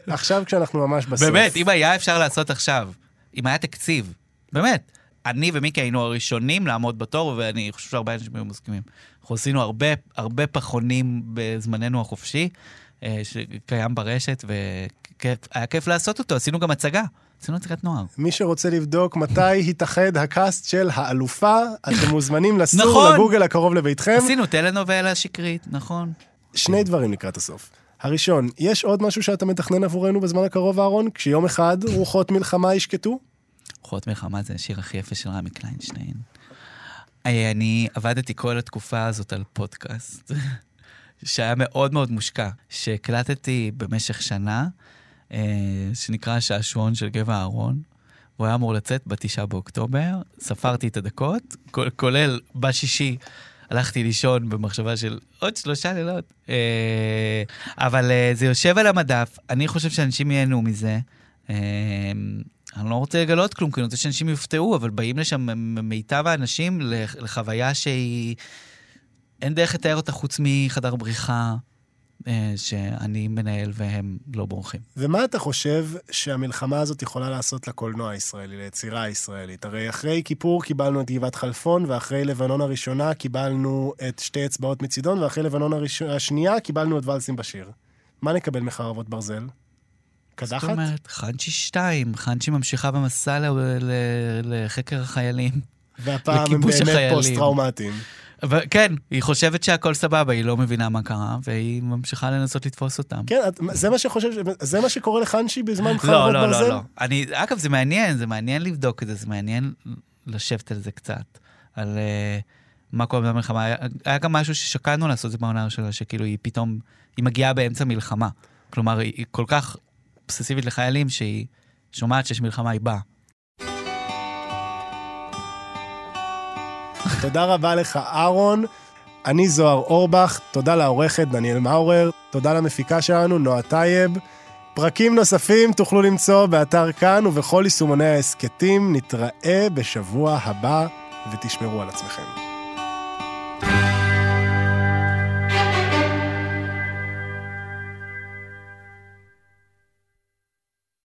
ועכשיו 0.07 0.43
כשאנחנו 0.47 0.89
ממש 0.89 1.07
בסוף. 1.07 1.29
באמת, 1.29 1.57
אם 1.57 1.69
היה 1.69 1.95
אפשר 1.95 2.19
לעשות 2.19 2.51
עכשיו, 2.51 2.93
אם 3.37 3.47
היה 3.47 3.59
תקציב, 3.59 4.15
באמת, 4.53 4.93
אני 5.27 5.51
ומיקי 5.55 5.81
היינו 5.81 6.01
הראשונים 6.01 6.67
לעמוד 6.67 6.99
בתור, 6.99 7.35
ואני 7.39 7.73
חושב 7.73 7.91
שהרבה 7.91 8.15
אנשים 8.15 8.37
היו 8.37 8.45
מסכימים. 8.45 8.83
אנחנו 9.31 9.41
עשינו 9.41 9.61
הרבה, 9.61 9.87
הרבה 10.17 10.47
פחונים 10.47 11.23
בזמננו 11.35 12.01
החופשי, 12.01 12.49
אה, 13.03 13.21
שקיים 13.23 13.95
ברשת, 13.95 14.45
והיה 14.47 15.67
כיף 15.67 15.87
לעשות 15.87 16.19
אותו. 16.19 16.35
עשינו 16.35 16.59
גם 16.59 16.71
הצגה, 16.71 17.03
עשינו 17.43 17.57
הצגת 17.57 17.85
נוער. 17.85 18.05
מי 18.19 18.33
שרוצה 18.33 18.71
לבדוק 18.71 19.17
מתי 19.17 19.61
התאחד 19.71 20.17
הקאסט 20.17 20.69
של 20.69 20.89
האלופה, 20.95 21.59
אתם 21.89 22.11
מוזמנים 22.15 22.59
לסור 22.59 22.91
נכון. 22.91 23.15
לגוגל 23.15 23.43
הקרוב 23.43 23.75
לביתכם. 23.75 24.19
עשינו 24.25 24.47
טלנובלה 24.47 25.15
שקרית, 25.15 25.67
נכון. 25.71 26.13
שני 26.55 26.85
דברים 26.85 27.13
לקראת 27.13 27.37
הסוף. 27.37 27.71
הראשון, 28.01 28.49
יש 28.59 28.85
עוד 28.85 29.03
משהו 29.03 29.23
שאתה 29.23 29.47
מתכנן 29.47 29.85
עבורנו 29.85 30.21
בזמן 30.21 30.45
הקרוב, 30.45 30.81
אהרון? 30.81 31.11
כשיום 31.11 31.45
אחד 31.45 31.79
רוחות 31.85 32.31
מלחמה 32.31 32.75
ישקטו? 32.75 33.19
רוחות 33.83 34.07
מלחמה 34.07 34.43
זה 34.43 34.55
השיר 34.55 34.79
הכי 34.79 34.99
יפה 34.99 35.15
של 35.15 35.31
רמי 35.31 35.51
קליינשטיין. 35.51 36.15
אני 37.27 37.89
עבדתי 37.95 38.33
כל 38.37 38.59
התקופה 38.59 39.07
הזאת 39.07 39.33
על 39.33 39.43
פודקאסט, 39.53 40.33
שהיה 41.25 41.55
מאוד 41.57 41.93
מאוד 41.95 42.11
מושקע, 42.11 42.49
שהקלטתי 42.69 43.71
במשך 43.77 44.23
שנה, 44.23 44.69
אה, 45.33 45.39
שנקרא 45.95 46.37
השעשועון 46.37 46.95
של 46.95 47.09
גבע 47.09 47.35
אהרון. 47.35 47.83
הוא 48.37 48.47
היה 48.47 48.55
אמור 48.55 48.75
לצאת 48.75 49.03
בתשעה 49.07 49.47
באוקטובר, 49.47 50.21
ספרתי 50.41 50.89
את 50.89 50.97
הדקות, 50.97 51.57
כול- 51.71 51.91
כולל 51.91 52.41
בשישי. 52.55 53.17
הלכתי 53.71 54.03
לישון 54.03 54.49
במחשבה 54.49 54.97
של 54.97 55.19
עוד 55.39 55.57
שלושה 55.57 55.93
לילות. 55.93 56.25
אה, 56.49 57.43
אבל 57.79 58.11
אה, 58.11 58.31
זה 58.35 58.47
יושב 58.47 58.79
על 58.79 58.87
המדף, 58.87 59.39
אני 59.51 59.69
חושב 59.69 59.91
שאנשים 59.91 60.31
ייהנו 60.31 60.63
מזה. 60.63 60.99
אני 62.77 62.91
לא 62.91 62.95
רוצה 62.95 63.23
לגלות 63.23 63.55
כלום, 63.55 63.71
כי 63.71 63.81
אני 63.81 63.85
רוצה 63.85 63.97
שאנשים 63.97 64.29
יופתעו, 64.29 64.77
אבל 64.77 64.91
באים 64.91 65.19
לשם 65.19 65.47
מיטב 65.83 66.25
האנשים 66.27 66.81
לח- 66.81 67.17
לחוויה 67.17 67.75
שהיא... 67.75 68.37
אין 69.43 69.55
דרך 69.55 69.75
לתאר 69.75 69.97
אותה 69.97 70.13
חוץ 70.13 70.37
מחדר 70.43 70.97
בריחה 70.97 71.55
אה, 72.29 72.53
שאני 72.57 73.29
מנהל 73.29 73.71
והם 73.75 74.19
לא 74.35 74.47
בורחים. 74.47 74.81
ומה 74.97 75.25
אתה 75.25 75.39
חושב 75.39 75.87
שהמלחמה 76.11 76.81
הזאת 76.81 77.03
יכולה 77.03 77.31
לעשות 77.31 77.69
לקולנוע 77.69 78.11
הישראלי, 78.11 78.57
ליצירה 78.57 79.03
הישראלית? 79.03 79.65
הרי 79.65 79.89
אחרי 79.91 80.23
כיפור 80.25 80.63
קיבלנו 80.63 81.01
את 81.01 81.11
גבעת 81.11 81.35
חלפון, 81.35 81.85
ואחרי 81.85 82.25
לבנון 82.25 82.61
הראשונה 82.61 83.15
קיבלנו 83.15 83.93
את 84.09 84.19
שתי 84.19 84.47
אצבעות 84.47 84.83
מצידון, 84.83 85.19
ואחרי 85.19 85.43
לבנון 85.45 85.73
הראש... 85.73 86.03
השנייה 86.03 86.61
קיבלנו 86.61 86.99
את 86.99 87.07
ואלסים 87.07 87.37
בשיר. 87.37 87.71
מה 88.23 88.33
נקבל 88.33 88.61
מחרבות 88.61 89.09
ברזל? 89.09 89.47
קדחת? 90.41 90.61
זאת 90.61 90.71
אומרת, 90.71 91.07
חנצ'י 91.07 91.51
2, 91.51 92.17
חנצ'י 92.17 92.51
ממשיכה 92.51 92.91
במסע 92.91 93.39
ל- 93.39 93.47
ל- 93.81 93.91
לחקר 94.45 95.01
החיילים. 95.03 95.53
והפעם 95.99 96.53
הם 96.53 96.61
באמת 96.61 96.81
החיילים. 96.83 97.15
פוסט-טראומטיים. 97.17 97.93
כן, 98.71 98.95
היא 99.11 99.23
חושבת 99.23 99.63
שהכל 99.63 99.95
סבבה, 99.95 100.33
היא 100.33 100.45
לא 100.45 100.57
מבינה 100.57 100.89
מה 100.89 101.03
קרה, 101.03 101.37
והיא 101.45 101.83
ממשיכה 101.83 102.31
לנסות 102.31 102.67
לתפוס 102.67 102.99
אותם. 102.99 103.23
כן, 103.27 103.41
את- 103.49 103.61
זה 103.73 103.91
מה 103.91 103.99
שחושב, 103.99 104.29
זה 104.61 104.81
מה 104.81 104.89
שקורה 104.89 105.21
לחנשי 105.21 105.63
בזמן 105.63 105.93
לא, 105.93 105.99
חרבות 105.99 106.33
לא, 106.35 106.47
ברזל? 106.47 106.61
לא, 106.63 106.69
לא. 106.69 106.81
אני, 107.01 107.27
אגב, 107.33 107.59
זה 107.59 107.69
מעניין, 107.69 108.17
זה 108.17 108.27
מעניין 108.27 108.63
לבדוק 108.63 109.03
את 109.03 109.09
זה, 109.09 109.15
זה 109.15 109.27
מעניין 109.27 109.73
לשבת 110.27 110.71
על 110.73 110.79
זה 110.79 110.91
קצת. 110.93 111.39
על 111.75 111.99
uh, 111.99 112.43
מה 112.93 113.07
קורה 113.07 113.33
במלחמה. 113.33 113.65
היה, 113.65 113.77
היה 114.05 114.19
גם 114.19 114.33
משהו 114.33 114.55
ששקלנו 114.55 115.09
לעשות 115.09 115.25
את 115.27 115.33
זה 115.33 115.39
בעונה 115.39 115.63
הראשונה, 115.63 115.93
שכאילו 115.93 116.25
היא 116.25 116.39
פתאום, 116.43 116.79
היא 117.17 117.25
מגיעה 117.25 117.53
באמצע 117.53 117.85
מלחמה. 117.85 118.29
כלומר, 118.71 118.99
היא 118.99 119.25
כל 119.31 119.45
כך 119.47 119.77
אובססיבית 120.31 120.65
לחיילים, 120.65 121.09
שהיא 121.09 121.47
שומעת 121.93 122.27
שיש 122.27 122.41
מלחמה, 122.41 122.71
היא 122.71 122.81
באה. 122.81 122.99
תודה 127.21 127.45
רבה 127.45 127.75
לך, 127.75 127.97
אהרון. 127.97 128.65
אני 129.27 129.49
זוהר 129.49 129.77
אורבך, 129.77 130.41
תודה 130.51 130.77
לעורכת 130.77 131.29
דניאל 131.29 131.59
מאורר, 131.59 132.11
תודה 132.31 132.55
למפיקה 132.55 133.03
שלנו, 133.03 133.39
נועה 133.39 133.63
טייב. 133.63 134.11
פרקים 134.75 135.15
נוספים 135.15 135.73
תוכלו 135.73 136.03
למצוא 136.03 136.47
באתר 136.47 136.93
כאן 136.93 137.27
ובכל 137.27 137.63
יישומוני 137.65 138.07
ההסכתים. 138.07 138.97
נתראה 138.97 139.67
בשבוע 139.75 140.39
הבא, 140.43 140.87
ותשמרו 141.33 141.83
על 141.83 141.89
עצמכם. 141.89 142.23